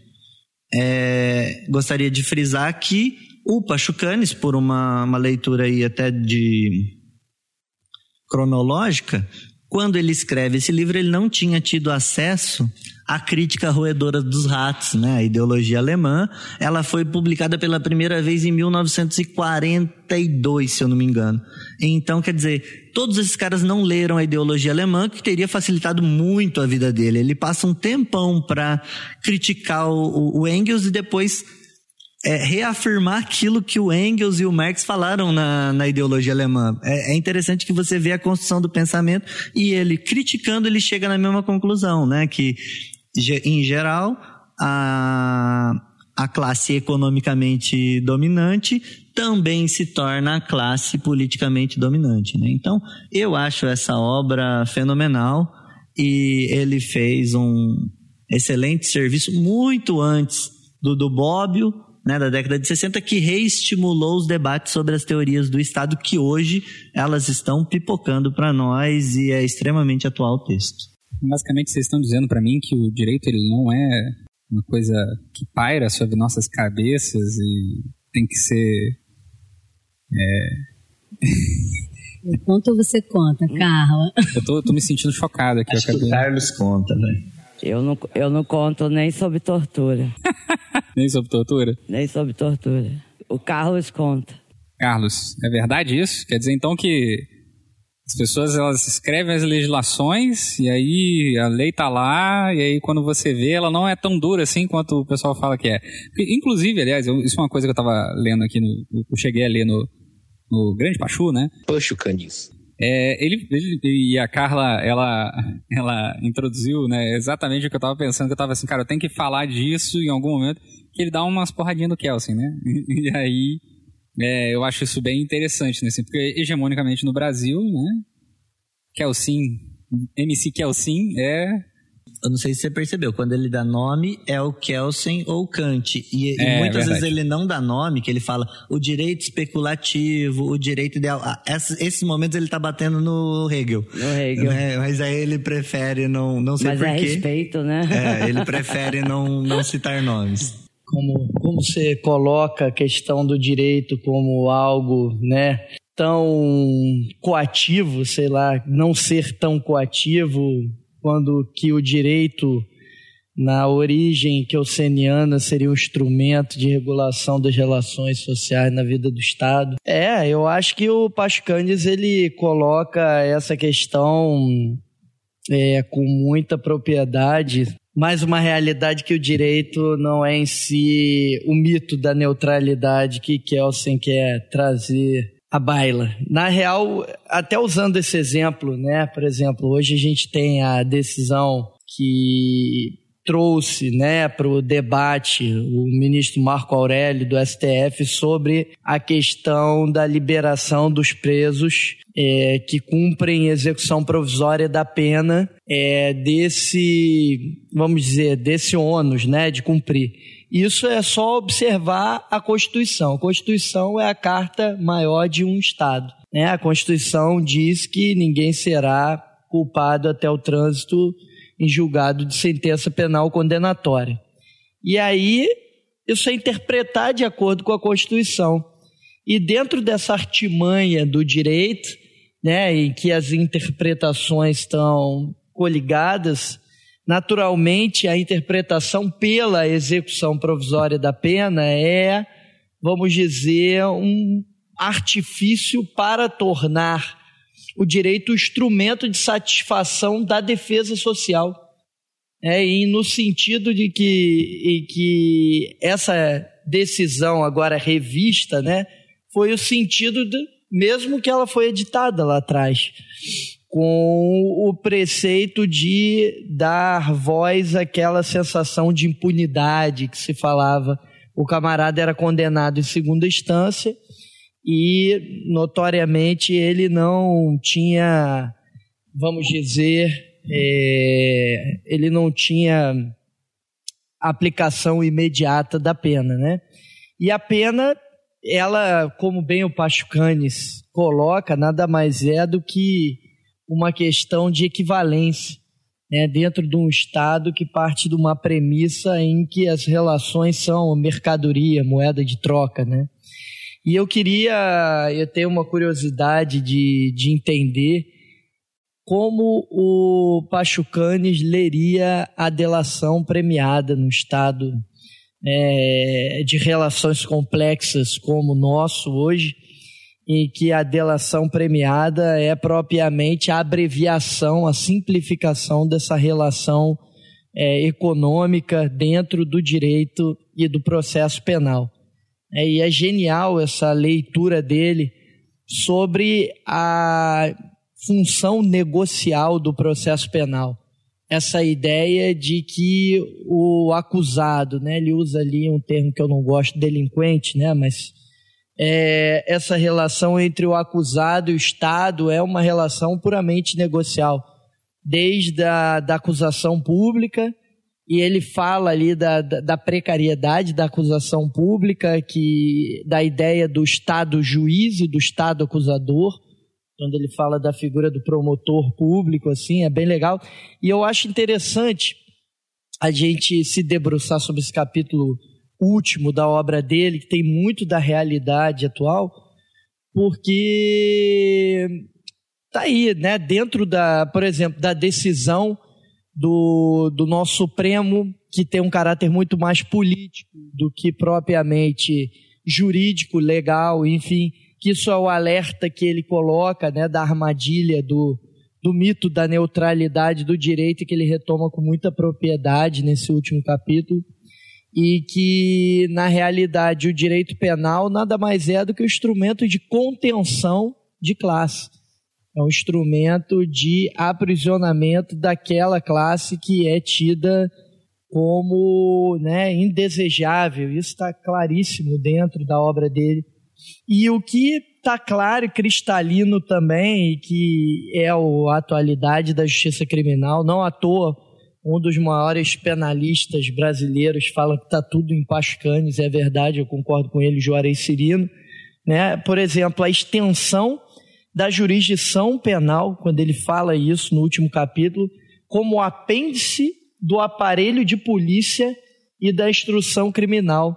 é, 0.72 1.66
gostaria 1.68 2.12
de 2.12 2.24
frisar 2.24 2.80
que 2.80 3.18
o 3.44 3.64
Pachucanes, 3.64 4.32
por 4.34 4.56
uma, 4.56 5.04
uma 5.04 5.18
leitura 5.18 5.64
aí 5.64 5.84
até 5.84 6.12
de 6.12 6.96
cronológica, 8.30 9.28
quando 9.68 9.96
ele 9.96 10.12
escreve 10.12 10.58
esse 10.58 10.72
livro, 10.72 10.96
ele 10.98 11.10
não 11.10 11.30
tinha 11.30 11.62
tido 11.62 11.92
acesso 11.92 12.70
à 13.08 13.20
crítica 13.20 13.72
roedora 13.72 14.22
dos 14.22 14.46
ratos, 14.46 14.94
né? 14.96 15.18
A 15.18 15.24
ideologia 15.24 15.80
alemã. 15.80 16.30
Ela 16.60 16.84
foi 16.84 17.06
publicada 17.06 17.58
pela 17.58 17.80
primeira 17.80 18.22
vez 18.22 18.46
em 18.46 18.52
1942, 18.52 20.72
se 20.72 20.84
eu 20.84 20.90
não 20.90 20.96
me 20.96 21.06
engano. 21.06 21.42
Então, 21.82 22.22
quer 22.22 22.34
dizer, 22.34 22.81
todos 22.94 23.18
esses 23.18 23.36
caras 23.36 23.64
não 23.64 23.84
leram 23.84 24.18
a 24.18 24.24
ideologia 24.24 24.72
alemã, 24.72 25.10
que 25.10 25.24
teria 25.24 25.48
facilitado 25.48 26.02
muito 26.02 26.62
a 26.62 26.68
vida 26.68 26.92
dele. 26.92 27.20
Ele 27.20 27.36
passa 27.36 27.68
um 27.68 27.74
tempão 27.74 28.42
para 28.42 28.82
criticar 29.24 29.90
o, 29.90 30.42
o 30.42 30.48
Engels 30.48 30.86
e 30.86 30.92
depois 30.92 31.44
é, 32.24 32.36
reafirmar 32.38 33.24
aquilo 33.24 33.62
que 33.62 33.80
o 33.80 33.92
Engels 33.92 34.40
e 34.40 34.46
o 34.46 34.52
Marx 34.52 34.84
falaram 34.84 35.32
na, 35.32 35.74
na 35.74 35.88
ideologia 35.88 36.34
alemã. 36.34 36.80
É, 36.84 37.12
é, 37.12 37.16
interessante 37.16 37.66
que 37.66 37.74
você 37.74 37.98
vê 37.98 38.12
a 38.12 38.20
construção 38.20 38.62
do 38.62 38.70
pensamento 38.70 39.26
e 39.56 39.74
ele, 39.74 39.98
criticando, 39.98 40.68
ele 40.68 40.80
chega 40.80 41.10
na 41.10 41.18
mesma 41.18 41.42
conclusão, 41.42 42.06
né? 42.06 42.28
Que, 42.28 42.56
em 43.44 43.64
geral, 43.64 44.16
a, 44.60 45.74
a 46.16 46.28
classe 46.28 46.74
economicamente 46.74 48.00
dominante 48.02 48.82
também 49.14 49.68
se 49.68 49.86
torna 49.86 50.38
a 50.38 50.42
classe 50.42 50.98
politicamente 50.98 51.80
dominante. 51.80 52.38
Né? 52.38 52.50
Então, 52.50 52.80
eu 53.12 53.36
acho 53.36 53.66
essa 53.66 53.98
obra 53.98 54.66
fenomenal 54.66 55.52
e 55.98 56.48
ele 56.52 56.80
fez 56.80 57.34
um 57.34 57.76
excelente 58.30 58.88
serviço 58.88 59.32
muito 59.34 60.00
antes 60.00 60.50
do 60.82 60.96
do 60.96 61.10
Bobbio, 61.10 61.74
né, 62.06 62.18
da 62.18 62.30
década 62.30 62.58
de 62.58 62.68
60 62.68 63.00
que 63.02 63.20
reestimulou 63.20 64.18
os 64.18 64.26
debates 64.26 64.74
sobre 64.74 64.96
as 64.96 65.06
teorias 65.06 65.50
do 65.50 65.60
Estado 65.60 65.98
que 65.98 66.18
hoje 66.18 66.64
elas 66.96 67.30
estão 67.30 67.64
pipocando 67.64 68.34
para 68.34 68.52
nós 68.52 69.16
e 69.16 69.32
é 69.32 69.44
extremamente 69.44 70.08
atual 70.08 70.36
o 70.36 70.44
texto. 70.44 70.92
Basicamente, 71.22 71.70
vocês 71.70 71.86
estão 71.86 72.02
dizendo 72.02 72.28
para 72.28 72.42
mim 72.42 72.60
que 72.60 72.76
o 72.76 72.92
direito 72.92 73.28
ele 73.28 73.48
não 73.50 73.72
é 73.72 74.12
uma 74.52 74.64
coisa 74.64 74.94
que 75.34 75.46
paira 75.54 75.90
sobre 75.90 76.16
nossas 76.16 76.48
cabeças 76.48 77.38
e 77.38 77.84
tem 78.12 78.26
que 78.26 78.36
ser. 78.36 79.01
É... 80.14 80.50
Conta 82.46 82.70
ou 82.72 82.78
você 82.78 83.02
conta, 83.02 83.48
Carla? 83.48 84.12
Eu 84.36 84.44
tô, 84.44 84.62
tô 84.62 84.74
me 84.74 84.82
sentindo 84.82 85.12
chocado 85.12 85.60
aqui. 85.62 85.76
Acho 85.76 85.88
que 85.88 86.06
o 86.06 86.10
Carlos 86.10 86.52
conta, 86.52 86.94
velho. 86.96 87.24
Eu 87.64 87.82
não, 87.82 87.98
eu 88.14 88.30
não 88.30 88.44
conto 88.44 88.90
nem 88.90 89.10
sobre 89.12 89.40
tortura. 89.40 90.08
nem 90.96 91.10
sobre 91.10 91.30
tortura? 91.30 91.74
Nem 91.90 92.08
sobre 92.08 92.34
tortura. 92.34 92.92
O 93.28 93.40
Carlos 93.40 93.90
conta. 93.90 94.34
Carlos, 94.80 95.36
é 95.44 95.50
verdade 95.50 96.00
isso? 96.00 96.26
Quer 96.28 96.38
dizer 96.38 96.54
então 96.54 96.76
que 96.76 97.24
as 98.08 98.16
pessoas 98.16 98.58
elas 98.58 98.88
escrevem 98.88 99.36
as 99.36 99.44
legislações 99.44 100.60
e 100.60 100.70
aí 100.70 101.38
a 101.40 101.48
lei 101.48 101.72
tá 101.72 101.88
lá 101.88 102.54
e 102.54 102.60
aí 102.60 102.82
quando 102.82 103.04
você 103.04 103.34
vê 103.34 103.52
ela 103.52 103.70
não 103.70 103.88
é 103.88 103.96
tão 103.96 104.20
dura 104.20 104.44
assim 104.44 104.68
quanto 104.68 105.02
o 105.02 105.06
pessoal 105.06 105.36
fala 105.40 105.58
que 105.58 105.70
é. 105.70 105.80
Porque, 106.10 106.36
inclusive, 106.36 106.82
aliás, 106.82 107.06
eu, 107.06 107.20
isso 107.22 107.40
é 107.40 107.44
uma 107.44 107.50
coisa 107.50 107.68
que 107.68 107.72
eu 107.72 107.76
tava 107.76 108.12
lendo 108.18 108.44
aqui, 108.44 108.60
no, 108.60 108.86
eu 108.92 109.18
cheguei 109.18 109.46
a 109.46 109.50
ler 109.50 109.66
no, 109.66 109.88
no 110.52 110.76
Grande 110.76 110.98
Pachu, 110.98 111.32
né? 111.32 111.50
O 111.70 111.96
canis. 111.96 112.52
É, 112.84 113.24
ele, 113.24 113.48
ele, 113.52 113.80
e 113.84 114.18
a 114.18 114.28
Carla, 114.28 114.82
ela, 114.82 115.32
ela 115.72 116.20
introduziu, 116.24 116.88
né, 116.88 117.16
exatamente 117.16 117.68
o 117.68 117.70
que 117.70 117.76
eu 117.76 117.80
tava 117.80 117.96
pensando, 117.96 118.28
que 118.28 118.34
eu 118.34 118.38
tava 118.38 118.54
assim, 118.54 118.66
cara, 118.66 118.82
eu 118.82 118.88
tenho 118.88 119.00
que 119.00 119.08
falar 119.08 119.46
disso 119.46 120.00
em 120.00 120.10
algum 120.10 120.32
momento, 120.32 120.60
que 120.92 121.04
ele 121.04 121.12
dá 121.12 121.24
umas 121.24 121.52
porradinhas 121.52 121.90
do 121.90 121.98
Kelsen, 121.98 122.36
né? 122.36 122.58
E, 122.66 123.10
e 123.10 123.16
aí, 123.16 123.60
é, 124.20 124.56
eu 124.56 124.64
acho 124.64 124.84
isso 124.84 125.00
bem 125.00 125.22
interessante, 125.22 125.84
né, 125.84 125.90
assim, 125.90 126.04
porque 126.04 126.34
hegemonicamente 126.36 127.06
no 127.06 127.14
Brasil, 127.14 127.62
né, 127.62 128.02
Kelsin, 128.96 129.60
MC 130.18 130.52
Kelsin 130.52 131.20
é 131.20 131.71
eu 132.24 132.30
não 132.30 132.38
sei 132.38 132.54
se 132.54 132.62
você 132.62 132.70
percebeu, 132.70 133.12
quando 133.12 133.34
ele 133.34 133.50
dá 133.50 133.64
nome 133.64 134.20
é 134.28 134.40
o 134.42 134.54
Kelsen 134.54 135.24
ou 135.28 135.48
Kant. 135.48 136.06
E, 136.14 136.36
É, 136.40 136.56
e 136.56 136.60
muitas 136.60 136.86
verdade. 136.86 137.02
vezes 137.02 137.04
ele 137.04 137.24
não 137.24 137.48
dá 137.48 137.60
nome, 137.60 138.02
que 138.02 138.12
ele 138.12 138.20
fala 138.20 138.48
o 138.70 138.80
direito 138.80 139.22
especulativo, 139.22 140.46
o 140.46 140.58
direito 140.58 140.98
ideal. 140.98 141.20
Ah, 141.24 141.42
esses, 141.48 141.80
esses 141.82 142.04
momentos 142.04 142.36
ele 142.38 142.48
tá 142.48 142.60
batendo 142.60 143.00
no 143.02 143.50
Hegel. 143.52 143.84
No 143.94 144.10
Hegel. 144.20 144.52
Né? 144.52 144.78
Mas 144.78 145.02
aí 145.02 145.16
ele 145.16 145.40
prefere 145.40 146.08
não, 146.08 146.40
não 146.42 146.58
sei 146.58 146.68
Mas 146.72 146.82
é 146.82 146.86
porquê. 146.92 147.02
respeito, 147.06 147.64
né? 147.64 147.88
É, 147.92 148.30
ele 148.30 148.44
prefere 148.46 149.02
não, 149.02 149.42
não 149.42 149.64
citar 149.64 150.02
nomes. 150.02 150.56
como, 150.86 151.28
como 151.40 151.64
você 151.64 151.96
coloca 151.96 152.68
a 152.68 152.72
questão 152.72 153.26
do 153.26 153.38
direito 153.40 153.98
como 154.00 154.50
algo, 154.50 155.18
né, 155.22 155.60
tão 155.96 156.36
coativo, 157.20 158.06
sei 158.06 158.28
lá, 158.28 158.62
não 158.68 158.94
ser 158.94 159.38
tão 159.38 159.60
coativo, 159.60 160.42
quando 161.02 161.50
que 161.56 161.74
o 161.74 161.82
direito 161.82 162.64
na 163.36 163.68
origem 163.68 164.46
kelseniana 164.46 165.40
seria 165.40 165.70
um 165.70 165.74
instrumento 165.74 166.60
de 166.60 166.68
regulação 166.70 167.40
das 167.40 167.56
relações 167.56 168.20
sociais 168.20 168.72
na 168.74 168.84
vida 168.84 169.10
do 169.10 169.20
Estado. 169.20 169.78
É, 169.86 170.28
eu 170.28 170.48
acho 170.48 170.76
que 170.76 170.90
o 170.90 171.10
Pascanes 171.10 171.86
ele 171.86 172.30
coloca 172.32 173.22
essa 173.22 173.56
questão 173.56 174.78
é, 175.50 175.82
com 175.84 176.04
muita 176.04 176.58
propriedade, 176.58 177.76
mais 177.96 178.22
uma 178.22 178.40
realidade 178.40 179.04
que 179.04 179.14
o 179.14 179.20
direito 179.20 179.98
não 179.98 180.26
é 180.26 180.38
em 180.38 180.46
si 180.46 181.42
o 181.46 181.56
mito 181.56 181.98
da 181.98 182.14
neutralidade 182.14 183.22
que 183.22 183.40
Kelsen 183.40 183.98
quer 183.98 184.50
trazer 184.50 185.41
à 185.52 185.60
baila. 185.60 186.16
Na 186.30 186.48
real, 186.48 187.06
até 187.28 187.60
usando 187.60 187.98
esse 187.98 188.18
exemplo, 188.18 188.78
né? 188.78 189.06
Por 189.08 189.24
exemplo, 189.24 189.68
hoje 189.68 189.94
a 189.94 189.98
gente 189.98 190.32
tem 190.32 190.64
a 190.64 190.82
decisão 190.82 191.70
que 191.96 193.02
trouxe 193.26 193.92
né, 193.92 194.28
para 194.28 194.48
o 194.48 194.62
debate 194.62 195.54
o 195.54 195.86
ministro 195.86 196.42
Marco 196.42 196.74
Aurélio 196.74 197.28
do 197.28 197.36
STF 197.46 198.04
sobre 198.06 198.70
a 198.84 199.00
questão 199.00 199.90
da 199.90 200.08
liberação 200.08 200.92
dos 200.92 201.14
presos 201.14 201.98
é, 202.18 202.60
que 202.68 202.80
cumprem 202.80 203.50
execução 203.50 204.04
provisória 204.04 204.68
da 204.68 204.84
pena 204.84 205.50
é, 205.70 206.14
desse, 206.14 207.60
vamos 207.74 208.04
dizer, 208.04 208.36
desse 208.36 208.76
ônus 208.76 209.26
né, 209.26 209.52
de 209.52 209.62
cumprir. 209.62 210.14
Isso 210.52 210.86
é 210.86 211.02
só 211.02 211.38
observar 211.38 212.28
a 212.30 212.42
Constituição. 212.42 213.14
A 213.14 213.20
Constituição 213.20 213.98
é 213.98 214.10
a 214.10 214.16
carta 214.16 214.78
maior 214.82 215.30
de 215.30 215.46
um 215.46 215.58
Estado. 215.58 216.14
Né? 216.34 216.46
A 216.46 216.58
Constituição 216.58 217.42
diz 217.42 217.86
que 217.86 218.14
ninguém 218.16 218.52
será 218.52 219.18
culpado 219.50 220.10
até 220.10 220.30
o 220.30 220.38
trânsito 220.38 221.16
em 221.58 221.70
julgado 221.70 222.26
de 222.26 222.36
sentença 222.36 222.92
penal 222.92 223.32
condenatória. 223.32 224.20
E 224.84 224.98
aí, 224.98 225.48
isso 226.08 226.30
é 226.30 226.34
interpretar 226.34 227.14
de 227.14 227.24
acordo 227.24 227.64
com 227.64 227.72
a 227.72 227.80
Constituição. 227.80 228.66
E 229.26 229.40
dentro 229.40 229.82
dessa 229.82 230.14
artimanha 230.14 231.06
do 231.06 231.24
direito, 231.24 231.88
né, 232.44 232.76
em 232.76 232.94
que 232.94 233.12
as 233.12 233.32
interpretações 233.32 234.60
estão 234.60 235.34
coligadas, 235.54 236.60
naturalmente 237.08 238.08
a 238.08 238.18
interpretação 238.18 239.10
pela 239.10 239.68
execução 239.68 240.38
provisória 240.38 241.00
da 241.00 241.12
pena 241.12 241.66
é, 241.66 242.26
vamos 242.82 243.14
dizer, 243.14 243.86
um 243.86 244.44
artifício 244.78 245.86
para 245.96 246.28
tornar 246.28 247.20
o 247.78 247.86
direito 247.86 248.34
instrumento 248.34 249.08
de 249.08 249.18
satisfação 249.18 250.24
da 250.24 250.42
defesa 250.42 250.96
social. 250.96 251.56
É, 252.44 252.66
e 252.66 252.88
no 252.88 253.04
sentido 253.04 253.74
de 253.74 253.90
que, 253.90 254.88
que 254.90 255.78
essa 255.80 256.44
decisão 256.66 257.44
agora 257.44 257.78
revista, 257.78 258.62
né, 258.62 258.86
foi 259.32 259.54
o 259.54 259.58
sentido 259.58 260.26
de, 260.26 260.38
mesmo 260.72 261.22
que 261.22 261.30
ela 261.30 261.46
foi 261.46 261.68
editada 261.68 262.26
lá 262.26 262.38
atrás, 262.38 262.92
com 263.72 264.68
o 264.68 264.74
preceito 264.74 265.66
de 265.66 266.46
dar 266.50 267.14
voz 267.14 267.74
àquela 267.74 268.22
sensação 268.22 268.92
de 268.92 269.08
impunidade 269.08 270.10
que 270.10 270.18
se 270.18 270.34
falava. 270.34 271.00
O 271.34 271.46
camarada 271.46 272.02
era 272.02 272.14
condenado 272.14 272.82
em 272.82 272.84
segunda 272.84 273.26
instância 273.26 273.96
e 274.66 275.46
notoriamente 275.50 276.54
ele 276.54 276.90
não 276.90 277.58
tinha, 277.64 278.54
vamos 279.16 279.48
dizer, 279.48 280.12
é, 280.52 281.80
ele 281.86 282.10
não 282.10 282.30
tinha 282.30 282.94
aplicação 284.20 285.02
imediata 285.02 285.80
da 285.80 285.96
pena, 285.96 286.36
né? 286.36 286.60
E 287.18 287.32
a 287.32 287.40
pena, 287.40 287.96
ela, 288.44 289.10
como 289.18 289.42
bem 289.42 289.64
o 289.64 289.74
Pachucanes 289.74 290.84
coloca, 290.92 291.56
nada 291.56 291.88
mais 291.88 292.22
é 292.26 292.46
do 292.46 292.62
que 292.62 293.21
uma 293.72 293.94
questão 293.94 294.52
de 294.52 294.66
equivalência, 294.66 295.58
né? 296.12 296.28
Dentro 296.28 296.68
de 296.68 296.76
um 296.76 296.90
Estado 296.90 297.54
que 297.54 297.66
parte 297.66 298.10
de 298.10 298.16
uma 298.16 298.36
premissa 298.36 299.22
em 299.22 299.46
que 299.46 299.68
as 299.68 299.86
relações 299.86 300.58
são 300.58 300.94
mercadoria, 300.94 301.84
moeda 301.84 302.24
de 302.24 302.40
troca, 302.42 302.84
né? 302.84 303.08
E 303.86 303.96
eu 303.96 304.06
queria, 304.06 305.10
eu 305.14 305.26
tenho 305.26 305.50
uma 305.50 305.66
curiosidade 305.66 306.60
de, 306.60 307.14
de 307.16 307.32
entender 307.34 308.06
como 309.06 309.68
o 309.72 310.48
Pachucanes 310.52 311.42
leria 311.42 312.30
a 312.38 312.50
delação 312.50 313.24
premiada 313.24 313.96
no 313.96 314.08
Estado 314.08 314.72
é, 315.44 316.44
de 316.46 316.58
relações 316.58 317.26
complexas 317.26 318.18
como 318.18 318.52
o 318.52 318.56
nosso 318.56 319.10
hoje, 319.12 319.56
em 320.28 320.50
que 320.50 320.72
a 320.72 320.84
delação 320.84 321.50
premiada 321.50 322.40
é 322.40 322.56
propriamente 322.56 323.52
a 323.52 323.60
abreviação, 323.60 324.68
a 324.68 324.74
simplificação 324.74 325.88
dessa 325.88 326.16
relação 326.16 326.98
é, 327.56 327.86
econômica 327.86 328.88
dentro 328.88 329.46
do 329.46 329.62
direito 329.62 330.38
e 330.56 330.68
do 330.68 330.82
processo 330.82 331.44
penal. 331.44 331.90
É, 332.54 332.68
e 332.68 332.82
é 332.82 332.90
genial 332.90 333.60
essa 333.60 333.92
leitura 333.92 334.62
dele 334.62 335.12
sobre 335.66 336.52
a 336.68 337.54
função 338.06 338.62
negocial 338.62 339.60
do 339.60 339.74
processo 339.74 340.30
penal. 340.30 340.78
Essa 341.30 341.64
ideia 341.64 342.36
de 342.36 342.62
que 342.62 343.22
o 343.48 343.94
acusado, 343.94 344.82
né, 344.82 344.98
ele 344.98 345.14
usa 345.14 345.40
ali 345.40 345.70
um 345.70 345.80
termo 345.80 346.12
que 346.12 346.22
eu 346.22 346.28
não 346.28 346.42
gosto, 346.42 346.78
delinquente, 346.78 347.58
né, 347.58 347.74
mas 347.74 348.14
é, 348.84 349.44
essa 349.48 349.76
relação 349.76 350.40
entre 350.40 350.66
o 350.66 350.74
acusado 350.74 351.52
e 351.52 351.54
o 351.54 351.58
Estado 351.58 352.32
é 352.32 352.42
uma 352.42 352.62
relação 352.62 353.16
puramente 353.20 353.78
negocial, 353.78 354.44
desde 355.06 355.64
a 355.64 356.00
da 356.00 356.16
acusação 356.16 356.82
pública 356.82 357.54
e 358.08 358.20
ele 358.20 358.42
fala 358.42 358.90
ali 358.90 359.14
da, 359.14 359.40
da, 359.42 359.62
da, 359.62 359.78
precariedade 359.78 360.74
da 360.74 360.86
acusação 360.86 361.48
pública, 361.48 362.20
que 362.22 363.04
da 363.06 363.24
ideia 363.24 363.70
do 363.70 363.84
Estado 363.84 364.42
juiz 364.42 365.00
e 365.00 365.08
do 365.08 365.20
Estado 365.20 365.64
acusador, 365.64 366.34
quando 366.98 367.14
ele 367.14 367.32
fala 367.36 367.60
da 367.60 367.72
figura 367.72 368.10
do 368.10 368.22
promotor 368.24 368.96
público, 368.96 369.50
assim, 369.50 369.86
é 369.86 369.90
bem 369.90 370.06
legal. 370.06 370.42
E 370.82 370.90
eu 370.90 371.04
acho 371.04 371.28
interessante 371.28 372.16
a 373.00 373.12
gente 373.12 373.64
se 373.64 373.84
debruçar 373.84 374.40
sobre 374.40 374.60
esse 374.60 374.74
capítulo 374.74 375.38
último 375.82 376.32
da 376.32 376.48
obra 376.48 376.82
dele, 376.82 377.20
que 377.20 377.28
tem 377.28 377.44
muito 377.44 377.86
da 377.86 377.98
realidade 377.98 378.86
atual, 378.86 379.32
porque 380.14 381.88
tá 382.72 382.82
aí, 382.82 383.16
né, 383.16 383.40
dentro 383.40 383.86
da, 383.86 384.26
por 384.28 384.44
exemplo, 384.44 384.80
da 384.80 384.94
decisão 384.94 385.78
do, 386.36 387.10
do 387.10 387.26
nosso 387.26 387.56
Supremo, 387.56 388.34
que 388.52 388.64
tem 388.64 388.80
um 388.80 388.90
caráter 388.90 389.30
muito 389.30 389.58
mais 389.58 389.82
político 389.82 390.52
do 390.74 390.92
que 390.92 391.12
propriamente 391.12 392.30
jurídico, 392.66 393.40
legal, 393.40 394.06
enfim, 394.06 394.52
que 394.80 394.92
isso 394.92 395.10
é 395.10 395.18
o 395.18 395.30
alerta 395.30 395.90
que 395.90 396.06
ele 396.06 396.22
coloca, 396.22 396.92
né, 396.92 397.08
da 397.08 397.22
armadilha 397.22 398.04
do, 398.04 398.38
do 398.84 398.94
mito 398.94 399.30
da 399.30 399.48
neutralidade 399.48 400.44
do 400.44 400.58
direito 400.58 401.06
que 401.06 401.14
ele 401.14 401.26
retoma 401.26 401.70
com 401.72 401.82
muita 401.82 402.12
propriedade 402.12 403.04
nesse 403.04 403.32
último 403.32 403.64
capítulo 403.64 404.24
e 404.94 405.22
que 405.22 406.08
na 406.10 406.28
realidade 406.28 407.08
o 407.08 407.14
direito 407.14 407.56
penal 407.58 408.10
nada 408.10 408.38
mais 408.38 408.68
é 408.68 408.84
do 408.84 408.94
que 408.94 409.04
um 409.04 409.06
instrumento 409.06 409.68
de 409.68 409.80
contenção 409.80 410.94
de 411.22 411.34
classe. 411.34 411.90
É 412.56 412.62
um 412.62 412.68
instrumento 412.68 413.66
de 413.66 414.12
aprisionamento 414.18 415.36
daquela 415.36 416.02
classe 416.02 416.58
que 416.60 416.88
é 416.88 417.00
tida 417.00 417.72
como 418.30 419.38
né, 419.42 419.74
indesejável. 419.74 420.92
Isso 420.92 421.10
está 421.10 421.34
claríssimo 421.34 422.18
dentro 422.18 422.66
da 422.66 422.82
obra 422.82 423.10
dele. 423.10 423.46
E 424.08 424.30
o 424.30 424.42
que 424.42 424.82
está 424.98 425.18
claro 425.18 425.66
e 425.66 425.70
cristalino 425.70 426.60
também, 426.60 427.34
e 427.34 427.38
que 427.38 428.12
é 428.16 428.30
a 428.30 428.78
atualidade 428.78 429.54
da 429.54 429.66
justiça 429.66 430.06
criminal, 430.06 430.64
não 430.64 430.84
à 430.84 430.92
toa, 430.92 431.36
um 431.84 432.00
dos 432.00 432.18
maiores 432.18 432.76
penalistas 432.76 433.70
brasileiros 433.70 434.48
fala 434.48 434.78
que 434.78 434.86
está 434.86 435.02
tudo 435.02 435.34
em 435.34 435.44
Pascanes, 435.44 436.20
é 436.20 436.30
verdade, 436.30 436.80
eu 436.80 436.86
concordo 436.86 437.30
com 437.30 437.42
ele, 437.42 437.60
Juarez 437.60 438.00
Cirino. 438.00 438.48
Né? 439.06 439.36
Por 439.38 439.58
exemplo, 439.58 440.06
a 440.06 440.10
extensão 440.10 441.00
da 441.54 441.70
jurisdição 441.70 442.58
penal, 442.58 443.18
quando 443.18 443.40
ele 443.40 443.54
fala 443.54 443.96
isso 443.96 444.34
no 444.34 444.42
último 444.42 444.70
capítulo, 444.70 445.30
como 445.68 446.00
apêndice 446.00 446.92
do 447.20 447.40
aparelho 447.40 448.06
de 448.06 448.16
polícia 448.16 448.96
e 449.40 449.52
da 449.52 449.70
instrução 449.70 450.32
criminal. 450.32 450.96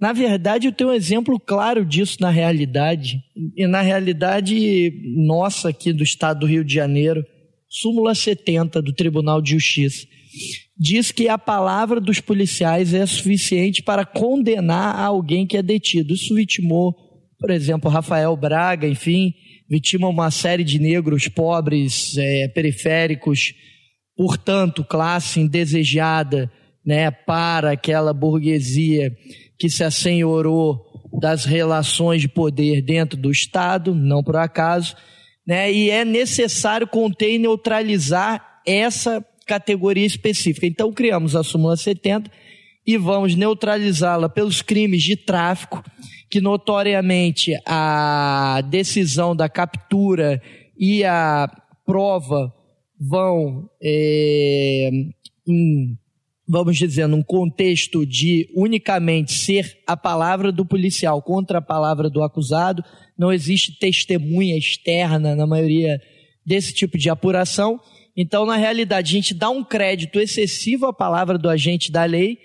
Na 0.00 0.12
verdade, 0.12 0.66
eu 0.66 0.72
tenho 0.72 0.90
um 0.90 0.94
exemplo 0.94 1.38
claro 1.38 1.84
disso 1.84 2.16
na 2.20 2.30
realidade. 2.30 3.20
E 3.54 3.66
na 3.66 3.80
realidade 3.80 4.92
nossa 5.14 5.68
aqui 5.68 5.92
do 5.92 6.02
estado 6.02 6.40
do 6.40 6.46
Rio 6.46 6.64
de 6.64 6.72
Janeiro, 6.74 7.22
súmula 7.70 8.14
70 8.14 8.82
do 8.82 8.92
Tribunal 8.92 9.40
de 9.40 9.52
Justiça, 9.52 10.04
diz 10.76 11.12
que 11.12 11.28
a 11.28 11.38
palavra 11.38 12.00
dos 12.00 12.20
policiais 12.20 12.92
é 12.92 13.06
suficiente 13.06 13.82
para 13.82 14.04
condenar 14.04 14.98
alguém 14.98 15.46
que 15.46 15.56
é 15.56 15.62
detido. 15.62 16.14
Isso 16.14 16.34
vitimou, 16.34 16.94
por 17.38 17.50
exemplo, 17.50 17.90
Rafael 17.90 18.36
Braga, 18.36 18.88
enfim, 18.88 19.32
vitima 19.68 20.08
uma 20.08 20.30
série 20.30 20.64
de 20.64 20.80
negros 20.80 21.28
pobres, 21.28 22.16
é, 22.18 22.48
periféricos, 22.48 23.54
portanto, 24.16 24.84
classe 24.84 25.38
indesejada 25.38 26.50
né, 26.84 27.10
para 27.10 27.72
aquela 27.72 28.12
burguesia 28.12 29.12
que 29.58 29.68
se 29.68 29.84
assenhorou 29.84 30.82
das 31.20 31.44
relações 31.44 32.22
de 32.22 32.28
poder 32.28 32.82
dentro 32.82 33.16
do 33.16 33.30
Estado, 33.30 33.94
não 33.94 34.22
por 34.22 34.36
acaso, 34.36 34.96
né, 35.50 35.72
e 35.72 35.90
é 35.90 36.04
necessário 36.04 36.86
conter 36.86 37.32
e 37.32 37.38
neutralizar 37.38 38.60
essa 38.64 39.20
categoria 39.44 40.06
específica. 40.06 40.64
Então, 40.64 40.92
criamos 40.92 41.34
a 41.34 41.42
súmula 41.42 41.76
70 41.76 42.30
e 42.86 42.96
vamos 42.96 43.34
neutralizá-la 43.34 44.28
pelos 44.28 44.62
crimes 44.62 45.02
de 45.02 45.16
tráfico, 45.16 45.82
que 46.30 46.40
notoriamente 46.40 47.52
a 47.66 48.62
decisão 48.70 49.34
da 49.34 49.48
captura 49.48 50.40
e 50.78 51.02
a 51.02 51.50
prova 51.84 52.54
vão, 52.96 53.68
é, 53.82 54.88
em, 55.48 55.98
vamos 56.46 56.78
dizer, 56.78 57.08
num 57.08 57.24
contexto 57.24 58.06
de 58.06 58.48
unicamente 58.54 59.32
ser 59.32 59.80
a 59.84 59.96
palavra 59.96 60.52
do 60.52 60.64
policial 60.64 61.20
contra 61.20 61.58
a 61.58 61.62
palavra 61.62 62.08
do 62.08 62.22
acusado, 62.22 62.84
não 63.20 63.30
existe 63.30 63.78
testemunha 63.78 64.56
externa 64.56 65.36
na 65.36 65.46
maioria 65.46 66.00
desse 66.44 66.72
tipo 66.72 66.96
de 66.96 67.10
apuração. 67.10 67.78
Então, 68.16 68.46
na 68.46 68.56
realidade, 68.56 69.12
a 69.12 69.20
gente 69.20 69.34
dá 69.34 69.50
um 69.50 69.62
crédito 69.62 70.18
excessivo 70.18 70.86
à 70.86 70.92
palavra 70.92 71.36
do 71.36 71.46
agente 71.46 71.92
da 71.92 72.02
lei 72.06 72.38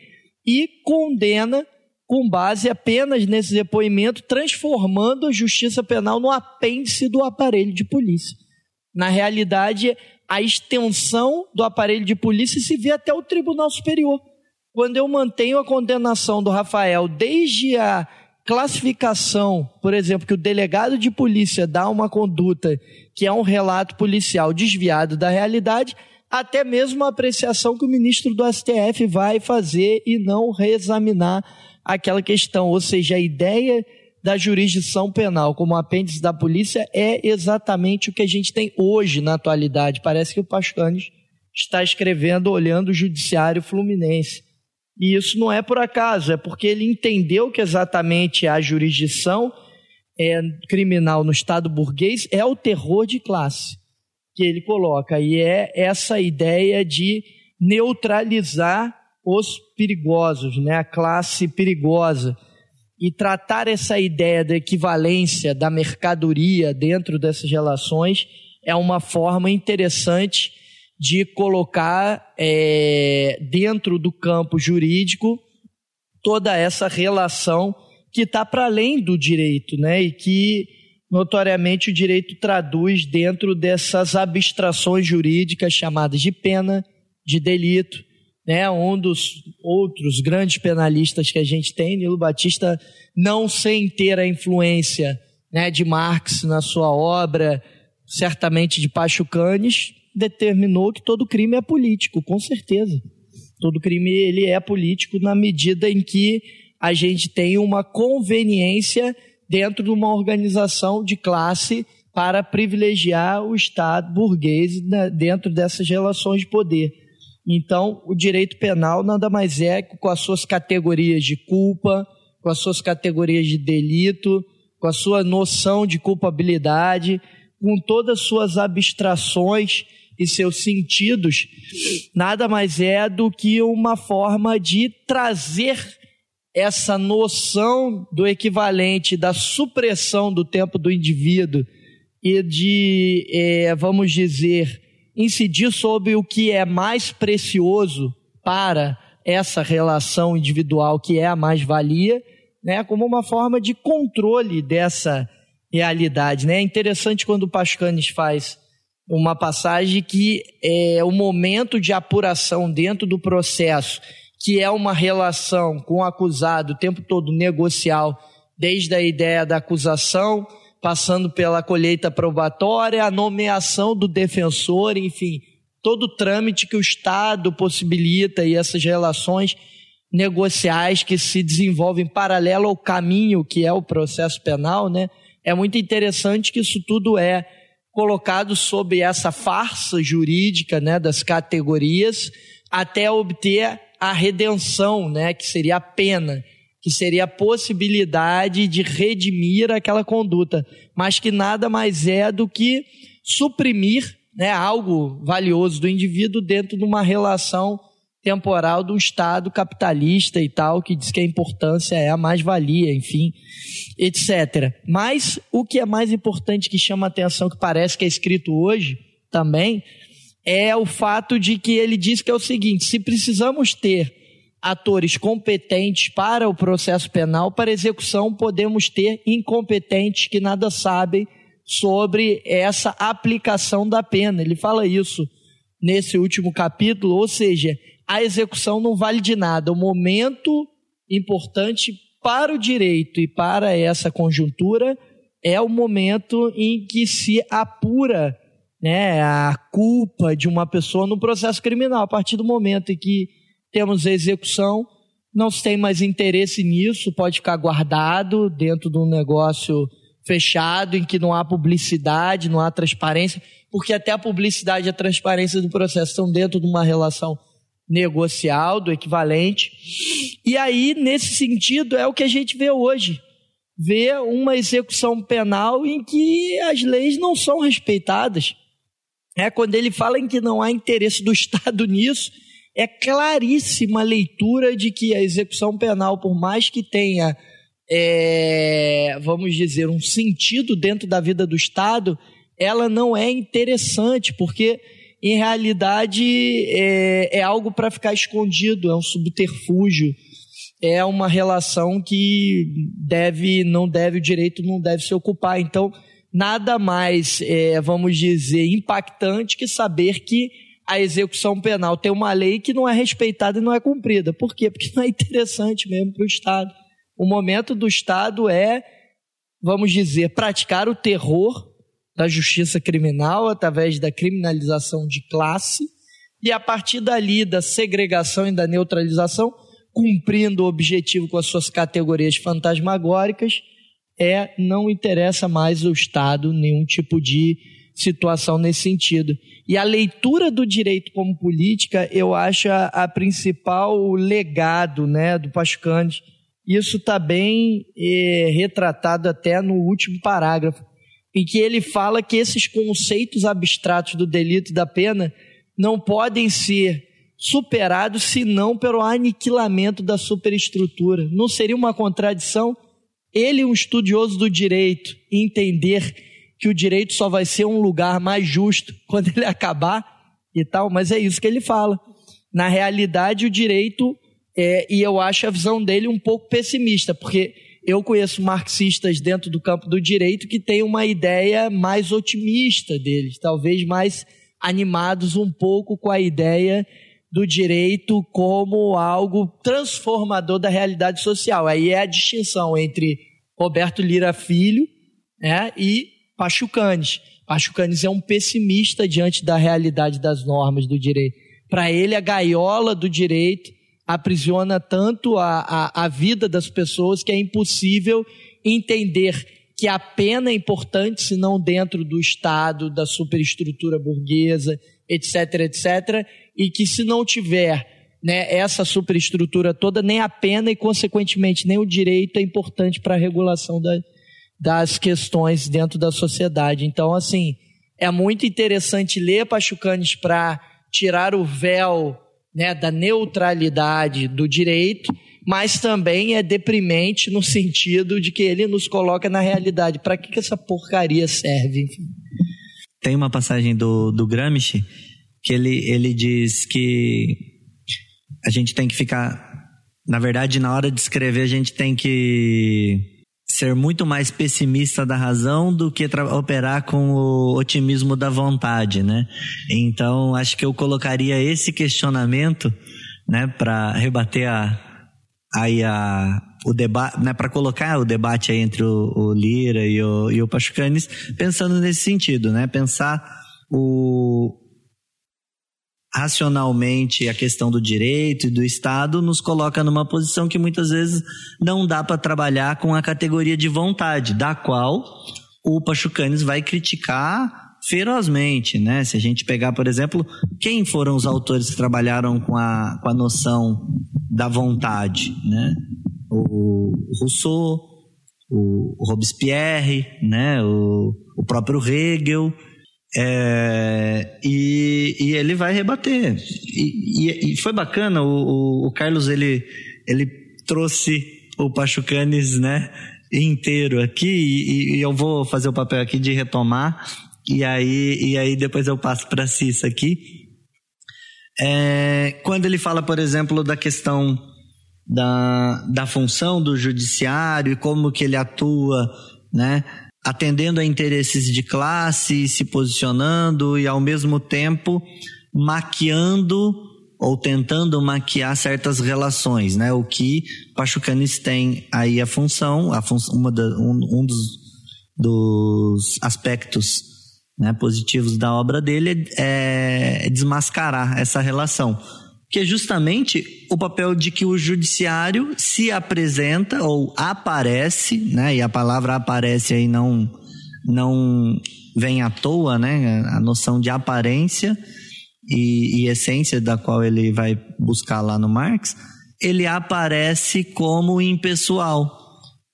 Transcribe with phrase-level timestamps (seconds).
[0.46, 1.66] e condena
[2.06, 8.38] com base apenas nesse depoimento, transformando a justiça penal no apêndice do aparelho de polícia.
[8.94, 9.96] Na realidade,
[10.28, 14.20] a extensão do aparelho de polícia se vê até o Tribunal Superior.
[14.74, 18.06] Quando eu mantenho a condenação do Rafael desde a
[18.46, 22.80] classificação, por exemplo, que o delegado de polícia dá uma conduta
[23.16, 25.96] que é um relato policial desviado da realidade,
[26.30, 31.44] até mesmo a apreciação que o ministro do STF vai fazer e não reexaminar
[31.84, 32.68] aquela questão.
[32.68, 33.84] Ou seja, a ideia
[34.24, 39.22] da jurisdição penal como apêndice da polícia é exatamente o que a gente tem hoje
[39.22, 40.02] na atualidade.
[40.02, 41.10] Parece que o Pastanes
[41.56, 44.45] está escrevendo olhando o judiciário fluminense.
[45.00, 49.52] E isso não é por acaso, é porque ele entendeu que exatamente a jurisdição
[50.18, 53.78] é, criminal no Estado burguês é o terror de classe
[54.34, 55.20] que ele coloca.
[55.20, 57.24] E é essa ideia de
[57.60, 60.76] neutralizar os perigosos, né?
[60.76, 62.38] a classe perigosa.
[62.98, 68.26] E tratar essa ideia da equivalência da mercadoria dentro dessas relações
[68.64, 70.52] é uma forma interessante
[71.00, 75.40] de colocar é, dentro do campo jurídico
[76.24, 77.76] toda essa relação
[78.12, 80.02] que está para além do direito, né?
[80.02, 80.68] E que
[81.12, 86.84] notoriamente o direito traduz dentro dessas abstrações jurídicas chamadas de pena,
[87.26, 87.98] de delito,
[88.48, 88.70] né?
[88.70, 92.80] Um dos outros grandes penalistas que a gente tem, Nilo Batista,
[93.16, 95.20] não sem ter a influência,
[95.52, 97.64] né, de Marx na sua obra,
[98.06, 103.02] certamente de Pachucanes, determinou que todo crime é político, com certeza.
[103.60, 106.42] Todo crime ele é político na medida em que
[106.80, 109.16] a gente tem uma conveniência
[109.50, 114.80] dentro de uma organização de classe para privilegiar o Estado burguês
[115.14, 116.94] dentro dessas relações de poder.
[117.48, 122.08] Então, o direito penal nada mais é que com as suas categorias de culpa,
[122.42, 124.44] com as suas categorias de delito,
[124.80, 127.22] com a sua noção de culpabilidade,
[127.62, 129.86] com todas as suas abstrações
[130.18, 131.48] e seus sentidos,
[132.14, 135.78] nada mais é do que uma forma de trazer
[136.54, 141.66] essa noção do equivalente da supressão do tempo do indivíduo
[142.24, 144.82] e de, é, vamos dizer,
[145.16, 152.24] incidir sobre o que é mais precioso para essa relação individual que é a mais-valia,
[152.64, 155.30] né, como uma forma de controle dessa
[155.72, 156.48] realidade.
[156.48, 156.56] Né?
[156.56, 158.58] É interessante quando o Pascanes faz
[159.08, 164.02] uma passagem que é o momento de apuração dentro do processo,
[164.40, 168.18] que é uma relação com o acusado o tempo todo negocial,
[168.58, 170.48] desde a ideia da acusação,
[170.82, 175.42] passando pela colheita probatória, a nomeação do defensor, enfim,
[175.82, 179.56] todo o trâmite que o Estado possibilita e essas relações
[180.12, 185.10] negociais que se desenvolvem paralelo ao caminho que é o processo penal, né?
[185.44, 187.46] É muito interessante que isso tudo é
[187.96, 192.30] colocado sob essa farsa jurídica, né, das categorias,
[192.70, 196.44] até obter a redenção, né, que seria a pena,
[196.82, 202.84] que seria a possibilidade de redimir aquela conduta, mas que nada mais é do que
[203.24, 207.80] suprimir, né, algo valioso do indivíduo dentro de uma relação
[208.26, 213.32] temporal do Estado capitalista e tal, que diz que a importância é a mais-valia, enfim,
[214.00, 214.74] etc.
[214.88, 218.52] Mas o que é mais importante que chama a atenção, que parece que é escrito
[218.52, 218.98] hoje
[219.30, 219.84] também,
[220.44, 224.12] é o fato de que ele diz que é o seguinte: se precisamos ter
[224.60, 231.28] atores competentes para o processo penal, para execução, podemos ter incompetentes que nada sabem
[231.64, 234.42] sobre essa aplicação da pena.
[234.42, 235.28] Ele fala isso
[235.80, 237.78] nesse último capítulo, ou seja,
[238.08, 239.72] a execução não vale de nada.
[239.72, 240.68] O momento
[241.10, 244.98] importante para o direito e para essa conjuntura
[245.44, 248.36] é o momento em que se apura
[248.82, 252.04] né, a culpa de uma pessoa no processo criminal.
[252.04, 253.30] A partir do momento em que
[253.72, 254.88] temos a execução,
[255.34, 259.88] não se tem mais interesse nisso, pode ficar guardado dentro de um negócio
[260.26, 264.94] fechado, em que não há publicidade, não há transparência, porque até a publicidade e a
[264.94, 267.38] transparência do processo estão dentro de uma relação
[267.88, 269.72] negocial, do equivalente.
[270.46, 273.22] E aí, nesse sentido, é o que a gente vê hoje.
[273.78, 278.56] Vê uma execução penal em que as leis não são respeitadas.
[279.38, 282.32] É quando ele fala em que não há interesse do Estado nisso,
[282.76, 287.36] é claríssima a leitura de que a execução penal, por mais que tenha,
[287.90, 292.18] é, vamos dizer, um sentido dentro da vida do Estado,
[292.58, 294.80] ela não é interessante, porque
[295.22, 296.24] em realidade
[296.70, 300.14] é, é algo para ficar escondido, é um subterfúgio,
[300.82, 305.60] é uma relação que deve, não deve, o direito não deve se ocupar.
[305.60, 305.92] Então,
[306.32, 310.52] nada mais, é, vamos dizer, impactante que saber que
[310.88, 314.32] a execução penal tem uma lei que não é respeitada e não é cumprida.
[314.32, 314.70] Por quê?
[314.70, 316.72] Porque não é interessante mesmo para o Estado.
[317.18, 318.84] O momento do Estado é,
[319.62, 321.74] vamos dizer, praticar o terror
[322.16, 325.84] da justiça criminal através da criminalização de classe
[326.42, 329.54] e a partir dali da segregação e da neutralização,
[329.92, 333.62] cumprindo o objetivo com as suas categorias fantasmagóricas,
[334.20, 337.58] é não interessa mais ao Estado nenhum tipo de
[337.96, 339.36] situação nesse sentido.
[339.68, 345.50] E a leitura do direito como política, eu acho a, a principal legado né, do
[345.50, 346.22] Pascante.
[346.68, 350.84] Isso está bem é, retratado até no último parágrafo
[351.36, 355.34] em que ele fala que esses conceitos abstratos do delito e da pena
[355.78, 357.06] não podem ser
[357.38, 361.28] superados senão pelo aniquilamento da superestrutura.
[361.30, 362.76] Não seria uma contradição
[363.34, 366.16] ele, um estudioso do direito, entender
[366.58, 370.06] que o direito só vai ser um lugar mais justo quando ele acabar
[370.56, 372.00] e tal, mas é isso que ele fala.
[372.54, 374.18] Na realidade, o direito,
[374.58, 377.54] é, e eu acho a visão dele um pouco pessimista, porque
[377.86, 383.38] eu conheço marxistas dentro do campo do direito que têm uma ideia mais otimista deles,
[383.38, 384.26] talvez mais
[384.62, 386.86] animados um pouco com a ideia
[387.32, 391.68] do direito como algo transformador da realidade social.
[391.68, 393.20] Aí é a distinção entre
[393.60, 394.88] Roberto Lira Filho
[395.40, 396.08] né, e
[396.38, 397.22] Pachucanes.
[397.46, 401.36] Pachucanes é um pessimista diante da realidade das normas do direito.
[401.70, 403.72] Para ele, a gaiola do direito
[404.06, 408.26] aprisiona tanto a, a, a vida das pessoas que é impossível
[408.64, 409.46] entender
[409.78, 414.80] que a pena é importante, se não dentro do Estado, da superestrutura burguesa,
[415.10, 416.26] etc, etc,
[416.56, 417.86] e que se não tiver
[418.24, 423.16] né, essa superestrutura toda, nem a pena e, consequentemente, nem o direito é importante para
[423.16, 424.00] a regulação da,
[424.60, 426.86] das questões dentro da sociedade.
[426.86, 427.56] Então, assim,
[428.00, 430.60] é muito interessante ler Pachucanes para
[430.92, 432.18] tirar o véu
[432.56, 435.14] né, da neutralidade do direito,
[435.46, 440.00] mas também é deprimente no sentido de que ele nos coloca na realidade.
[440.00, 441.88] Para que, que essa porcaria serve?
[443.02, 444.84] Tem uma passagem do, do Gramsci
[445.44, 447.38] que ele, ele diz que
[448.46, 449.54] a gente tem que ficar.
[450.08, 453.15] Na verdade, na hora de escrever, a gente tem que
[453.56, 459.26] ser muito mais pessimista da razão do que operar com o otimismo da vontade, né?
[459.72, 462.74] Então, acho que eu colocaria esse questionamento,
[463.28, 464.80] né, para rebater a
[465.56, 470.04] aí a o debate, né, para colocar o debate aí entre o, o Lira e
[470.04, 472.68] o, e o Pachucanes, pensando nesse sentido, né?
[472.68, 473.24] Pensar
[473.72, 474.65] o
[476.16, 481.22] racionalmente a questão do direito e do Estado nos coloca numa posição que muitas vezes
[481.60, 485.04] não dá para trabalhar com a categoria de vontade, da qual
[485.64, 487.52] o Pachucanes vai criticar
[487.88, 489.04] ferozmente, né?
[489.04, 490.26] Se a gente pegar, por exemplo,
[490.62, 493.86] quem foram os autores que trabalharam com a, com a noção
[494.32, 495.74] da vontade, né?
[496.32, 497.80] O Rousseau,
[498.50, 500.64] o Robespierre, né?
[500.64, 502.54] O, o próprio Hegel,
[503.18, 506.36] é, e, e, ele vai rebater.
[506.68, 509.66] E, e, e foi bacana, o, o, o, Carlos ele,
[510.06, 510.26] ele
[510.68, 512.92] trouxe o Pachucanes né,
[513.32, 514.28] inteiro aqui
[514.96, 517.06] e, eu vou fazer o papel aqui de retomar
[517.48, 520.46] e aí, e aí depois eu passo para Cissa aqui.
[521.60, 524.38] É, quando ele fala, por exemplo, da questão
[525.08, 529.10] da, da função do judiciário e como que ele atua,
[529.54, 529.84] né?
[530.26, 535.02] Atendendo a interesses de classe, se posicionando e ao mesmo tempo
[535.54, 536.74] maquiando
[537.20, 539.94] ou tentando maquiar certas relações, né?
[539.94, 540.44] O que
[540.76, 544.38] Pachucanes tem aí a função, a fun uma da, um, um dos,
[545.16, 547.04] dos aspectos
[547.58, 551.98] né, positivos da obra dele é, é desmascarar essa relação
[552.56, 558.56] que é justamente o papel de que o judiciário se apresenta ou aparece, né?
[558.56, 560.32] E a palavra aparece aí não
[560.86, 561.60] não
[561.98, 563.26] vem à toa, né?
[563.28, 564.74] A noção de aparência
[565.50, 568.96] e, e essência da qual ele vai buscar lá no Marx,
[569.42, 572.10] ele aparece como impessoal,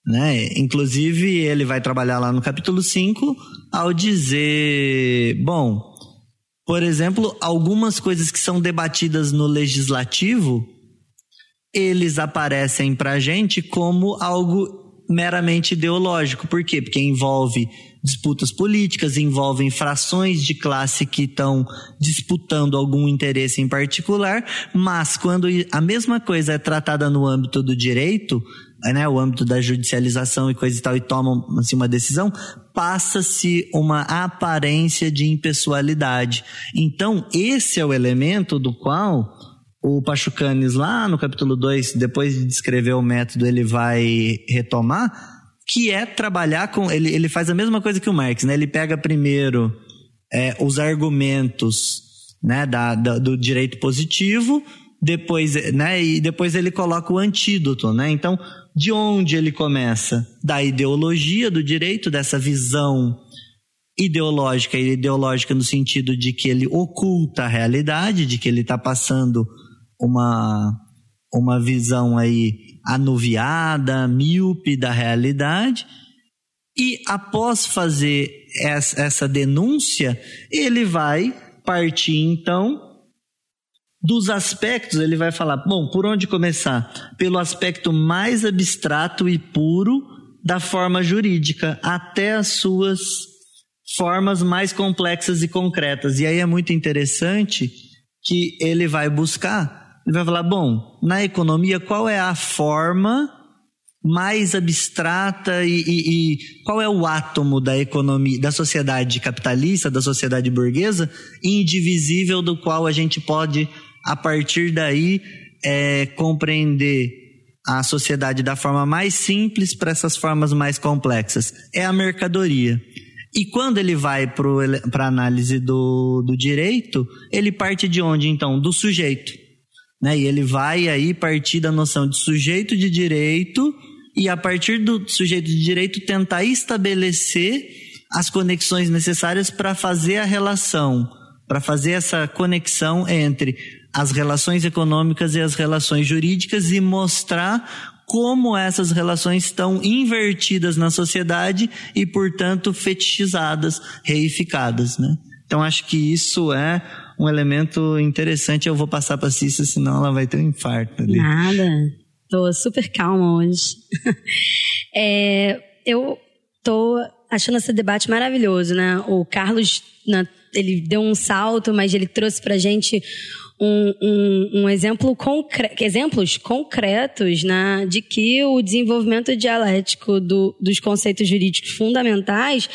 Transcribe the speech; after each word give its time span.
né? 0.05 0.47
Inclusive 0.57 1.39
ele 1.39 1.65
vai 1.65 1.81
trabalhar 1.81 2.19
lá 2.19 2.31
no 2.31 2.39
capítulo 2.39 2.83
5 2.83 3.35
ao 3.73 3.91
dizer, 3.91 5.43
bom, 5.43 5.90
por 6.65 6.83
exemplo, 6.83 7.35
algumas 7.41 7.99
coisas 7.99 8.31
que 8.31 8.39
são 8.39 8.61
debatidas 8.61 9.31
no 9.31 9.47
legislativo, 9.47 10.65
eles 11.73 12.19
aparecem 12.19 12.95
para 12.95 13.13
a 13.13 13.19
gente 13.19 13.61
como 13.61 14.21
algo 14.21 14.81
meramente 15.09 15.73
ideológico. 15.73 16.47
Por 16.47 16.63
quê? 16.63 16.81
Porque 16.81 16.99
envolve 16.99 17.67
disputas 18.03 18.51
políticas, 18.51 19.17
envolvem 19.17 19.69
frações 19.69 20.43
de 20.43 20.55
classe 20.55 21.05
que 21.05 21.23
estão 21.23 21.65
disputando 21.99 22.75
algum 22.75 23.07
interesse 23.07 23.61
em 23.61 23.67
particular, 23.67 24.43
mas 24.73 25.17
quando 25.17 25.47
a 25.71 25.81
mesma 25.81 26.19
coisa 26.19 26.53
é 26.53 26.57
tratada 26.57 27.09
no 27.09 27.27
âmbito 27.27 27.61
do 27.61 27.75
direito, 27.75 28.41
né, 28.85 29.07
o 29.07 29.19
âmbito 29.19 29.45
da 29.45 29.61
judicialização 29.61 30.49
e 30.49 30.55
coisa 30.55 30.77
e 30.77 30.81
tal, 30.81 30.95
e 30.95 31.01
tomam 31.01 31.45
assim, 31.59 31.75
uma 31.75 31.87
decisão, 31.87 32.31
passa-se 32.73 33.69
uma 33.73 34.01
aparência 34.01 35.11
de 35.11 35.27
impessoalidade. 35.27 36.43
Então, 36.75 37.27
esse 37.33 37.79
é 37.79 37.85
o 37.85 37.93
elemento 37.93 38.57
do 38.57 38.73
qual 38.73 39.37
o 39.83 40.01
Pachucanes, 40.01 40.75
lá 40.75 41.07
no 41.07 41.17
capítulo 41.17 41.55
2, 41.55 41.93
depois 41.93 42.35
de 42.35 42.45
descrever 42.45 42.93
o 42.93 43.01
método, 43.01 43.47
ele 43.47 43.63
vai 43.63 44.37
retomar, 44.47 45.11
que 45.67 45.89
é 45.89 46.05
trabalhar 46.05 46.67
com. 46.69 46.91
Ele, 46.91 47.09
ele 47.09 47.29
faz 47.29 47.49
a 47.49 47.55
mesma 47.55 47.81
coisa 47.81 47.99
que 47.99 48.09
o 48.09 48.13
Marx, 48.13 48.43
né? 48.43 48.53
Ele 48.53 48.67
pega 48.67 48.97
primeiro 48.97 49.73
é, 50.31 50.55
os 50.59 50.77
argumentos 50.77 52.03
né, 52.43 52.65
da, 52.65 52.95
da, 52.95 53.17
do 53.17 53.37
direito 53.37 53.79
positivo, 53.79 54.63
depois, 55.01 55.71
né, 55.73 56.03
e 56.03 56.21
depois 56.21 56.55
ele 56.55 56.71
coloca 56.71 57.11
o 57.11 57.17
antídoto, 57.17 57.93
né? 57.93 58.09
Então, 58.09 58.37
de 58.75 58.91
onde 58.91 59.35
ele 59.35 59.51
começa? 59.51 60.25
Da 60.43 60.63
ideologia 60.63 61.51
do 61.51 61.63
direito, 61.63 62.09
dessa 62.09 62.39
visão 62.39 63.17
ideológica 63.97 64.77
e 64.77 64.93
ideológica 64.93 65.53
no 65.53 65.63
sentido 65.63 66.15
de 66.15 66.33
que 66.33 66.49
ele 66.49 66.65
oculta 66.67 67.43
a 67.43 67.47
realidade, 67.47 68.25
de 68.25 68.37
que 68.37 68.47
ele 68.47 68.61
está 68.61 68.77
passando 68.77 69.45
uma, 69.99 70.75
uma 71.33 71.59
visão 71.59 72.17
aí 72.17 72.53
anuviada, 72.85 74.07
míope 74.07 74.77
da 74.77 74.91
realidade. 74.91 75.85
E 76.77 76.99
após 77.07 77.65
fazer 77.65 78.31
essa 78.61 79.27
denúncia, 79.27 80.19
ele 80.49 80.85
vai 80.85 81.35
partir 81.65 82.17
então 82.17 82.90
dos 84.01 84.29
aspectos, 84.29 84.99
ele 84.99 85.15
vai 85.15 85.31
falar, 85.31 85.57
bom, 85.57 85.87
por 85.89 86.05
onde 86.05 86.25
começar? 86.25 86.91
Pelo 87.17 87.37
aspecto 87.37 87.93
mais 87.93 88.43
abstrato 88.43 89.29
e 89.29 89.37
puro 89.37 90.01
da 90.43 90.59
forma 90.59 91.03
jurídica, 91.03 91.79
até 91.83 92.33
as 92.33 92.47
suas 92.47 92.99
formas 93.95 94.41
mais 94.41 94.73
complexas 94.73 95.43
e 95.43 95.47
concretas. 95.47 96.19
E 96.19 96.25
aí 96.25 96.39
é 96.39 96.45
muito 96.45 96.73
interessante 96.73 97.71
que 98.23 98.57
ele 98.59 98.87
vai 98.87 99.09
buscar, 99.09 100.01
ele 100.05 100.15
vai 100.15 100.25
falar, 100.25 100.43
bom, 100.43 100.99
na 101.03 101.23
economia, 101.23 101.79
qual 101.79 102.09
é 102.09 102.19
a 102.19 102.33
forma 102.33 103.29
mais 104.03 104.55
abstrata 104.55 105.63
e, 105.63 105.79
e, 105.79 106.33
e, 106.33 106.63
qual 106.63 106.81
é 106.81 106.89
o 106.89 107.05
átomo 107.05 107.61
da 107.61 107.77
economia, 107.77 108.39
da 108.39 108.51
sociedade 108.51 109.19
capitalista, 109.19 109.91
da 109.91 110.01
sociedade 110.01 110.49
burguesa, 110.49 111.07
indivisível 111.43 112.41
do 112.41 112.57
qual 112.57 112.87
a 112.87 112.91
gente 112.91 113.21
pode 113.21 113.69
a 114.03 114.15
partir 114.15 114.71
daí 114.71 115.21
é, 115.63 116.05
compreender 116.07 117.21
a 117.65 117.83
sociedade 117.83 118.41
da 118.41 118.55
forma 118.55 118.85
mais 118.85 119.13
simples 119.13 119.75
para 119.75 119.91
essas 119.91 120.17
formas 120.17 120.51
mais 120.51 120.77
complexas. 120.77 121.53
É 121.73 121.85
a 121.85 121.93
mercadoria. 121.93 122.81
E 123.33 123.45
quando 123.45 123.77
ele 123.77 123.95
vai 123.95 124.27
para 124.27 125.05
a 125.05 125.07
análise 125.07 125.59
do, 125.59 126.21
do 126.25 126.35
direito, 126.35 127.07
ele 127.31 127.51
parte 127.51 127.87
de 127.87 128.01
onde 128.01 128.27
então? 128.27 128.59
Do 128.59 128.73
sujeito. 128.73 129.31
Né? 130.01 130.17
E 130.17 130.25
ele 130.25 130.43
vai 130.43 130.89
aí 130.89 131.13
partir 131.13 131.59
da 131.59 131.71
noção 131.71 132.09
de 132.09 132.17
sujeito 132.17 132.75
de 132.75 132.89
direito 132.89 133.73
e 134.15 134.27
a 134.27 134.35
partir 134.35 134.79
do 134.79 135.07
sujeito 135.07 135.45
de 135.45 135.63
direito 135.63 136.01
tentar 136.01 136.43
estabelecer 136.43 137.69
as 138.11 138.29
conexões 138.29 138.89
necessárias 138.89 139.49
para 139.49 139.73
fazer 139.73 140.17
a 140.17 140.25
relação, 140.25 141.09
para 141.47 141.61
fazer 141.61 141.91
essa 141.91 142.27
conexão 142.27 143.07
entre 143.07 143.55
as 143.93 144.11
relações 144.11 144.63
econômicas 144.63 145.35
e 145.35 145.41
as 145.41 145.55
relações 145.55 146.07
jurídicas 146.07 146.71
e 146.71 146.79
mostrar 146.79 147.91
como 148.05 148.57
essas 148.57 148.91
relações 148.91 149.45
estão 149.45 149.81
invertidas 149.83 150.75
na 150.75 150.89
sociedade 150.89 151.69
e, 151.95 152.05
portanto, 152.05 152.73
fetichizadas, 152.73 153.81
reificadas, 154.03 154.97
né? 154.97 155.17
Então 155.45 155.61
acho 155.61 155.85
que 155.85 156.13
isso 156.13 156.53
é 156.53 156.81
um 157.19 157.27
elemento 157.27 157.99
interessante. 157.99 158.67
Eu 158.67 158.75
vou 158.75 158.87
passar 158.87 159.17
para 159.17 159.27
a 159.27 159.31
Cissa, 159.31 159.63
senão 159.65 159.97
ela 159.97 160.11
vai 160.11 160.25
ter 160.25 160.37
um 160.37 160.49
infarto. 160.49 161.03
Ali. 161.03 161.17
Nada. 161.17 161.69
Tô 162.29 162.51
super 162.53 162.89
calma 162.91 163.35
hoje. 163.35 163.75
é, 164.95 165.61
eu 165.85 166.17
tô 166.63 166.97
achando 167.29 167.57
esse 167.57 167.71
debate 167.73 168.09
maravilhoso, 168.09 168.73
né? 168.73 168.97
O 169.07 169.25
Carlos, 169.25 169.83
ele 170.53 170.81
deu 170.81 171.01
um 171.01 171.13
salto, 171.15 171.73
mas 171.73 171.93
ele 171.93 172.07
trouxe 172.07 172.41
pra 172.41 172.57
gente 172.57 173.01
um, 173.61 173.93
um, 174.01 174.51
um 174.63 174.69
exemplo 174.69 175.15
concre 175.15 175.69
exemplos 175.79 176.35
concretos 176.35 177.43
né, 177.43 177.85
de 177.87 178.01
que 178.01 178.43
o 178.43 178.59
desenvolvimento 178.59 179.35
dialético 179.35 180.19
do, 180.19 180.55
dos 180.59 180.79
conceitos 180.79 181.29
jurídicos 181.29 181.69
fundamentais, 181.69 182.67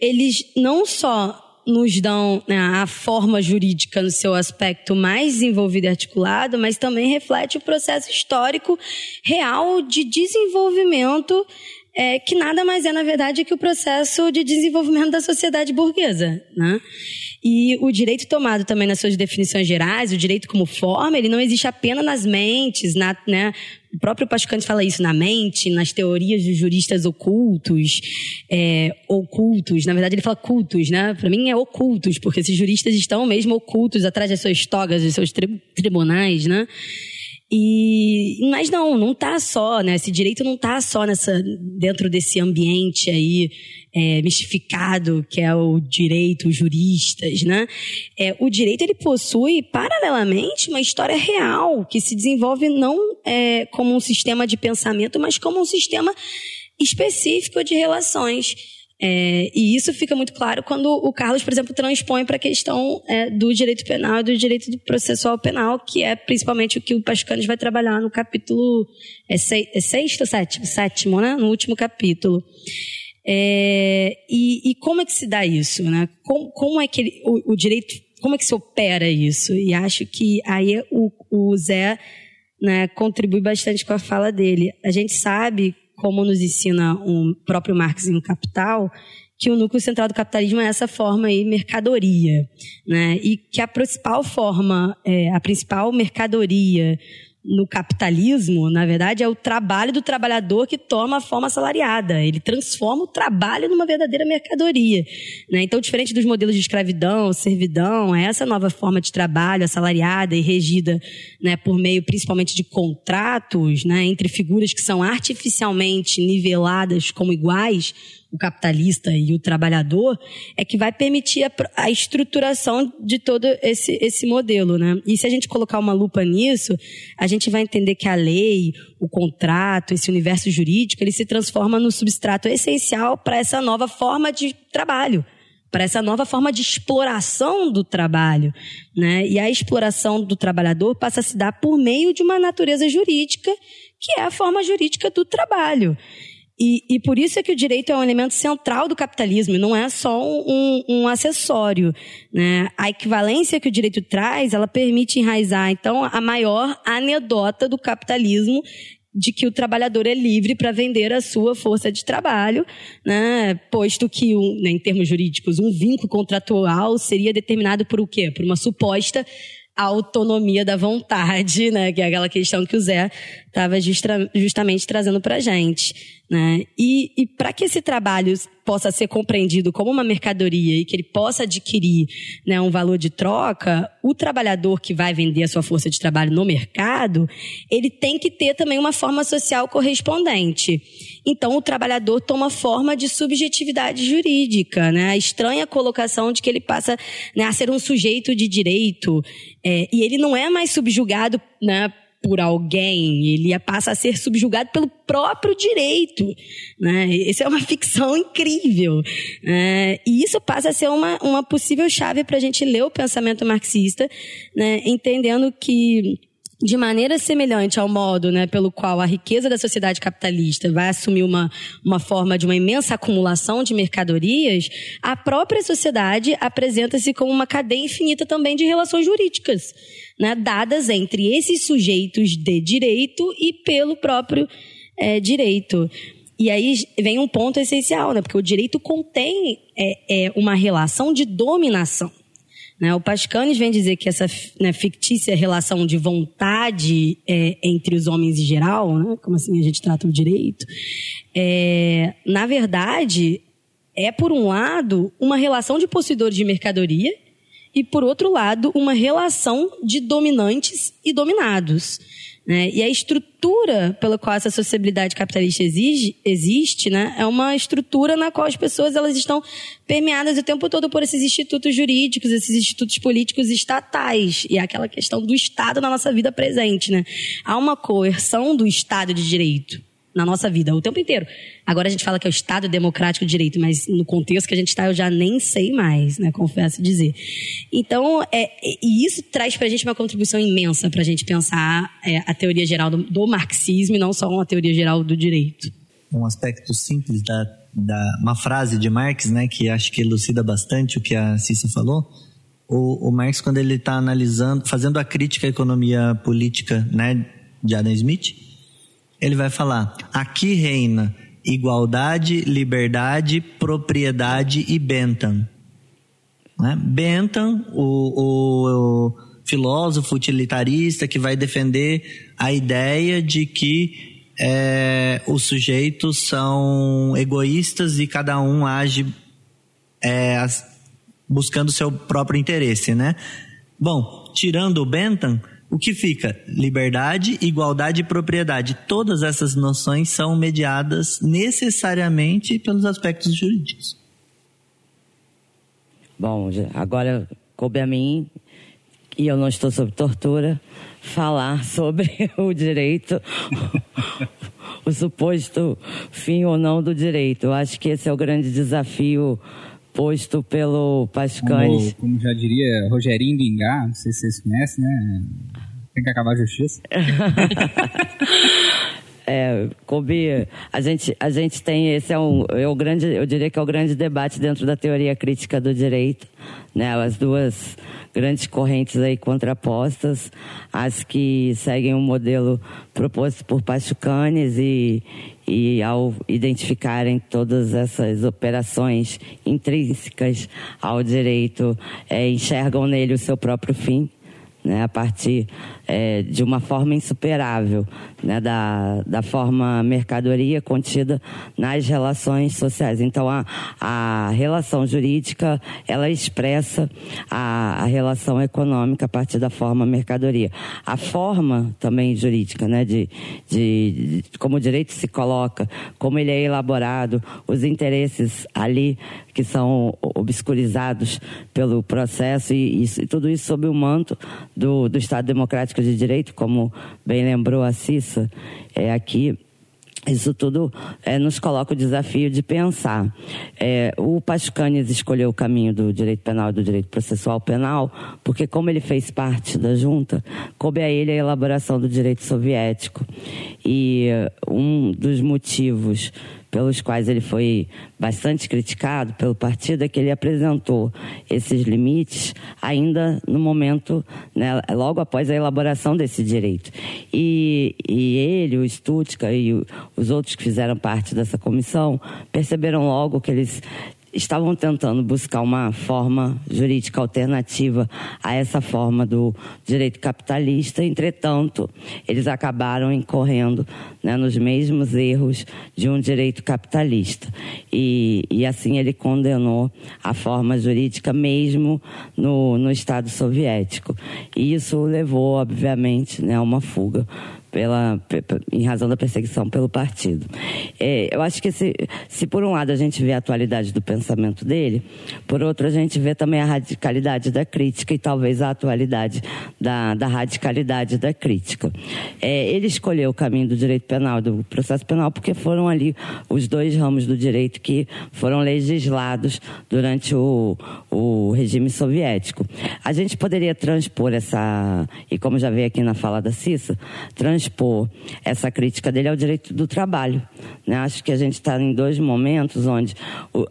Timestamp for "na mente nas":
25.02-25.92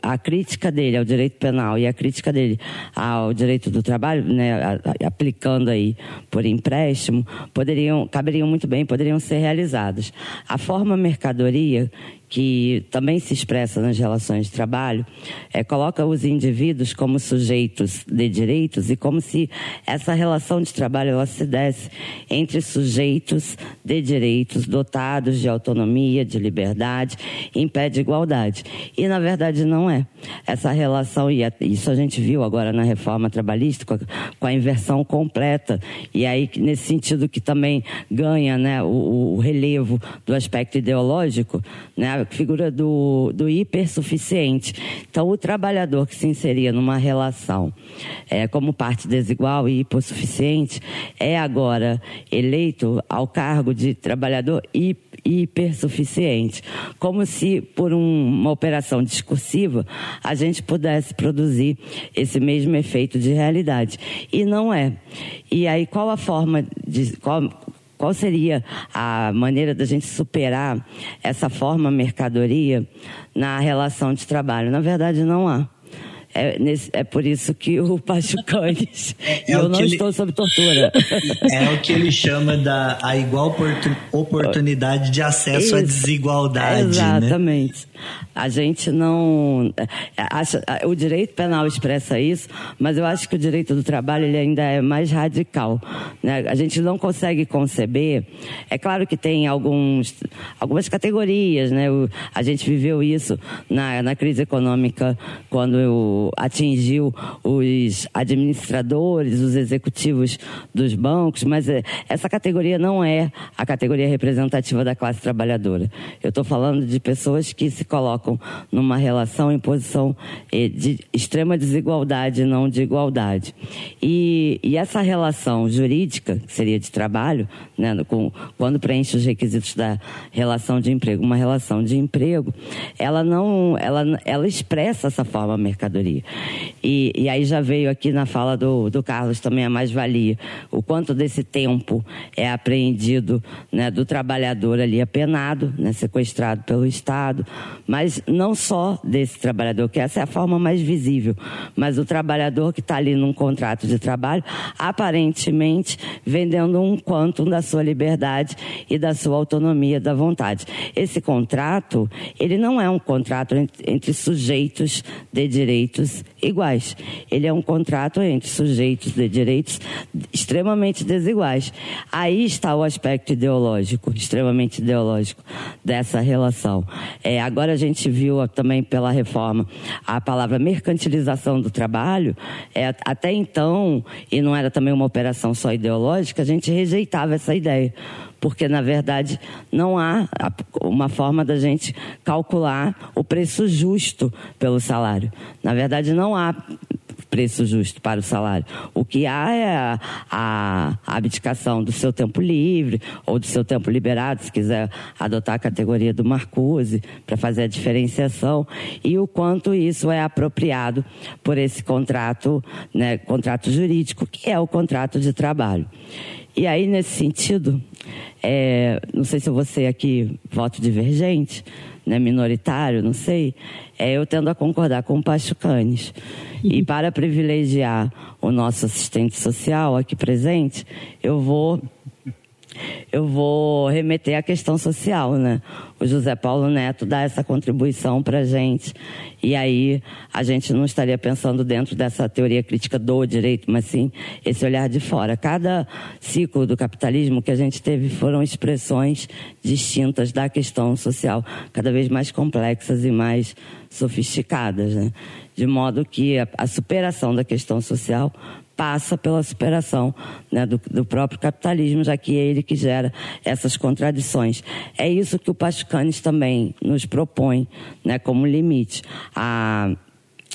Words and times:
a 0.02 0.18
crítica 0.18 0.72
dele 0.72 0.98
ao 0.98 1.04
direito 1.04 1.38
penal 1.38 1.78
e 1.78 1.86
a 1.86 1.94
crítica 1.94 2.32
dele 2.32 2.60
ao 2.96 3.34
direito 3.34 3.70
do 3.70 3.84
trabalho, 3.84 4.24
né, 4.24 4.80
aplicando 5.06 5.70
aí 5.70 5.96
por 6.30 6.46
empréstimo, 6.46 7.26
poderiam, 7.54 8.08
caberiam 8.08 8.48
muito 8.48 8.68
bem, 8.68 8.86
poderiam 8.86 9.20
ser 9.20 9.40
realizadas. 9.40 10.14
A 10.48 10.58
forma 10.58 10.96
mercadoria 10.96 11.92
que 12.32 12.86
também 12.90 13.20
se 13.20 13.34
expressa 13.34 13.82
nas 13.82 14.00
relações 14.00 14.46
de 14.46 14.54
trabalho, 14.54 15.06
é, 15.54 15.66
coloca 15.66 16.06
os 16.06 16.24
indivíduos 16.24 16.94
como 16.94 17.20
sujeitos 17.20 18.06
de 18.08 18.30
direitos 18.30 18.90
e 18.90 18.96
como 18.96 19.20
se 19.20 19.50
essa 19.86 20.14
relação 20.14 20.62
de 20.62 20.74
trabalho 20.74 21.10
ela 21.10 21.26
se 21.26 21.46
desse 21.46 21.92
entre 22.30 22.62
sujeitos 22.62 23.58
de 23.84 24.02
direitos 24.02 24.66
dotados 24.66 25.42
de 25.42 25.50
autonomia, 25.50 26.24
de 26.24 26.40
liberdade, 26.40 27.18
em 27.54 27.68
pé 27.68 27.90
de 27.90 28.00
igualdade. 28.00 28.64
E 28.98 29.10
na 29.10 29.20
verdade 29.20 29.66
não 29.66 29.90
é. 29.90 30.08
Essa 30.48 30.72
relação, 30.72 31.30
e 31.30 31.46
isso 31.60 31.92
a 31.92 31.96
gente 31.96 32.22
viu 32.22 32.44
agora 32.46 32.72
na 32.72 32.84
reforma 32.84 33.30
trabalhista, 33.30 33.86
com 33.86 33.96
a, 33.96 34.00
com 34.40 34.48
a 34.48 34.54
inversão 34.54 35.04
completa, 35.04 35.82
e 36.14 36.26
aí 36.26 36.50
nesse 36.56 36.84
sentido 36.84 37.28
que 37.28 37.42
também 37.42 37.84
ganha 38.10 38.58
né, 38.58 38.82
o, 38.82 39.36
o 39.36 39.40
relevo 39.40 40.00
do 40.26 40.34
aspecto 40.34 40.78
ideológico, 40.78 41.62
né, 41.98 42.21
a 42.22 42.26
figura 42.26 42.72
do, 42.72 43.32
do 43.34 43.50
hipersuficiente. 43.50 44.74
Então, 45.10 45.28
o 45.30 45.38
trabalhador 45.38 46.08
que 46.08 46.16
se 46.16 46.28
inseria 46.28 46.72
numa 46.72 46.98
relação 46.98 47.74
é, 48.30 48.48
como 48.48 48.74
parte 48.74 49.08
desigual 49.08 49.68
e 49.68 49.82
hipossuficiente 49.82 50.80
é 51.20 51.38
agora 51.38 52.02
eleito 52.32 53.04
ao 53.10 53.28
cargo 53.28 53.74
de 53.74 53.94
trabalhador 53.94 54.64
hipersuficiente. 55.24 56.64
Como 57.00 57.26
se, 57.26 57.62
por 57.62 57.94
um, 57.94 58.28
uma 58.28 58.52
operação 58.52 59.04
discursiva, 59.04 59.86
a 60.24 60.34
gente 60.36 60.64
pudesse 60.64 61.14
produzir 61.14 61.78
esse 62.16 62.40
mesmo 62.40 62.76
efeito 62.76 63.20
de 63.20 63.34
realidade. 63.34 63.98
E 64.32 64.46
não 64.46 64.74
é. 64.74 64.94
E 65.52 65.68
aí, 65.68 65.86
qual 65.86 66.10
a 66.10 66.18
forma 66.18 66.66
de. 66.88 67.18
Qual, 67.18 67.50
qual 68.02 68.16
seria 68.16 68.64
a 68.92 69.32
maneira 69.32 69.76
da 69.76 69.86
gente 69.86 70.08
superar 70.08 70.84
essa 71.22 71.50
forma 71.50 71.92
mercadoria 71.92 72.84
na 73.36 73.60
relação 73.60 74.12
de 74.12 74.26
trabalho? 74.26 74.72
Na 74.72 74.80
verdade, 74.80 75.24
não 75.24 75.48
há. 75.48 75.70
É, 76.34 76.58
nesse, 76.60 76.90
é, 76.94 77.04
por 77.04 77.26
isso 77.26 77.54
que 77.54 77.80
o 77.80 78.00
Pachucanes. 78.00 79.16
É, 79.20 79.52
é 79.52 79.56
eu 79.56 79.70
não 79.70 79.82
estou 79.82 80.08
ele, 80.08 80.16
sob 80.16 80.32
tortura. 80.32 80.92
É 81.52 81.70
o 81.74 81.82
que 81.82 81.92
ele 81.92 82.12
chama 82.12 82.58
da 82.58 82.98
a 83.02 83.18
igual 83.18 83.56
oportunidade 84.12 85.12
de 85.12 85.22
acesso 85.22 85.60
isso, 85.60 85.76
à 85.76 85.82
desigualdade. 85.82 86.84
Né? 86.84 86.90
Exatamente. 86.90 87.88
Né? 87.94 88.02
A 88.34 88.48
gente 88.48 88.92
não. 88.92 89.74
É, 89.78 89.88
acha, 90.32 90.64
o 90.86 90.96
direito 90.96 91.34
penal 91.34 91.68
expressa 91.68 92.20
isso, 92.20 92.48
mas 92.80 92.98
eu 92.98 93.06
acho 93.06 93.28
que 93.28 93.36
o 93.36 93.40
direito 93.40 93.76
do 93.76 93.84
trabalho 93.84 94.26
ele 94.26 94.38
ainda 94.38 94.62
é 94.62 94.82
mais 94.82 95.12
radical. 95.12 95.82
Né? 96.24 96.46
A 96.48 96.56
gente 96.56 96.82
não 96.82 96.98
consegue 96.98 97.46
conceber. 97.46 98.24
É 98.70 98.78
claro 98.78 99.06
que 99.06 99.18
tem 99.18 99.48
alguns, 99.48 100.16
algumas 100.60 100.88
categorias, 100.88 101.72
né? 101.72 101.92
O, 101.92 102.10
a 102.34 102.42
gente 102.42 102.70
viveu 102.70 103.04
isso 103.04 103.38
na, 103.70 104.02
na 104.02 104.16
crise 104.16 104.44
econômica 104.44 105.18
quando 105.50 105.76
atingiu 106.38 107.14
os 107.44 108.08
administradores, 108.14 109.40
os 109.40 109.56
executivos 109.56 110.38
dos 110.74 110.94
bancos, 110.94 111.44
mas 111.44 111.68
é, 111.70 111.84
essa 112.08 112.30
categoria 112.30 112.78
não 112.78 113.04
é 113.04 113.32
a 113.58 113.66
categoria 113.66 114.08
representativa 114.08 114.84
da 114.84 114.96
classe 114.96 115.22
trabalhadora. 115.22 115.90
Eu 116.22 116.30
estou 116.30 116.44
falando 116.44 116.86
de 116.86 117.00
pessoas 117.00 117.54
que 117.54 117.70
se 117.70 117.86
colocam 117.86 118.40
numa 118.72 118.98
relação 118.98 119.52
em 119.52 119.60
posição 119.60 120.16
eh, 120.52 120.68
de 120.68 121.00
extrema 121.14 121.58
desigualdade, 121.58 122.44
não 122.46 122.68
de 122.70 122.82
igualdade. 122.82 123.56
E, 124.02 124.60
e 124.64 124.78
essa 124.78 125.02
relação 125.02 125.70
jurídica, 125.70 126.38
que 126.46 126.52
seria 126.52 126.80
de 126.80 126.92
trabalho, 126.92 127.48
né, 127.78 127.96
com, 128.08 128.32
quando 128.58 128.80
preenche 128.80 129.16
os 129.16 129.26
requisitos 129.26 129.76
da 129.76 130.00
relação 130.32 130.80
de 130.80 130.92
emprego, 130.92 131.24
uma 131.24 131.36
relação 131.36 131.84
de 131.84 131.98
emprego, 131.98 132.54
ela 132.98 133.24
não, 133.24 133.78
ela, 133.80 134.20
ela 134.26 134.48
expressa 134.48 135.08
essa 135.08 135.24
forma 135.24 135.58
mercadoria. 135.58 136.11
E, 136.84 137.12
e 137.16 137.30
aí 137.30 137.46
já 137.46 137.62
veio 137.62 137.90
aqui 137.90 138.12
na 138.12 138.26
fala 138.26 138.58
do, 138.58 138.90
do 138.90 139.02
Carlos 139.04 139.40
também 139.40 139.66
a 139.66 139.70
mais-valia, 139.70 140.38
o 140.70 140.82
quanto 140.82 141.14
desse 141.14 141.44
tempo 141.44 142.04
é 142.36 142.50
apreendido 142.50 143.42
né, 143.72 143.90
do 143.90 144.06
trabalhador 144.06 144.80
ali 144.80 145.00
apenado, 145.00 145.74
né, 145.78 145.94
sequestrado 145.94 146.64
pelo 146.64 146.86
Estado, 146.86 147.46
mas 147.88 148.22
não 148.28 148.54
só 148.56 149.00
desse 149.04 149.40
trabalhador, 149.40 149.90
que 149.90 150.00
essa 150.00 150.20
é 150.20 150.24
a 150.24 150.28
forma 150.28 150.58
mais 150.60 150.82
visível, 150.82 151.36
mas 151.76 151.98
o 151.98 152.06
trabalhador 152.06 152.74
que 152.74 152.80
está 152.80 152.98
ali 152.98 153.16
num 153.16 153.34
contrato 153.34 153.88
de 153.88 154.00
trabalho, 154.00 154.44
aparentemente 154.78 155.98
vendendo 156.26 156.82
um 156.82 156.98
quantum 156.98 157.46
da 157.46 157.62
sua 157.62 157.84
liberdade 157.84 158.56
e 158.90 158.98
da 158.98 159.14
sua 159.14 159.36
autonomia 159.36 160.00
da 160.00 160.14
vontade. 160.14 160.66
Esse 160.96 161.22
contrato, 161.22 162.10
ele 162.40 162.58
não 162.58 162.80
é 162.82 162.90
um 162.90 163.00
contrato 163.00 163.56
entre 163.86 164.14
sujeitos 164.14 165.04
de 165.32 165.48
direitos 166.02 166.24
iguais. 166.42 166.98
Ele 167.30 167.48
é 167.48 167.54
um 167.54 167.62
contrato 167.62 168.22
entre 168.22 168.50
sujeitos 168.50 169.14
de 169.14 169.30
direitos 169.30 169.80
extremamente 170.34 171.04
desiguais. 171.04 171.72
Aí 172.12 172.44
está 172.44 172.76
o 172.76 172.84
aspecto 172.84 173.34
ideológico, 173.34 174.12
extremamente 174.14 174.80
ideológico 174.80 175.44
dessa 175.84 176.20
relação. 176.20 176.86
É, 177.24 177.42
agora 177.42 177.74
a 177.74 177.78
gente 177.78 178.10
viu 178.10 178.48
também 178.48 178.84
pela 178.84 179.12
reforma 179.12 179.68
a 180.06 180.20
palavra 180.20 180.58
mercantilização 180.60 181.62
do 181.62 181.70
trabalho. 181.70 182.36
É, 182.74 182.94
até 183.06 183.32
então, 183.32 184.04
e 184.32 184.42
não 184.42 184.56
era 184.56 184.72
também 184.72 184.94
uma 184.94 185.06
operação 185.06 185.54
só 185.54 185.74
ideológica, 185.74 186.42
a 186.42 186.46
gente 186.46 186.72
rejeitava 186.72 187.36
essa 187.36 187.54
ideia 187.54 187.94
porque 188.42 188.68
na 188.68 188.82
verdade 188.82 189.40
não 189.72 189.98
há 189.98 190.28
uma 190.82 191.08
forma 191.08 191.46
da 191.46 191.58
gente 191.58 191.96
calcular 192.24 193.12
o 193.16 193.24
preço 193.24 193.68
justo 193.68 194.34
pelo 194.60 194.80
salário. 194.80 195.32
Na 195.64 195.74
verdade, 195.74 196.12
não 196.12 196.36
há 196.36 196.56
preço 197.32 197.66
justo 197.66 198.02
para 198.02 198.20
o 198.20 198.24
salário. 198.24 198.66
O 198.94 199.06
que 199.06 199.26
há 199.26 199.56
é 199.56 199.98
a, 200.30 200.98
abdicação 201.08 201.82
do 201.82 201.92
seu 201.92 202.12
tempo 202.12 202.42
livre 202.42 203.02
ou 203.26 203.40
do 203.40 203.46
seu 203.46 203.64
tempo 203.64 203.90
liberado, 203.90 204.44
se 204.44 204.52
quiser 204.52 204.90
adotar 205.18 205.56
a 205.56 205.60
categoria 205.60 206.14
do 206.14 206.26
Marcuse 206.26 207.02
para 207.26 207.38
fazer 207.38 207.64
a 207.64 207.68
diferenciação 207.68 208.68
e 209.02 209.18
o 209.18 209.26
quanto 209.26 209.74
isso 209.74 210.12
é 210.12 210.22
apropriado 210.22 211.06
por 211.42 211.58
esse 211.58 211.82
contrato, 211.82 212.62
né, 212.94 213.18
contrato 213.18 213.72
jurídico, 213.72 214.28
que 214.28 214.50
é 214.50 214.60
o 214.60 214.68
contrato 214.68 215.18
de 215.20 215.32
trabalho. 215.32 215.88
E 216.56 216.68
aí, 216.68 216.86
nesse 216.86 217.12
sentido, 217.12 217.82
é, 218.44 219.00
não 219.14 219.24
sei 219.24 219.40
se 219.40 219.50
você 219.50 219.86
aqui 219.86 220.40
voto 220.52 220.82
divergente, 220.82 221.64
né, 222.06 222.20
minoritário, 222.20 223.02
não 223.02 223.14
sei, 223.14 223.54
é, 223.98 224.14
eu 224.14 224.26
tendo 224.26 224.50
a 224.50 224.56
concordar 224.56 225.04
com 225.04 225.20
o 225.20 225.24
Pachucanes. 225.24 226.14
E 226.64 226.84
para 226.84 227.12
privilegiar 227.12 228.12
o 228.42 228.52
nosso 228.52 228.86
assistente 228.86 229.40
social 229.40 229.96
aqui 229.96 230.16
presente, 230.16 230.86
eu 231.24 231.40
vou 231.40 231.82
eu 233.12 233.28
vou 233.28 233.90
remeter 233.90 234.38
à 234.38 234.42
questão 234.42 234.78
social, 234.78 235.34
né? 235.34 235.62
O 236.00 236.06
José 236.06 236.36
Paulo 236.36 236.70
Neto 236.70 237.06
dá 237.06 237.22
essa 237.22 237.44
contribuição 237.44 238.24
para 238.24 238.44
gente. 238.44 238.94
E 239.44 239.56
aí 239.56 240.02
a 240.34 240.44
gente 240.44 240.74
não 240.74 240.86
estaria 240.86 241.18
pensando 241.18 241.64
dentro 241.64 241.96
dessa 241.96 242.30
teoria 242.30 242.64
crítica 242.64 242.98
do 242.98 243.26
direito, 243.26 243.70
mas 243.70 243.86
sim 243.86 244.12
esse 244.46 244.66
olhar 244.66 244.88
de 244.88 245.00
fora. 245.00 245.36
Cada 245.36 245.88
ciclo 246.20 246.66
do 246.66 246.78
capitalismo 246.78 247.42
que 247.42 247.52
a 247.52 247.56
gente 247.56 247.82
teve 247.82 248.10
foram 248.10 248.42
expressões 248.42 249.28
distintas 249.62 250.32
da 250.32 250.50
questão 250.50 250.96
social, 250.96 251.46
cada 251.74 251.92
vez 251.92 252.08
mais 252.08 252.32
complexas 252.32 253.04
e 253.04 253.12
mais 253.12 253.56
sofisticadas, 253.90 254.96
né? 254.96 255.12
De 255.54 255.68
modo 255.68 256.06
que 256.06 256.40
a, 256.40 256.48
a 256.58 256.66
superação 256.66 257.36
da 257.36 257.44
questão 257.44 257.82
social 257.82 258.32
passa 258.82 259.16
pela 259.16 259.44
superação 259.44 260.12
né, 260.52 260.66
do, 260.66 260.82
do, 260.90 261.06
próprio 261.06 261.40
capitalismo, 261.40 262.04
já 262.04 262.18
que 262.18 262.36
é 262.36 262.42
ele 262.42 262.64
que 262.64 262.76
gera 262.76 263.14
essas 263.46 263.78
contradições. 263.78 264.64
É 264.98 265.08
isso 265.08 265.38
que 265.38 265.52
o 265.52 265.54
Pachucanes 265.54 266.20
também 266.20 266.74
nos 266.82 267.06
propõe 267.06 267.68
né, 268.04 268.18
como 268.18 268.44
limite. 268.44 269.04
A, 269.36 269.92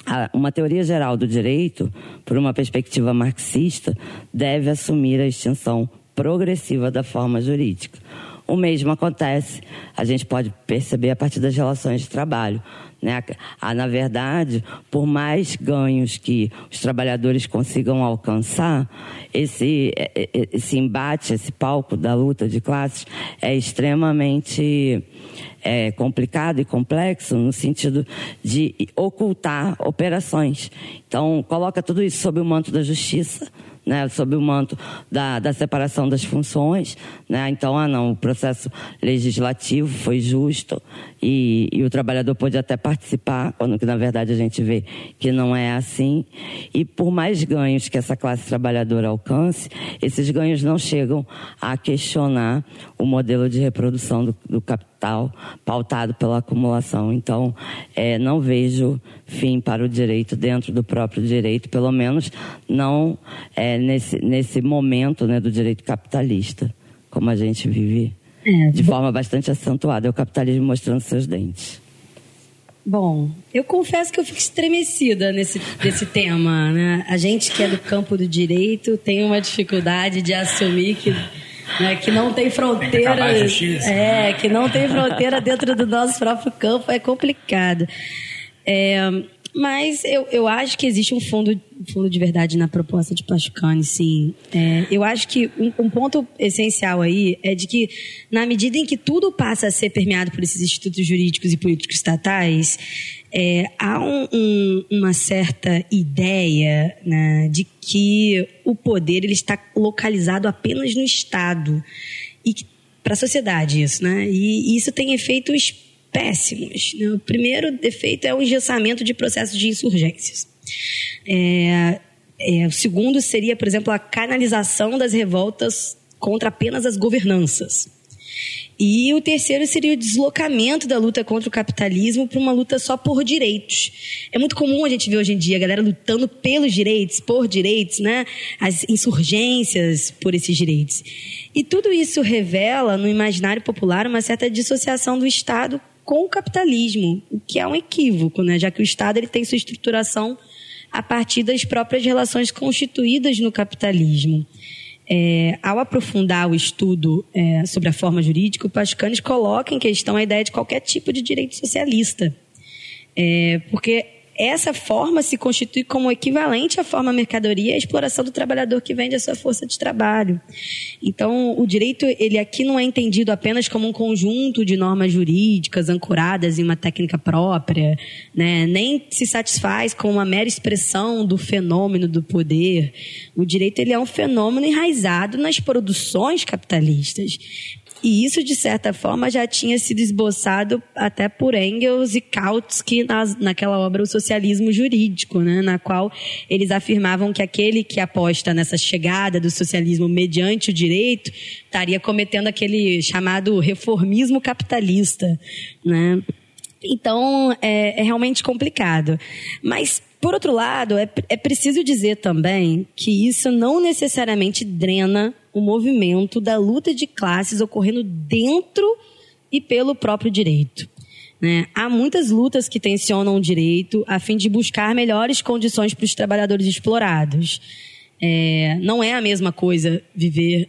a, 0.05 0.29
uma 0.35 0.51
teoria 0.51 0.83
geral 0.83 1.17
do 1.17 1.25
direito, 1.25 1.89
por 2.25 2.37
uma 2.37 2.53
perspectiva 2.53 3.15
marxista, 3.15 3.97
deve 4.35 4.71
assumir 4.71 5.21
a 5.21 5.27
extinção 5.29 5.89
progressiva 6.13 6.91
da 6.91 7.05
forma 7.05 7.41
jurídica. 7.41 8.01
O 8.45 8.57
mesmo 8.57 8.91
acontece, 8.91 9.61
a 9.97 10.05
gente 10.05 10.27
pode 10.27 10.53
perceber 10.67 11.11
a 11.11 11.17
partir 11.17 11.39
das 11.39 11.57
relações 11.57 12.01
de 12.01 12.09
trabalho. 12.09 12.61
Né? 13.07 13.23
Ah, 13.61 13.73
na 13.73 13.87
verdade, 13.87 14.65
por 14.91 15.07
mais 15.07 15.55
ganhos 15.55 16.19
que 16.19 16.51
os 16.69 16.81
trabalhadores 16.81 17.47
consigam 17.47 18.03
alcançar, 18.03 18.91
esse, 19.33 19.93
é, 19.97 20.11
é, 20.13 20.23
é, 20.35 20.49
esse 20.53 20.77
embate, 20.77 21.33
esse 21.33 21.53
palco 21.53 21.97
da 21.97 22.17
luta 22.17 22.49
de 22.49 22.61
classes 22.61 23.07
é 23.41 23.55
extremamente 23.55 25.05
é, 25.63 25.93
complicado 25.93 26.61
e 26.61 26.65
complexo 26.65 27.37
no 27.37 27.53
sentido 27.53 28.05
de 28.43 28.75
ocultar 28.97 29.77
operações. 29.79 30.69
Então, 31.07 31.45
coloca 31.47 31.81
tudo 31.81 32.03
isso 32.03 32.19
sob 32.21 32.41
o 32.41 32.45
manto 32.45 32.73
da 32.73 32.83
justiça 32.83 33.47
né, 33.87 34.09
sob 34.09 34.35
o 34.35 34.41
manto 34.41 34.77
da, 35.11 35.39
da 35.39 35.53
separação 35.53 36.09
das 36.09 36.25
funções. 36.25 36.99
Né? 37.29 37.49
Então, 37.51 37.79
ah, 37.79 37.87
não, 37.87 38.11
o 38.11 38.17
processo 38.17 38.69
legislativo 39.01 39.87
foi 39.87 40.19
justo 40.19 40.83
e, 41.23 41.69
e, 41.73 41.83
o 41.83 41.91
trabalhador 41.91 42.35
pode 42.35 42.59
até 42.59 42.77
participar, 42.77 43.53
quando 43.53 43.81
na 43.85 43.97
verdade 43.97 44.33
a 44.33 44.37
gente 44.37 44.63
vê 44.63 44.85
que 45.19 45.33
não 45.33 45.57
é 45.57 45.73
assim. 45.73 46.25
E 46.75 46.85
por 46.85 47.11
mais 47.11 47.43
ganhos 47.43 47.89
que 47.89 47.97
essa 47.97 48.17
classe 48.17 48.47
trabalhadora 48.47 49.09
alcance, 49.09 49.69
esses 50.03 50.31
ganhos 50.31 50.63
não 50.63 50.79
chegam 50.79 51.27
a 51.61 51.77
questionar 51.77 52.65
o 52.99 53.07
modelo 53.07 53.49
de 53.49 53.59
reprodução 53.61 54.25
do, 54.25 54.37
do 54.49 54.61
capital 54.61 55.33
pautado 55.65 56.15
pela 56.15 56.39
acumulação. 56.39 57.13
Então, 57.13 57.55
é, 57.95 58.19
não 58.19 58.41
vejo 58.41 59.01
fim 59.25 59.61
para 59.61 59.85
o 59.85 59.89
direito 59.89 60.37
dentro 60.37 60.73
do 60.73 60.85
próprio 60.85 61.23
direito, 61.23 61.69
pelo 61.69 61.91
menos 61.91 62.31
não 62.69 63.17
é, 63.55 63.79
nesse, 63.79 64.23
nesse 64.23 64.61
momento 64.61 65.27
né, 65.27 65.41
do 65.41 65.51
direito 65.51 65.83
capitalista, 65.83 66.73
como 67.11 67.31
a 67.31 67.37
gente 67.37 67.69
vive 67.69 68.15
é, 68.47 68.71
de 68.71 68.85
forma 68.85 69.11
bastante 69.11 69.51
acentuada. 69.51 70.07
É 70.07 70.11
o 70.11 70.13
capitalismo 70.13 70.65
mostrando 70.65 71.01
seus 71.01 71.27
dentes. 71.27 71.81
Bom, 72.85 73.29
eu 73.53 73.65
confesso 73.65 74.13
que 74.13 74.21
eu 74.21 74.25
fico 74.25 74.39
estremecida 74.39 75.33
nesse, 75.33 75.61
nesse 75.85 76.07
tema. 76.07 76.71
Né? 76.71 77.05
A 77.09 77.17
gente 77.17 77.51
que 77.51 77.61
é 77.61 77.69
do 77.69 77.79
campo 77.79 78.17
do 78.17 78.29
direito 78.29 78.97
tem 78.97 79.25
uma 79.25 79.41
dificuldade 79.41 80.23
de 80.23 80.33
assumir 80.33 80.95
que, 80.95 81.11
né, 81.81 81.97
que 81.97 82.13
não 82.13 82.33
tem 82.33 82.49
fronteira. 82.49 83.17
É, 83.85 84.33
que 84.35 84.49
não 84.49 84.69
tem 84.71 84.89
fronteira 84.89 85.41
dentro 85.41 85.75
do 85.75 85.85
nosso 85.85 86.17
próprio 86.17 86.53
campo 86.53 86.93
é 86.93 87.01
complicado. 87.01 87.89
É, 88.65 89.11
mas 89.57 90.05
eu, 90.05 90.29
eu 90.31 90.47
acho 90.47 90.77
que 90.77 90.87
existe 90.87 91.15
um 91.15 91.21
fundo, 91.21 91.59
fundo 91.91 92.11
de 92.11 92.19
verdade 92.19 92.59
na 92.59 92.69
proposta 92.69 93.15
de 93.15 93.25
Pachucani, 93.25 93.83
sim. 93.83 94.35
É, 94.55 94.87
eu 94.91 95.03
acho 95.03 95.27
que 95.29 95.51
um, 95.59 95.73
um, 95.79 95.89
ponto 95.89 96.29
essencial 96.39 97.01
aí 97.01 97.39
é 97.43 97.55
de 97.55 97.67
que, 97.67 97.89
na 98.31 98.45
medida 98.45 98.77
em 98.77 98.85
que 98.85 98.99
tudo 98.99 99.33
passa 99.33 99.69
a 99.69 99.71
ser 99.71 99.89
permeado 99.89 100.31
por 100.31 100.43
esses 100.43 100.61
institutos 100.61 101.07
jurídicos 101.07 101.55
e 101.55 101.57
políticos 101.57 101.97
estatais, 101.97 102.79
é, 103.33 103.71
há 103.79 103.99
um, 103.99 104.29
um, 104.31 104.85
uma 104.91 105.15
certa 105.15 105.83
ideia 105.91 106.95
né, 107.05 107.49
de 107.49 107.65
que 107.65 108.47
o 108.63 108.75
poder 108.75 109.25
ele 109.25 109.33
está 109.33 109.59
localizado 109.75 110.47
apenas 110.47 110.95
no 110.95 111.03
Estado. 111.03 111.83
E 112.45 112.55
para 113.03 113.15
a 113.15 113.17
sociedade 113.17 113.81
isso, 113.81 114.03
né? 114.03 114.29
E, 114.29 114.73
e 114.73 114.77
isso 114.77 114.93
tem 114.93 115.15
efeitos 115.15 115.86
péssimos. 116.17 116.95
Né? 116.95 117.11
O 117.11 117.19
primeiro 117.19 117.71
defeito 117.73 118.27
é 118.27 118.35
o 118.35 118.41
engessamento 118.41 119.05
de 119.05 119.13
processos 119.13 119.59
de 119.59 119.69
insurgências. 119.69 120.49
É, 121.29 122.01
é, 122.39 122.67
o 122.67 122.73
segundo 122.73 123.21
seria, 123.21 123.55
por 123.55 123.69
exemplo, 123.69 123.93
a 123.93 123.99
canalização 123.99 124.97
das 124.97 125.13
revoltas 125.13 125.97
contra 126.19 126.49
apenas 126.49 126.87
as 126.87 126.97
governanças. 126.97 127.95
E 128.79 129.15
o 129.15 129.23
terceiro 129.23 129.67
seria 129.67 129.95
o 129.95 129.97
deslocamento 129.97 130.87
da 130.87 130.99
luta 130.99 131.25
contra 131.25 131.49
o 131.49 131.53
capitalismo 131.53 132.29
para 132.29 132.39
uma 132.39 132.53
luta 132.53 132.79
só 132.79 132.95
por 132.95 133.25
direitos. 133.25 134.29
É 134.31 134.39
muito 134.39 134.55
comum 134.55 134.85
a 134.85 134.89
gente 134.89 135.09
ver 135.09 135.17
hoje 135.17 135.33
em 135.33 135.39
dia 135.39 135.57
a 135.57 135.61
galera 135.61 135.81
lutando 135.81 136.29
pelos 136.29 136.75
direitos, 136.75 137.19
por 137.19 137.49
direitos, 137.49 138.01
né? 138.01 138.27
As 138.61 138.85
insurgências 138.87 140.11
por 140.11 140.35
esses 140.35 140.55
direitos. 140.55 141.03
E 141.55 141.65
tudo 141.65 141.91
isso 141.91 142.21
revela 142.21 142.99
no 142.99 143.09
imaginário 143.09 143.63
popular 143.63 144.07
uma 144.07 144.21
certa 144.21 144.51
dissociação 144.51 145.19
do 145.19 145.27
Estado 145.27 145.81
com 146.07 146.25
o 146.25 146.29
capitalismo, 146.29 147.21
o 147.29 147.41
que 147.41 147.59
é 147.59 147.67
um 147.67 147.75
equívoco, 147.75 148.41
né? 148.41 148.59
já 148.61 148.71
que 148.71 148.81
o 148.81 148.83
Estado 148.83 149.19
ele 149.19 149.27
tem 149.27 149.45
sua 149.45 149.57
estruturação 149.57 150.39
a 150.91 151.03
partir 151.03 151.43
das 151.43 151.65
próprias 151.65 152.05
relações 152.05 152.53
constituídas 152.53 153.41
no 153.41 153.51
capitalismo. 153.51 154.47
É, 155.09 155.59
ao 155.63 155.79
aprofundar 155.81 156.49
o 156.49 156.55
estudo 156.55 157.25
é, 157.35 157.67
sobre 157.67 157.89
a 157.89 157.93
forma 157.93 158.23
jurídica, 158.23 158.67
o 158.67 158.71
Pascanes 158.71 159.19
coloca 159.21 159.75
em 159.75 159.79
questão 159.81 160.17
a 160.17 160.23
ideia 160.23 160.45
de 160.45 160.53
qualquer 160.53 160.81
tipo 160.81 161.13
de 161.13 161.21
direito 161.21 161.57
socialista. 161.57 162.35
É, 163.17 163.61
porque 163.71 164.07
essa 164.39 164.73
forma 164.73 165.23
se 165.23 165.37
constitui 165.37 165.85
como 165.85 166.11
equivalente 166.11 166.81
à 166.81 166.85
forma 166.85 167.13
mercadoria 167.13 167.75
à 167.75 167.77
exploração 167.77 168.25
do 168.25 168.31
trabalhador 168.31 168.81
que 168.81 168.95
vende 168.95 169.15
a 169.15 169.21
sua 169.21 169.35
força 169.35 169.67
de 169.67 169.79
trabalho. 169.79 170.41
Então, 171.03 171.59
o 171.59 171.67
direito, 171.67 172.07
ele 172.19 172.39
aqui 172.39 172.65
não 172.65 172.79
é 172.79 172.83
entendido 172.83 173.33
apenas 173.33 173.69
como 173.69 173.89
um 173.89 173.93
conjunto 173.93 174.65
de 174.65 174.77
normas 174.77 175.13
jurídicas 175.13 175.89
ancoradas 175.89 176.59
em 176.59 176.65
uma 176.65 176.77
técnica 176.77 177.19
própria, 177.19 177.99
né? 178.35 178.67
nem 178.67 179.07
se 179.11 179.27
satisfaz 179.27 179.95
com 179.95 180.11
uma 180.11 180.25
mera 180.25 180.49
expressão 180.49 181.25
do 181.25 181.39
fenômeno 181.39 182.09
do 182.09 182.23
poder. 182.23 182.93
O 183.35 183.45
direito, 183.45 183.79
ele 183.79 183.93
é 183.93 183.99
um 183.99 184.07
fenômeno 184.07 184.67
enraizado 184.67 185.39
nas 185.39 185.61
produções 185.61 186.45
capitalistas. 186.45 187.39
E 188.03 188.25
isso, 188.25 188.43
de 188.43 188.55
certa 188.55 188.93
forma, 188.93 189.31
já 189.31 189.47
tinha 189.47 189.79
sido 189.79 190.01
esboçado 190.01 190.83
até 190.95 191.29
por 191.29 191.55
Engels 191.55 192.15
e 192.15 192.21
Kautsky 192.21 193.05
nas, 193.05 193.37
naquela 193.39 193.79
obra 193.79 194.03
O 194.03 194.07
Socialismo 194.07 194.71
Jurídico, 194.71 195.41
né, 195.41 195.63
na 195.63 195.79
qual 195.79 196.13
eles 196.49 196.71
afirmavam 196.71 197.33
que 197.33 197.43
aquele 197.43 197.83
que 197.83 197.99
aposta 197.99 198.53
nessa 198.53 198.77
chegada 198.77 199.41
do 199.41 199.51
socialismo 199.51 200.09
mediante 200.09 200.71
o 200.71 200.75
direito 200.75 201.31
estaria 201.65 201.99
cometendo 201.99 202.47
aquele 202.47 203.03
chamado 203.03 203.59
reformismo 203.59 204.41
capitalista. 204.41 205.39
Né? 205.85 206.23
Então, 206.85 207.57
é, 207.61 208.01
é 208.01 208.03
realmente 208.03 208.43
complicado. 208.43 209.19
Mas 209.63 210.03
por 210.21 210.35
outro 210.35 210.53
lado, 210.53 210.99
é, 210.99 211.09
é 211.29 211.37
preciso 211.37 211.85
dizer 211.85 212.17
também 212.17 212.87
que 212.97 213.29
isso 213.29 213.51
não 213.51 213.81
necessariamente 213.81 214.65
drena 214.65 215.35
o 215.57 215.61
movimento 215.63 216.39
da 216.39 216.59
luta 216.59 216.95
de 216.95 217.07
classes 217.07 217.63
ocorrendo 217.63 218.03
dentro 218.03 218.85
e 219.51 219.59
pelo 219.59 219.95
próprio 219.95 220.31
direito. 220.31 220.87
Né? 221.41 221.67
Há 221.75 221.89
muitas 221.89 222.29
lutas 222.29 222.69
que 222.69 222.79
tensionam 222.79 223.37
o 223.37 223.41
direito 223.41 224.05
a 224.07 224.19
fim 224.19 224.37
de 224.37 224.51
buscar 224.51 224.95
melhores 224.95 225.41
condições 225.41 225.95
para 225.95 226.05
os 226.05 226.15
trabalhadores 226.15 226.67
explorados. 226.67 227.63
É, 228.21 228.79
não 228.83 229.03
é 229.03 229.15
a 229.15 229.23
mesma 229.23 229.51
coisa 229.51 230.03
viver 230.15 230.69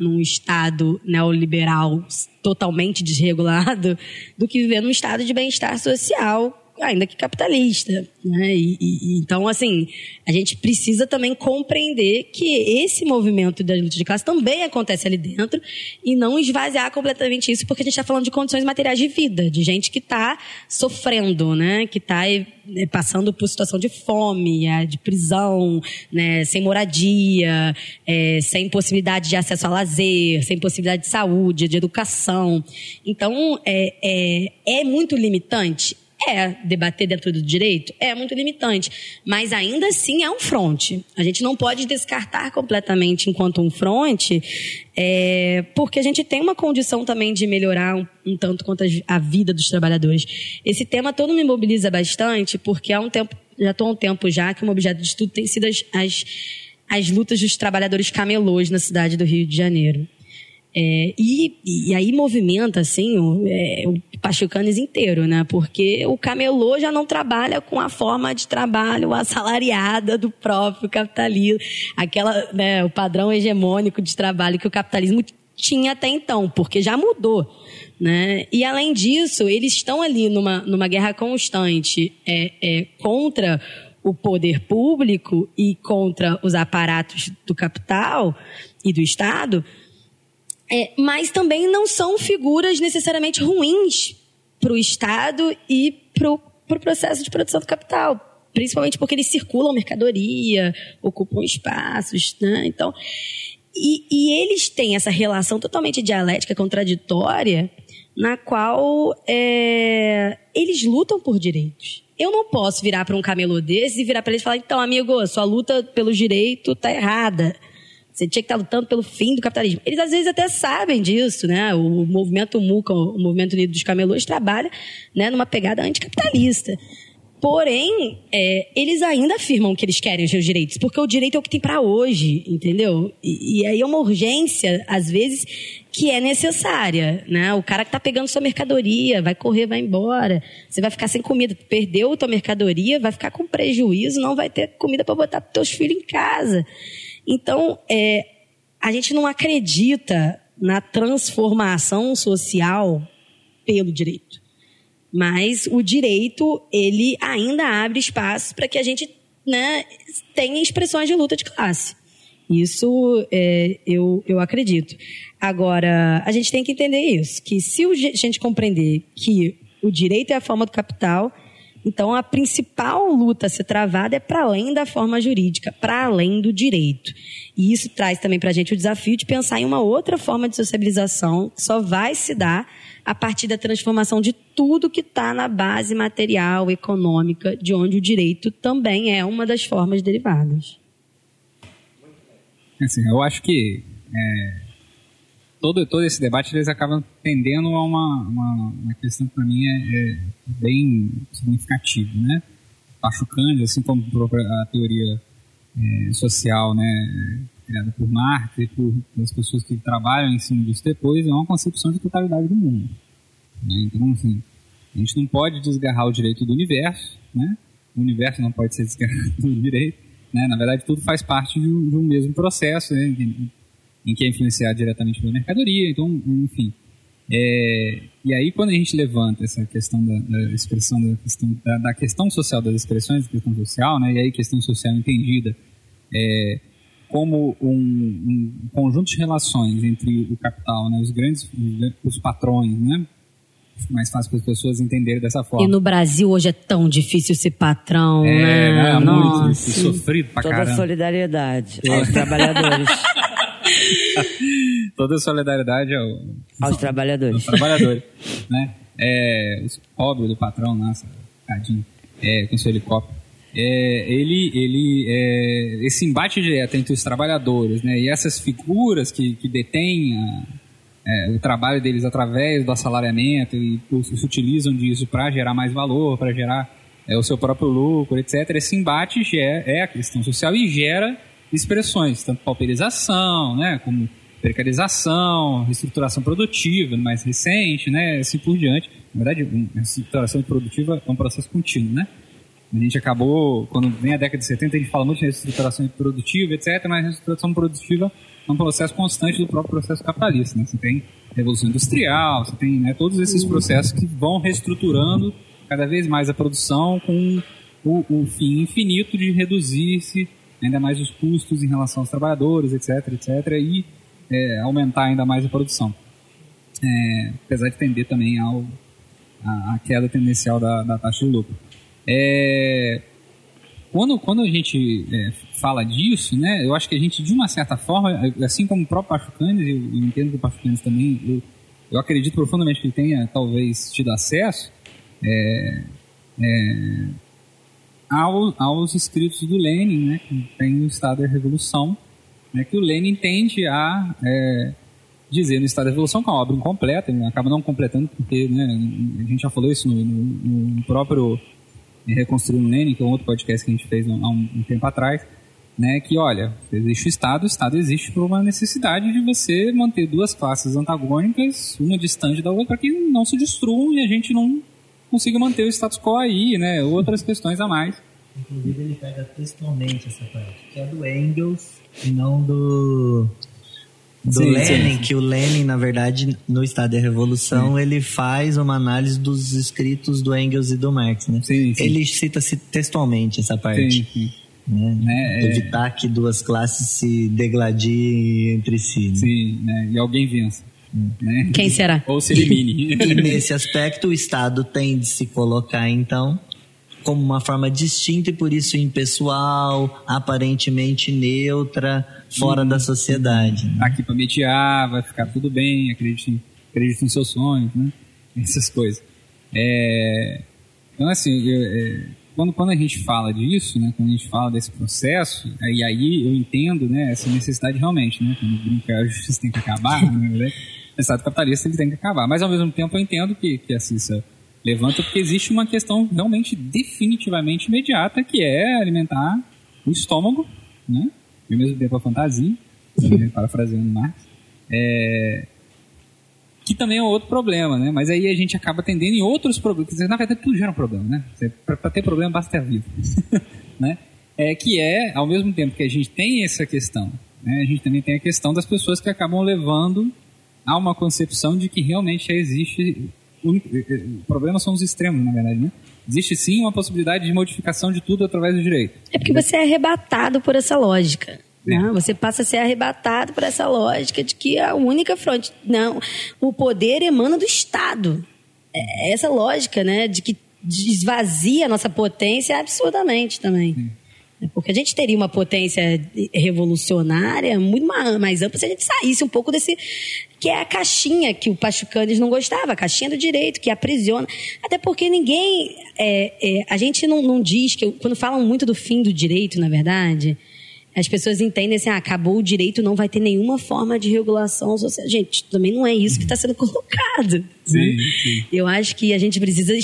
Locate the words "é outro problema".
436.96-437.78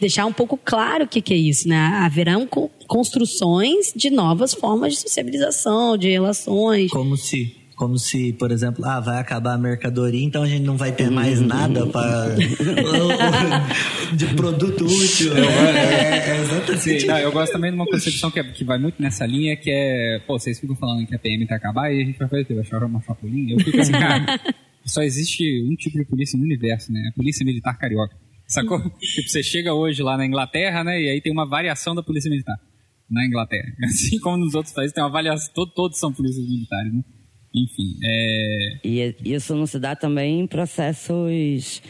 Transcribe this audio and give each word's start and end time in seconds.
deixar 0.00 0.26
um 0.26 0.32
pouco 0.32 0.58
claro 0.62 1.04
o 1.04 1.08
que, 1.08 1.20
que 1.20 1.34
é 1.34 1.36
isso, 1.36 1.68
né? 1.68 1.76
Haverão 1.76 2.48
construções 2.86 3.92
de 3.94 4.10
novas 4.10 4.54
formas 4.54 4.94
de 4.94 5.00
sociabilização, 5.00 5.96
de 5.96 6.10
relações. 6.10 6.90
Como 6.90 7.16
se 7.16 7.64
como 7.76 7.98
se, 7.98 8.32
por 8.32 8.52
exemplo, 8.52 8.84
ah, 8.84 9.00
vai 9.00 9.18
acabar 9.18 9.54
a 9.54 9.58
mercadoria, 9.58 10.24
então 10.24 10.42
a 10.42 10.46
gente 10.46 10.62
não 10.62 10.76
vai 10.76 10.92
ter 10.92 11.10
mais 11.10 11.40
uhum. 11.40 11.48
nada 11.48 11.86
para 11.86 12.34
de 14.14 14.26
produto 14.36 14.84
útil. 14.86 15.36
É, 15.36 16.30
é 16.30 16.40
exatamente. 16.40 17.06
Não, 17.06 17.18
eu 17.18 17.32
gosto 17.32 17.52
também 17.52 17.70
de 17.70 17.76
uma 17.76 17.86
concepção 17.86 18.30
que, 18.30 18.38
é, 18.38 18.44
que 18.44 18.64
vai 18.64 18.78
muito 18.78 19.02
nessa 19.02 19.26
linha, 19.26 19.56
que 19.56 19.70
é, 19.70 20.20
pô, 20.26 20.38
vocês 20.38 20.58
ficam 20.60 20.76
falando 20.76 21.06
que 21.06 21.14
a 21.14 21.18
PM 21.18 21.44
vai 21.46 21.56
acabar 21.56 21.92
e 21.92 22.00
a 22.00 22.04
gente 22.04 22.18
vai 22.18 22.28
fazer 22.28 22.42
o 22.42 22.46
quê? 22.46 22.54
Vai 22.54 22.64
chamar 22.64 22.86
uma 22.86 23.02
chapulinha? 23.02 23.54
Eu 23.54 23.60
fico 23.60 23.80
assim, 23.80 23.92
cara, 23.92 24.24
só 24.86 25.02
existe 25.02 25.64
um 25.68 25.74
tipo 25.74 25.98
de 25.98 26.04
polícia 26.04 26.38
no 26.38 26.44
universo, 26.44 26.92
né? 26.92 27.10
A 27.12 27.16
polícia 27.16 27.44
militar 27.44 27.76
carioca. 27.76 28.14
Sacou? 28.54 28.78
tipo, 28.98 29.28
você 29.28 29.42
chega 29.42 29.74
hoje 29.74 30.02
lá 30.02 30.16
na 30.16 30.26
Inglaterra, 30.26 30.84
né? 30.84 31.00
E 31.00 31.08
aí 31.08 31.20
tem 31.20 31.32
uma 31.32 31.46
variação 31.46 31.94
da 31.94 32.02
polícia 32.02 32.30
militar 32.30 32.56
na 33.10 33.26
Inglaterra. 33.26 33.72
Assim 33.84 34.18
como 34.18 34.36
nos 34.36 34.54
outros 34.54 34.74
países 34.74 34.94
tem 34.94 35.02
uma 35.02 35.10
variação, 35.10 35.52
todos, 35.52 35.74
todos 35.74 35.98
são 35.98 36.12
polícias 36.12 36.46
militares, 36.46 36.92
né? 36.92 37.02
Enfim, 37.54 37.98
é... 38.02 38.78
E 38.84 39.16
isso 39.24 39.54
não 39.54 39.66
se 39.66 39.78
dá 39.78 39.94
também 39.94 40.40
em 40.40 40.46
processos 40.46 41.80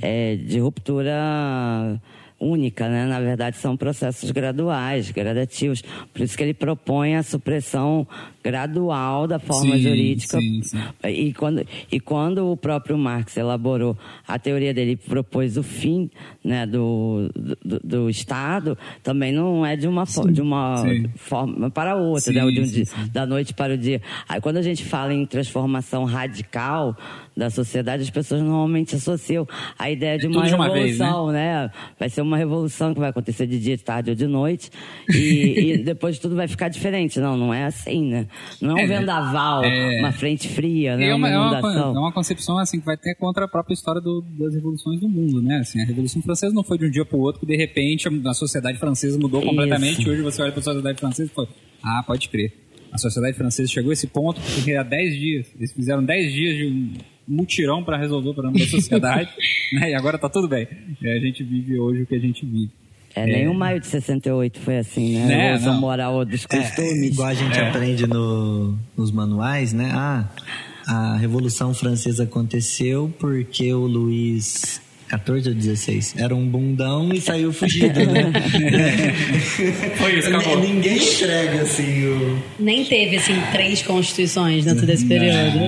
é, 0.00 0.34
de 0.34 0.58
ruptura 0.58 2.00
única, 2.42 2.88
né? 2.88 3.06
Na 3.06 3.20
verdade, 3.20 3.56
são 3.56 3.76
processos 3.76 4.30
graduais, 4.30 5.10
gradativos. 5.10 5.82
Por 6.12 6.22
isso 6.22 6.36
que 6.36 6.42
ele 6.42 6.54
propõe 6.54 7.14
a 7.14 7.22
supressão 7.22 8.06
gradual 8.42 9.26
da 9.26 9.38
forma 9.38 9.76
sim, 9.76 9.82
jurídica. 9.82 10.38
Sim, 10.38 10.62
sim. 10.62 10.78
E, 11.04 11.32
quando, 11.32 11.64
e 11.90 12.00
quando 12.00 12.50
o 12.50 12.56
próprio 12.56 12.98
Marx 12.98 13.36
elaborou 13.36 13.96
a 14.26 14.38
teoria 14.38 14.74
dele, 14.74 14.96
propôs 14.96 15.56
o 15.56 15.62
fim 15.62 16.10
né, 16.44 16.66
do, 16.66 17.30
do, 17.64 17.80
do 17.82 18.10
Estado, 18.10 18.76
também 19.02 19.32
não 19.32 19.64
é 19.64 19.76
de 19.76 19.86
uma, 19.86 20.04
de 20.32 20.42
uma 20.42 20.84
forma 21.16 21.70
para 21.70 21.94
outra, 21.94 22.32
né? 22.32 22.50
de 22.50 22.60
um 22.60 22.64
dia, 22.64 22.84
da 23.12 23.24
noite 23.24 23.54
para 23.54 23.74
o 23.74 23.78
dia. 23.78 24.02
Aí 24.28 24.40
quando 24.40 24.56
a 24.56 24.62
gente 24.62 24.84
fala 24.84 25.14
em 25.14 25.24
transformação 25.24 26.04
radical 26.04 26.96
da 27.36 27.50
sociedade, 27.50 28.02
as 28.02 28.10
pessoas 28.10 28.42
normalmente 28.42 28.94
associam 28.94 29.46
a 29.78 29.90
ideia 29.90 30.18
de 30.18 30.26
uma 30.26 30.46
de 30.46 30.54
uma 30.54 30.68
revolução, 30.68 31.26
vez, 31.26 31.34
né? 31.34 31.64
né? 31.64 31.70
Vai 31.98 32.08
ser 32.08 32.20
uma 32.20 32.36
revolução 32.36 32.92
que 32.92 33.00
vai 33.00 33.10
acontecer 33.10 33.46
de 33.46 33.58
dia, 33.58 33.76
de 33.76 33.82
tarde 33.82 34.10
ou 34.10 34.16
de 34.16 34.26
noite, 34.26 34.70
e, 35.08 35.72
e 35.72 35.78
depois 35.82 36.18
tudo 36.18 36.36
vai 36.36 36.46
ficar 36.46 36.68
diferente. 36.68 37.18
Não, 37.20 37.36
não 37.36 37.54
é 37.54 37.64
assim, 37.64 38.04
né? 38.04 38.26
Não 38.60 38.78
é 38.78 38.82
um 38.82 38.84
é, 38.84 38.86
vendaval, 38.86 39.64
é, 39.64 40.00
uma 40.00 40.12
frente 40.12 40.48
fria, 40.48 40.96
né? 40.96 41.08
É 41.08 41.14
uma, 41.14 41.28
uma, 41.28 41.58
é, 41.58 41.60
uma, 41.60 41.80
é 41.80 41.98
uma 41.98 42.12
concepção 42.12 42.58
assim 42.58 42.80
que 42.80 42.86
vai 42.86 42.94
até 42.94 43.14
contra 43.14 43.44
a 43.44 43.48
própria 43.48 43.74
história 43.74 44.00
do, 44.00 44.22
das 44.38 44.54
revoluções 44.54 45.00
do 45.00 45.08
mundo, 45.08 45.40
né? 45.40 45.58
Assim, 45.58 45.80
a 45.80 45.84
Revolução 45.84 46.22
Francesa 46.22 46.54
não 46.54 46.64
foi 46.64 46.78
de 46.78 46.86
um 46.86 46.90
dia 46.90 47.04
para 47.04 47.16
o 47.16 47.20
outro 47.20 47.40
que 47.40 47.46
de 47.46 47.56
repente 47.56 48.08
a, 48.08 48.34
sociedade 48.34 48.78
francesa 48.78 49.18
mudou 49.18 49.42
completamente. 49.42 50.08
Hoje 50.08 50.22
você 50.22 50.42
olha 50.42 50.52
para 50.52 50.60
a 50.60 50.64
sociedade 50.64 50.98
francesa 50.98 51.30
e 51.30 51.34
fala, 51.34 51.48
ah, 51.82 52.02
pode 52.06 52.28
crer. 52.28 52.52
A 52.90 52.98
sociedade 52.98 53.36
francesa 53.36 53.70
chegou 53.70 53.90
a 53.90 53.92
esse 53.92 54.06
ponto 54.06 54.40
porque 54.40 54.74
há 54.74 54.82
10 54.82 55.14
dias, 55.14 55.46
eles 55.56 55.72
fizeram 55.72 56.04
10 56.04 56.32
dias 56.32 56.56
de 56.56 56.66
um 56.66 56.92
mutirão 57.26 57.82
para 57.84 57.96
resolver 57.96 58.30
o 58.30 58.34
problema 58.34 58.58
da 58.58 58.66
sociedade, 58.66 59.30
né? 59.72 59.90
E 59.90 59.94
agora 59.94 60.18
tá 60.18 60.28
tudo 60.28 60.48
bem. 60.48 60.66
E 61.00 61.08
a 61.08 61.18
gente 61.18 61.42
vive 61.42 61.78
hoje 61.78 62.02
o 62.02 62.06
que 62.06 62.14
a 62.14 62.20
gente 62.20 62.44
vive. 62.44 62.70
É, 63.14 63.26
nem 63.26 63.48
o 63.48 63.54
maio 63.54 63.78
de 63.78 63.86
68 63.86 64.58
foi 64.60 64.78
assim, 64.78 65.18
né? 65.18 65.26
né? 65.26 65.54
Uso 65.54 65.72
moral 65.74 66.24
dos 66.24 66.46
é, 66.50 66.56
costumes. 66.56 67.02
É, 67.02 67.06
igual 67.06 67.28
a 67.28 67.34
gente 67.34 67.58
é. 67.58 67.68
aprende 67.68 68.06
no, 68.06 68.78
nos 68.96 69.10
manuais, 69.10 69.72
né? 69.72 69.90
Ah, 69.92 70.28
a 70.86 71.16
Revolução 71.16 71.74
Francesa 71.74 72.24
aconteceu 72.24 73.12
porque 73.18 73.72
o 73.72 73.86
Luís 73.86 74.80
14 75.12 75.50
ou 75.50 75.54
16. 75.54 76.14
Era 76.16 76.34
um 76.34 76.48
bundão 76.48 77.12
e 77.12 77.20
saiu 77.20 77.52
fugido, 77.52 78.00
né? 78.06 78.32
Foi 79.96 80.18
isso, 80.18 80.28
acabou. 80.28 80.58
Ninguém 80.58 80.96
entrega 80.96 81.62
assim 81.62 82.06
o. 82.06 82.42
Nem 82.58 82.82
teve 82.82 83.16
assim 83.16 83.34
três 83.52 83.82
constituições 83.82 84.64
dentro 84.64 84.86
desse 84.86 85.04
período. 85.04 85.58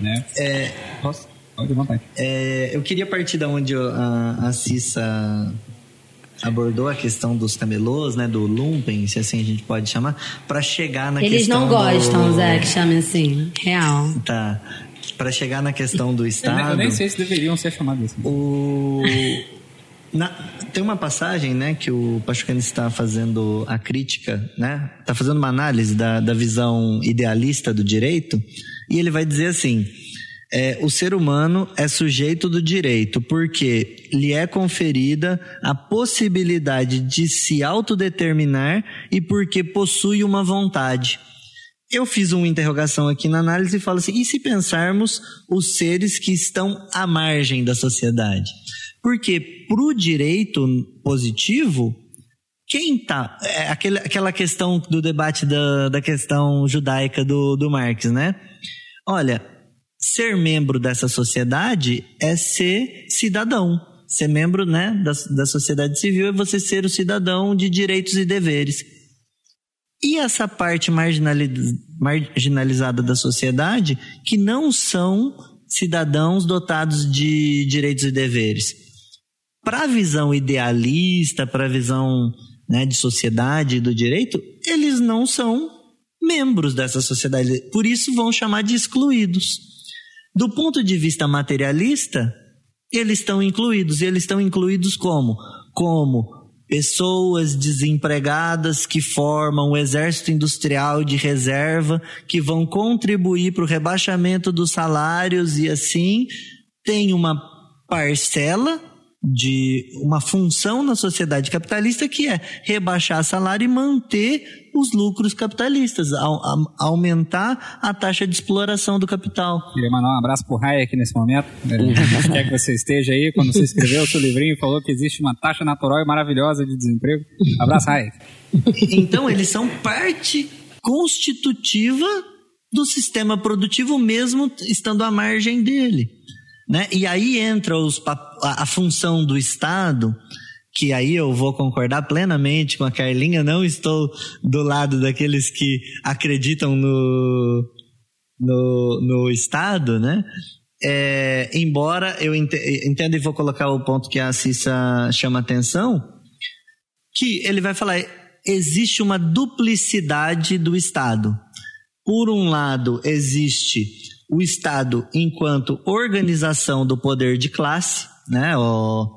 Né? 0.00 0.24
É, 0.36 0.70
posso? 1.02 1.28
Pode 1.54 1.72
vontade. 1.72 2.02
É, 2.16 2.70
eu 2.72 2.82
queria 2.82 3.06
partir 3.06 3.38
da 3.38 3.48
onde 3.48 3.74
a, 3.74 4.36
a 4.42 4.52
Cissa 4.52 5.52
abordou 6.42 6.88
a 6.88 6.94
questão 6.94 7.34
dos 7.34 7.56
camelôs, 7.56 8.14
né, 8.14 8.28
do 8.28 8.40
lumpen, 8.40 9.06
se 9.06 9.18
assim 9.18 9.40
a 9.40 9.44
gente 9.44 9.62
pode 9.62 9.88
chamar, 9.88 10.16
para 10.46 10.60
chegar 10.60 11.10
na 11.10 11.22
Eles 11.22 11.38
questão 11.38 11.60
não 11.60 11.68
gostam, 11.68 12.28
do... 12.28 12.36
Zé, 12.36 12.58
que 12.58 12.66
chame 12.66 12.98
assim, 12.98 13.50
real. 13.58 14.12
Tá. 14.24 14.60
Para 15.16 15.32
chegar 15.32 15.62
na 15.62 15.72
questão 15.72 16.14
do 16.14 16.26
Estado. 16.26 16.72
Eu 16.72 16.76
nem, 16.76 16.90
sei 16.90 17.08
se 17.08 17.16
deveriam 17.16 17.56
ser 17.56 17.72
chamados 17.72 18.04
assim. 18.04 18.20
O 18.22 19.02
na, 20.12 20.28
tem 20.72 20.82
uma 20.82 20.96
passagem, 20.96 21.54
né, 21.54 21.74
que 21.74 21.90
o 21.90 22.22
Pachucani 22.24 22.58
está 22.58 22.90
fazendo 22.90 23.64
a 23.68 23.78
crítica, 23.78 24.50
né, 24.56 24.90
está 25.00 25.14
fazendo 25.14 25.36
uma 25.36 25.48
análise 25.48 25.94
da, 25.94 26.20
da 26.20 26.34
visão 26.34 27.00
idealista 27.02 27.72
do 27.72 27.84
direito, 27.84 28.42
e 28.88 28.98
ele 28.98 29.10
vai 29.10 29.24
dizer 29.24 29.46
assim: 29.46 29.86
é, 30.52 30.78
o 30.80 30.88
ser 30.88 31.12
humano 31.12 31.68
é 31.76 31.88
sujeito 31.88 32.48
do 32.48 32.62
direito 32.62 33.20
porque 33.20 34.08
lhe 34.12 34.32
é 34.32 34.46
conferida 34.46 35.40
a 35.62 35.74
possibilidade 35.74 37.00
de 37.00 37.28
se 37.28 37.62
autodeterminar 37.62 38.84
e 39.10 39.20
porque 39.20 39.64
possui 39.64 40.22
uma 40.22 40.44
vontade. 40.44 41.18
Eu 41.90 42.04
fiz 42.04 42.32
uma 42.32 42.48
interrogação 42.48 43.08
aqui 43.08 43.28
na 43.28 43.38
análise 43.38 43.76
e 43.76 43.80
falo 43.80 43.98
assim: 43.98 44.20
e 44.20 44.24
se 44.24 44.40
pensarmos 44.40 45.20
os 45.48 45.76
seres 45.76 46.18
que 46.18 46.32
estão 46.32 46.76
à 46.92 47.06
margem 47.06 47.64
da 47.64 47.74
sociedade? 47.74 48.50
Porque 49.02 49.40
para 49.68 49.82
o 49.82 49.94
direito 49.94 50.66
positivo, 51.04 51.94
quem 52.68 52.96
está. 52.96 53.38
É 53.42 53.68
aquela 53.68 54.32
questão 54.32 54.78
do 54.78 55.00
debate 55.00 55.46
da, 55.46 55.88
da 55.88 56.00
questão 56.00 56.66
judaica 56.66 57.24
do, 57.24 57.56
do 57.56 57.70
Marx, 57.70 58.06
né? 58.06 58.34
Olha, 59.08 59.40
ser 59.98 60.36
membro 60.36 60.80
dessa 60.80 61.08
sociedade 61.08 62.04
é 62.20 62.36
ser 62.36 63.06
cidadão. 63.08 63.80
Ser 64.08 64.28
membro 64.28 64.64
né, 64.64 64.92
da, 65.04 65.12
da 65.34 65.46
sociedade 65.46 65.98
civil 65.98 66.28
é 66.28 66.32
você 66.32 66.60
ser 66.60 66.84
o 66.84 66.88
cidadão 66.88 67.56
de 67.56 67.68
direitos 67.68 68.14
e 68.14 68.24
deveres. 68.24 68.84
E 70.02 70.18
essa 70.18 70.46
parte 70.46 70.90
marginalizada 70.90 73.02
da 73.02 73.16
sociedade 73.16 73.98
que 74.24 74.36
não 74.36 74.70
são 74.70 75.34
cidadãos 75.66 76.44
dotados 76.44 77.10
de 77.10 77.66
direitos 77.66 78.04
e 78.04 78.12
deveres. 78.12 78.74
Para 79.64 79.82
a 79.82 79.86
visão 79.86 80.32
idealista, 80.32 81.46
para 81.46 81.64
a 81.64 81.68
visão 81.68 82.32
né, 82.68 82.84
de 82.84 82.94
sociedade 82.94 83.80
do 83.80 83.94
direito, 83.94 84.40
eles 84.66 85.00
não 85.00 85.26
são 85.26 85.70
membros 86.22 86.74
dessa 86.74 87.00
sociedade. 87.00 87.70
Por 87.70 87.86
isso 87.86 88.14
vão 88.14 88.32
chamar 88.32 88.62
de 88.62 88.74
excluídos. 88.74 89.58
Do 90.34 90.50
ponto 90.50 90.82
de 90.82 90.98
vista 90.98 91.26
materialista, 91.26 92.32
eles 92.92 93.20
estão 93.20 93.42
incluídos. 93.42 94.00
E 94.00 94.06
eles 94.06 94.24
estão 94.24 94.40
incluídos 94.40 94.96
como? 94.96 95.36
Como 95.72 96.36
pessoas 96.68 97.54
desempregadas 97.54 98.86
que 98.86 99.00
formam 99.00 99.70
o 99.70 99.76
exército 99.76 100.32
industrial 100.32 101.04
de 101.04 101.16
reserva, 101.16 102.02
que 102.26 102.40
vão 102.40 102.66
contribuir 102.66 103.52
para 103.52 103.62
o 103.62 103.66
rebaixamento 103.66 104.50
dos 104.50 104.72
salários 104.72 105.58
e 105.58 105.68
assim 105.68 106.26
tem 106.84 107.12
uma 107.12 107.40
parcela 107.88 108.80
de 109.28 109.90
uma 110.02 110.20
função 110.20 110.84
na 110.84 110.94
sociedade 110.94 111.50
capitalista 111.50 112.08
que 112.08 112.28
é 112.28 112.40
rebaixar 112.62 113.24
salário 113.24 113.64
e 113.64 113.68
manter 113.68 114.68
os 114.72 114.92
lucros 114.92 115.34
capitalistas, 115.34 116.12
a, 116.12 116.20
a, 116.20 116.64
aumentar 116.80 117.78
a 117.82 117.92
taxa 117.92 118.26
de 118.26 118.34
exploração 118.34 118.98
do 119.00 119.06
capital. 119.06 119.60
Queria 119.72 119.90
mandar 119.90 120.14
um 120.14 120.18
abraço 120.18 120.46
pro 120.46 120.62
Hayek 120.62 120.94
nesse 120.96 121.14
momento. 121.14 121.46
Quer 122.30 122.44
que 122.44 122.50
você 122.50 122.74
esteja 122.74 123.12
aí 123.12 123.32
quando 123.34 123.52
você 123.52 123.64
escreveu 123.64 124.02
o 124.02 124.06
seu 124.06 124.20
livrinho 124.20 124.54
e 124.54 124.58
falou 124.58 124.80
que 124.80 124.92
existe 124.92 125.20
uma 125.20 125.34
taxa 125.34 125.64
natural 125.64 126.00
e 126.00 126.06
maravilhosa 126.06 126.64
de 126.64 126.76
desemprego. 126.76 127.24
Abraço, 127.60 127.90
Hayek. 127.90 128.16
Então, 128.92 129.28
eles 129.28 129.48
são 129.48 129.68
parte 129.82 130.48
constitutiva 130.82 132.06
do 132.72 132.84
sistema 132.84 133.36
produtivo, 133.36 133.98
mesmo 133.98 134.52
estando 134.60 135.02
à 135.02 135.10
margem 135.10 135.62
dele. 135.62 136.10
Né? 136.68 136.88
E 136.92 137.06
aí 137.06 137.38
entra 137.38 137.76
os, 137.76 138.02
a, 138.06 138.62
a 138.62 138.66
função 138.66 139.24
do 139.24 139.38
Estado, 139.38 140.14
que 140.74 140.92
aí 140.92 141.14
eu 141.14 141.32
vou 141.32 141.54
concordar 141.54 142.02
plenamente 142.02 142.76
com 142.76 142.84
a 142.84 142.90
Carlinha, 142.90 143.42
não 143.42 143.64
estou 143.64 144.10
do 144.42 144.62
lado 144.62 145.00
daqueles 145.00 145.48
que 145.48 145.80
acreditam 146.04 146.74
no, 146.74 147.64
no, 148.38 149.00
no 149.00 149.30
Estado, 149.30 150.00
né? 150.00 150.22
É, 150.82 151.50
embora 151.54 152.16
eu 152.20 152.34
entenda 152.34 153.16
e 153.16 153.20
vou 153.20 153.32
colocar 153.32 153.68
o 153.70 153.82
ponto 153.82 154.10
que 154.10 154.20
a 154.20 154.32
Cissa 154.32 155.10
chama 155.10 155.38
atenção, 155.38 156.02
que 157.14 157.46
ele 157.46 157.62
vai 157.62 157.72
falar, 157.72 158.04
existe 158.44 159.02
uma 159.02 159.18
duplicidade 159.18 160.58
do 160.58 160.76
Estado. 160.76 161.34
Por 162.04 162.28
um 162.28 162.50
lado, 162.50 163.00
existe 163.04 163.86
o 164.30 164.42
Estado 164.42 165.06
enquanto 165.14 165.80
organização 165.84 166.86
do 166.86 166.96
poder 166.96 167.38
de 167.38 167.48
classe, 167.48 168.08
né? 168.28 168.56
O, 168.56 169.08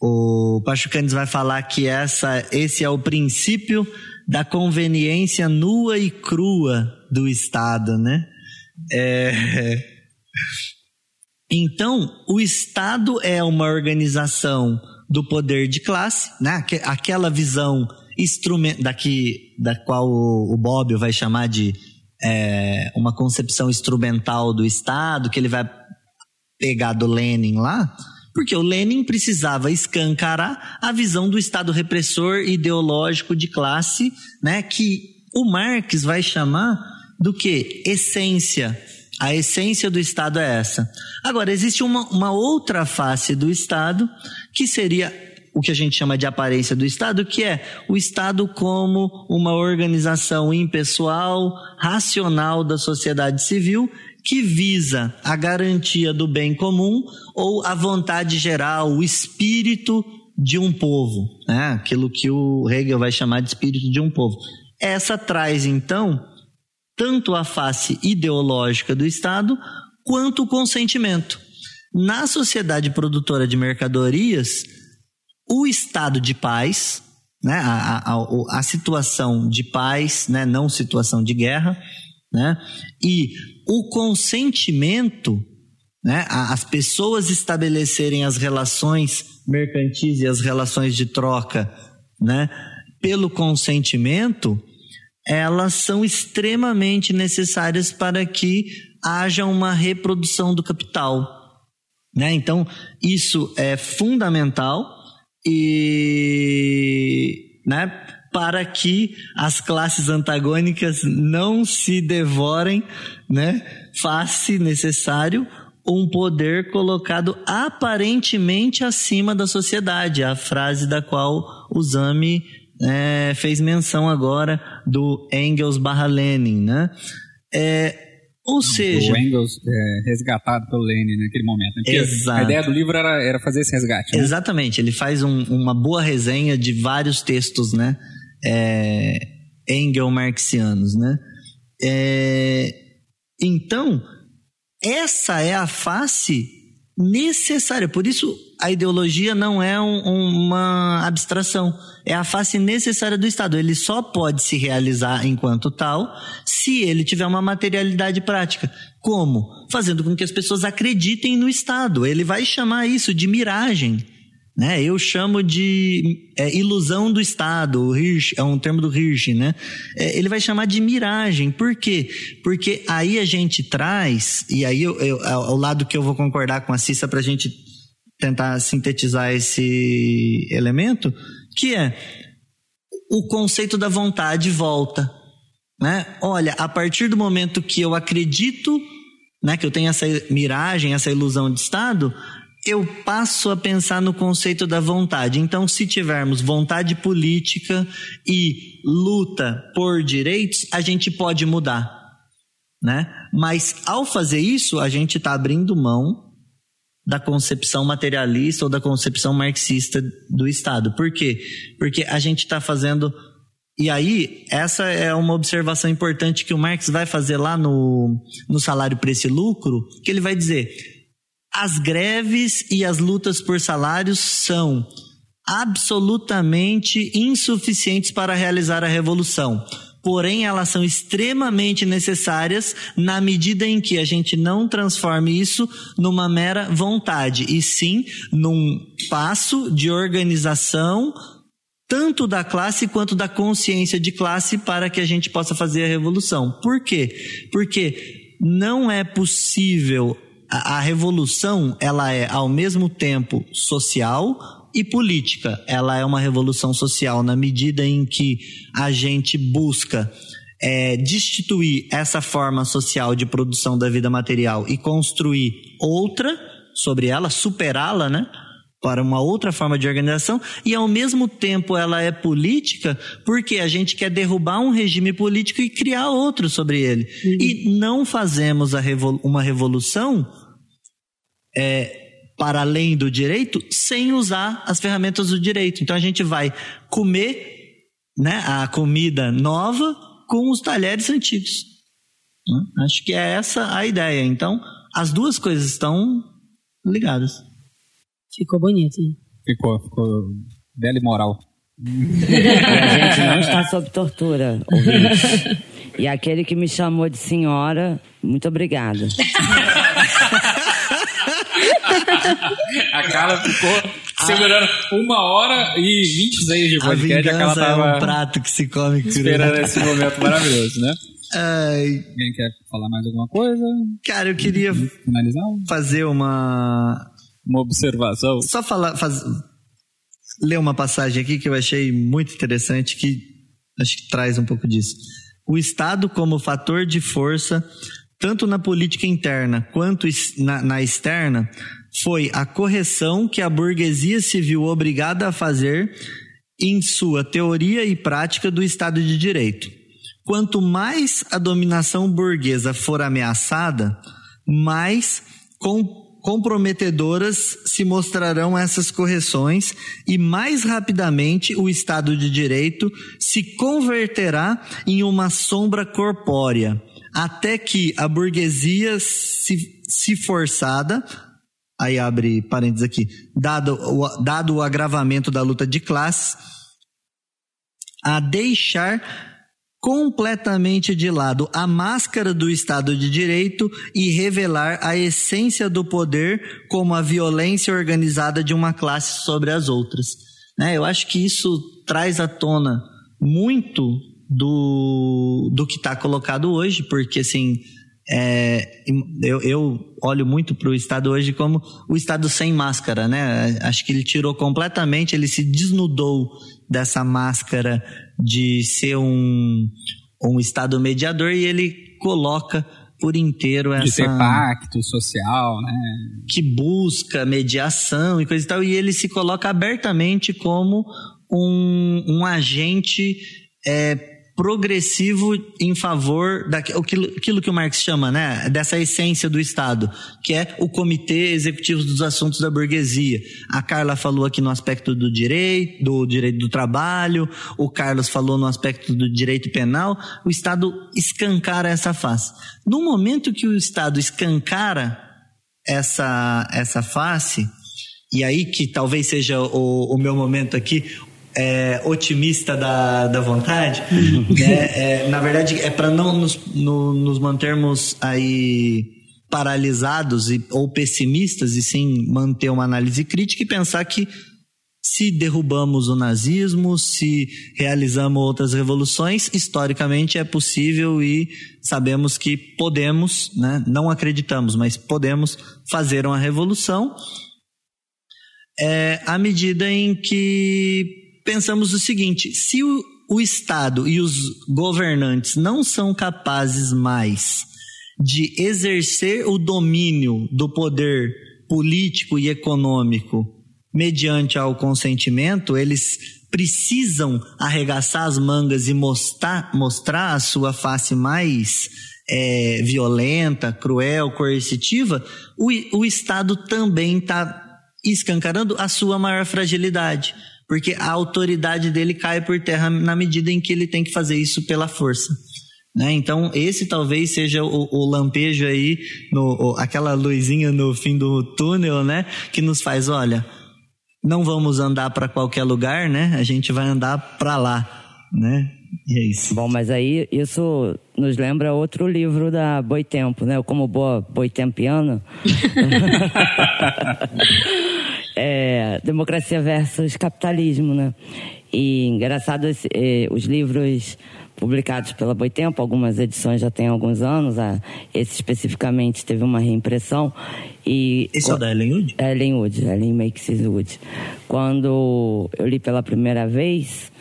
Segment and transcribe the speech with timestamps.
[0.00, 3.86] o Pachucanes vai falar que essa, esse é o princípio
[4.28, 8.24] da conveniência nua e crua do Estado, né?
[8.92, 9.32] É...
[11.50, 16.64] Então, o Estado é uma organização do poder de classe, né?
[16.84, 21.74] Aquela visão instrumento daqui da qual o Bob vai chamar de
[22.22, 25.68] é, uma concepção instrumental do Estado, que ele vai
[26.58, 27.96] pegar do Lenin lá,
[28.34, 35.00] porque o Lenin precisava escancarar a visão do Estado repressor ideológico de classe, né, que
[35.34, 36.78] o Marx vai chamar
[37.18, 37.82] do que?
[37.86, 38.78] Essência.
[39.20, 40.90] A essência do Estado é essa.
[41.22, 44.08] Agora, existe uma, uma outra face do Estado,
[44.54, 45.12] que seria
[45.52, 49.52] o que a gente chama de aparência do Estado, que é o Estado como uma
[49.52, 53.90] organização impessoal, racional da sociedade civil,
[54.24, 57.02] que visa a garantia do bem comum
[57.34, 60.04] ou a vontade geral, o espírito
[60.36, 61.72] de um povo, né?
[61.72, 64.38] aquilo que o Hegel vai chamar de espírito de um povo.
[64.80, 66.24] Essa traz, então,
[66.96, 69.58] tanto a face ideológica do Estado
[70.04, 71.38] quanto o consentimento.
[71.92, 74.62] Na sociedade produtora de mercadorias,
[75.50, 77.02] o estado de paz,
[77.42, 81.76] né, a, a, a, situação de paz, né, não situação de guerra,
[82.32, 82.56] né,
[83.02, 83.30] e
[83.66, 85.42] o consentimento,
[86.04, 91.68] né, as pessoas estabelecerem as relações mercantis e as relações de troca,
[92.20, 92.48] né,
[93.00, 94.62] pelo consentimento,
[95.26, 98.66] elas são extremamente necessárias para que
[99.04, 101.26] haja uma reprodução do capital.
[102.14, 102.32] Né?
[102.32, 102.66] Então,
[103.02, 104.99] isso é fundamental
[105.46, 107.30] e
[107.66, 107.86] né,
[108.32, 112.82] para que as classes antagônicas não se devorem,
[113.28, 113.62] né,
[114.00, 115.46] faz-se necessário
[115.86, 122.44] um poder colocado aparentemente acima da sociedade, a frase da qual o Zami
[122.82, 126.90] é, fez menção agora do Engels barra Lenin, né?
[127.52, 128.09] É,
[128.54, 129.12] ou seja.
[129.12, 131.74] O Engels é, resgatado pelo Lenin naquele momento.
[131.76, 131.94] Né?
[131.94, 132.40] Exato.
[132.40, 134.16] A ideia do livro era, era fazer esse resgate.
[134.16, 134.22] Né?
[134.22, 134.80] Exatamente.
[134.80, 137.96] Ele faz um, uma boa resenha de vários textos, né?
[138.44, 139.18] É,
[139.68, 141.18] Engel-marxianos, né?
[141.82, 142.74] É,
[143.40, 144.02] então,
[144.82, 146.59] essa é a face
[147.00, 147.88] necessária.
[147.88, 150.00] Por isso, a ideologia não é um,
[150.46, 153.56] uma abstração, é a face necessária do Estado.
[153.56, 156.14] Ele só pode se realizar enquanto tal
[156.44, 158.70] se ele tiver uma materialidade prática.
[159.00, 159.48] Como?
[159.70, 162.04] Fazendo com que as pessoas acreditem no Estado.
[162.04, 164.04] Ele vai chamar isso de miragem.
[164.60, 164.82] Né?
[164.82, 169.54] Eu chamo de é, ilusão do Estado, o Hirsch, é um termo do Hirsch, né?
[169.96, 171.50] É, ele vai chamar de miragem.
[171.50, 172.10] Por quê?
[172.44, 176.66] Porque aí a gente traz, e aí eu, eu, ao lado que eu vou concordar
[176.66, 177.50] com a Cissa para a gente
[178.18, 181.10] tentar sintetizar esse elemento,
[181.56, 181.96] que é
[183.10, 185.10] o conceito da vontade volta.
[185.80, 186.04] Né?
[186.20, 188.78] Olha, a partir do momento que eu acredito,
[189.42, 192.12] né, que eu tenho essa miragem, essa ilusão de Estado,
[192.70, 195.38] eu passo a pensar no conceito da vontade.
[195.38, 197.86] Então, se tivermos vontade política
[198.26, 201.90] e luta por direitos, a gente pode mudar.
[202.82, 203.12] né?
[203.32, 206.30] Mas ao fazer isso, a gente está abrindo mão
[207.06, 210.94] da concepção materialista ou da concepção marxista do Estado.
[210.94, 211.40] Por quê?
[211.78, 213.12] Porque a gente está fazendo.
[213.78, 218.60] E aí, essa é uma observação importante que o Marx vai fazer lá no, no
[218.60, 220.70] salário, preço e lucro, que ele vai dizer:
[221.52, 224.86] as greves e as lutas por salários são
[225.46, 229.64] absolutamente insuficientes para realizar a revolução
[230.02, 235.68] porém elas são extremamente necessárias na medida em que a gente não transforme isso
[235.98, 238.78] numa mera vontade, e sim num
[239.08, 241.12] passo de organização
[241.88, 245.88] tanto da classe quanto da consciência de classe para que a gente possa fazer a
[245.88, 246.60] revolução.
[246.62, 247.12] Por quê?
[247.50, 250.16] Porque não é possível
[250.50, 255.62] a, a revolução, ela é ao mesmo tempo social, e política.
[255.66, 258.38] Ela é uma revolução social na medida em que
[258.76, 260.10] a gente busca
[260.60, 266.38] é, destituir essa forma social de produção da vida material e construir outra
[266.74, 268.26] sobre ela, superá-la, né?
[268.82, 273.68] Para uma outra forma de organização, e ao mesmo tempo ela é política, porque a
[273.68, 277.06] gente quer derrubar um regime político e criar outro sobre ele.
[277.24, 277.36] Uhum.
[277.38, 280.26] E não fazemos revol uma revolução
[281.56, 285.82] é, para além do direito sem usar as ferramentas do direito.
[285.82, 286.52] Então a gente vai
[286.88, 287.76] comer
[288.16, 289.94] né, a comida nova
[290.28, 291.64] com os talheres antigos.
[292.46, 292.84] Né?
[292.84, 294.24] Acho que é essa a ideia.
[294.24, 294.60] Então
[294.94, 296.22] as duas coisas estão
[296.84, 297.42] ligadas.
[298.34, 298.98] Ficou bonito.
[298.98, 299.16] Hein?
[299.44, 300.06] Ficou, ficou
[300.74, 301.38] bela e moral.
[301.80, 305.70] a gente não está sob tortura, ouvinte.
[305.98, 309.06] E aquele que me chamou de senhora, muito obrigada.
[312.92, 313.90] a Carla ficou
[314.26, 317.28] segurando uma hora e 26 de podcast.
[317.28, 320.94] A, a Carla tava é um prato que se come esperando esse momento maravilhoso, né?
[321.34, 321.86] Ai.
[321.86, 323.64] Alguém quer falar mais alguma coisa?
[324.04, 325.44] Cara, eu queria finalizar?
[325.68, 327.10] fazer uma
[327.46, 328.40] uma observação.
[328.42, 329.22] Só falar, faz...
[330.42, 333.18] ler uma passagem aqui que eu achei muito interessante que
[333.80, 334.94] acho que traz um pouco disso.
[335.46, 337.64] O Estado como fator de força
[338.20, 340.06] tanto na política interna quanto
[340.38, 341.50] na, na externa
[342.02, 345.94] foi a correção que a burguesia se viu obrigada a fazer
[346.60, 349.70] em sua teoria e prática do Estado de Direito.
[350.24, 353.98] Quanto mais a dominação burguesa for ameaçada,
[354.46, 355.22] mais
[355.58, 355.82] com,
[356.20, 359.74] comprometedoras se mostrarão essas correções
[360.06, 366.80] e mais rapidamente o Estado de Direito se converterá em uma sombra corpórea,
[367.14, 371.02] até que a burguesia se, se forçada
[371.80, 376.36] aí abre parênteses aqui, dado o, dado o agravamento da luta de classes,
[378.04, 379.02] a deixar
[379.80, 386.66] completamente de lado a máscara do Estado de Direito e revelar a essência do poder
[386.68, 390.08] como a violência organizada de uma classe sobre as outras.
[390.58, 390.76] Né?
[390.76, 392.82] Eu acho que isso traz à tona
[393.18, 393.98] muito
[394.28, 397.56] do, do que está colocado hoje, porque assim
[398.12, 398.82] é,
[399.22, 403.56] eu, eu, olho muito para o Estado hoje como o Estado sem máscara, né?
[403.62, 406.28] Acho que ele tirou completamente, ele se desnudou
[406.68, 407.80] dessa máscara
[408.18, 409.68] de ser um,
[410.24, 412.66] um Estado mediador e ele coloca
[413.00, 413.84] por inteiro essa.
[413.84, 415.72] De ter pacto social, né?
[416.28, 420.84] Que busca mediação e coisa e tal, e ele se coloca abertamente como
[421.30, 423.16] um, um agente.
[423.64, 424.09] É,
[424.40, 429.90] progressivo em favor daquilo aquilo que o Marx chama, né, dessa essência do Estado,
[430.24, 433.20] que é o Comitê Executivo dos Assuntos da Burguesia.
[433.50, 438.38] A Carla falou aqui no aspecto do direito, do direito do trabalho, o Carlos falou
[438.38, 439.94] no aspecto do direito penal.
[440.24, 442.32] O Estado escancara essa face.
[442.66, 444.98] No momento que o Estado escancara
[445.68, 447.46] essa essa face,
[448.10, 450.82] e aí que talvez seja o, o meu momento aqui,
[451.34, 455.04] é, otimista da, da vontade, né?
[455.04, 458.84] é, na verdade é para não nos, no, nos mantermos aí
[459.30, 464.08] paralisados e, ou pessimistas e sim manter uma análise crítica e pensar que
[464.82, 471.28] se derrubamos o nazismo, se realizamos outras revoluções, historicamente é possível e
[471.62, 473.62] sabemos que podemos, né?
[473.66, 475.38] não acreditamos, mas podemos
[475.70, 476.96] fazer uma revolução
[478.58, 485.36] é, à medida em que pensamos o seguinte: se o, o Estado e os governantes
[485.36, 487.44] não são capazes mais
[488.00, 491.14] de exercer o domínio do poder
[491.48, 493.24] político e econômico
[493.72, 495.98] mediante ao consentimento, eles
[496.32, 501.68] precisam arregaçar as mangas e mostrar, mostrar a sua face mais
[502.08, 505.04] é, violenta, cruel, coercitiva,
[505.38, 507.46] o, o Estado também está
[507.84, 510.12] escancarando a sua maior fragilidade.
[510.50, 514.16] Porque a autoridade dele cai por terra na medida em que ele tem que fazer
[514.16, 515.14] isso pela força.
[515.76, 515.92] Né?
[515.92, 518.76] Então, esse talvez seja o, o lampejo aí,
[519.12, 522.04] no, o, aquela luzinha no fim do túnel, né?
[522.32, 523.24] Que nos faz, olha,
[524.02, 526.16] não vamos andar para qualquer lugar, né?
[526.18, 528.50] A gente vai andar para lá, né?
[528.88, 529.32] E é isso.
[529.32, 533.40] Bom, mas aí isso nos lembra outro livro da Boitempo, né?
[533.44, 535.00] Como boa boitempiana.
[538.22, 540.94] é, Democracia versus Capitalismo, né?
[541.50, 543.96] E engraçado, esse, eh, os livros
[544.36, 547.60] publicados pela Boitempo, algumas edições já têm alguns anos, a,
[547.94, 550.12] esse especificamente teve uma reimpressão.
[550.66, 551.94] E, esse é o da Ellen Wood?
[551.98, 553.80] Ellen Wood, Ellen Makes Wood.
[554.28, 556.92] Quando eu li pela primeira vez,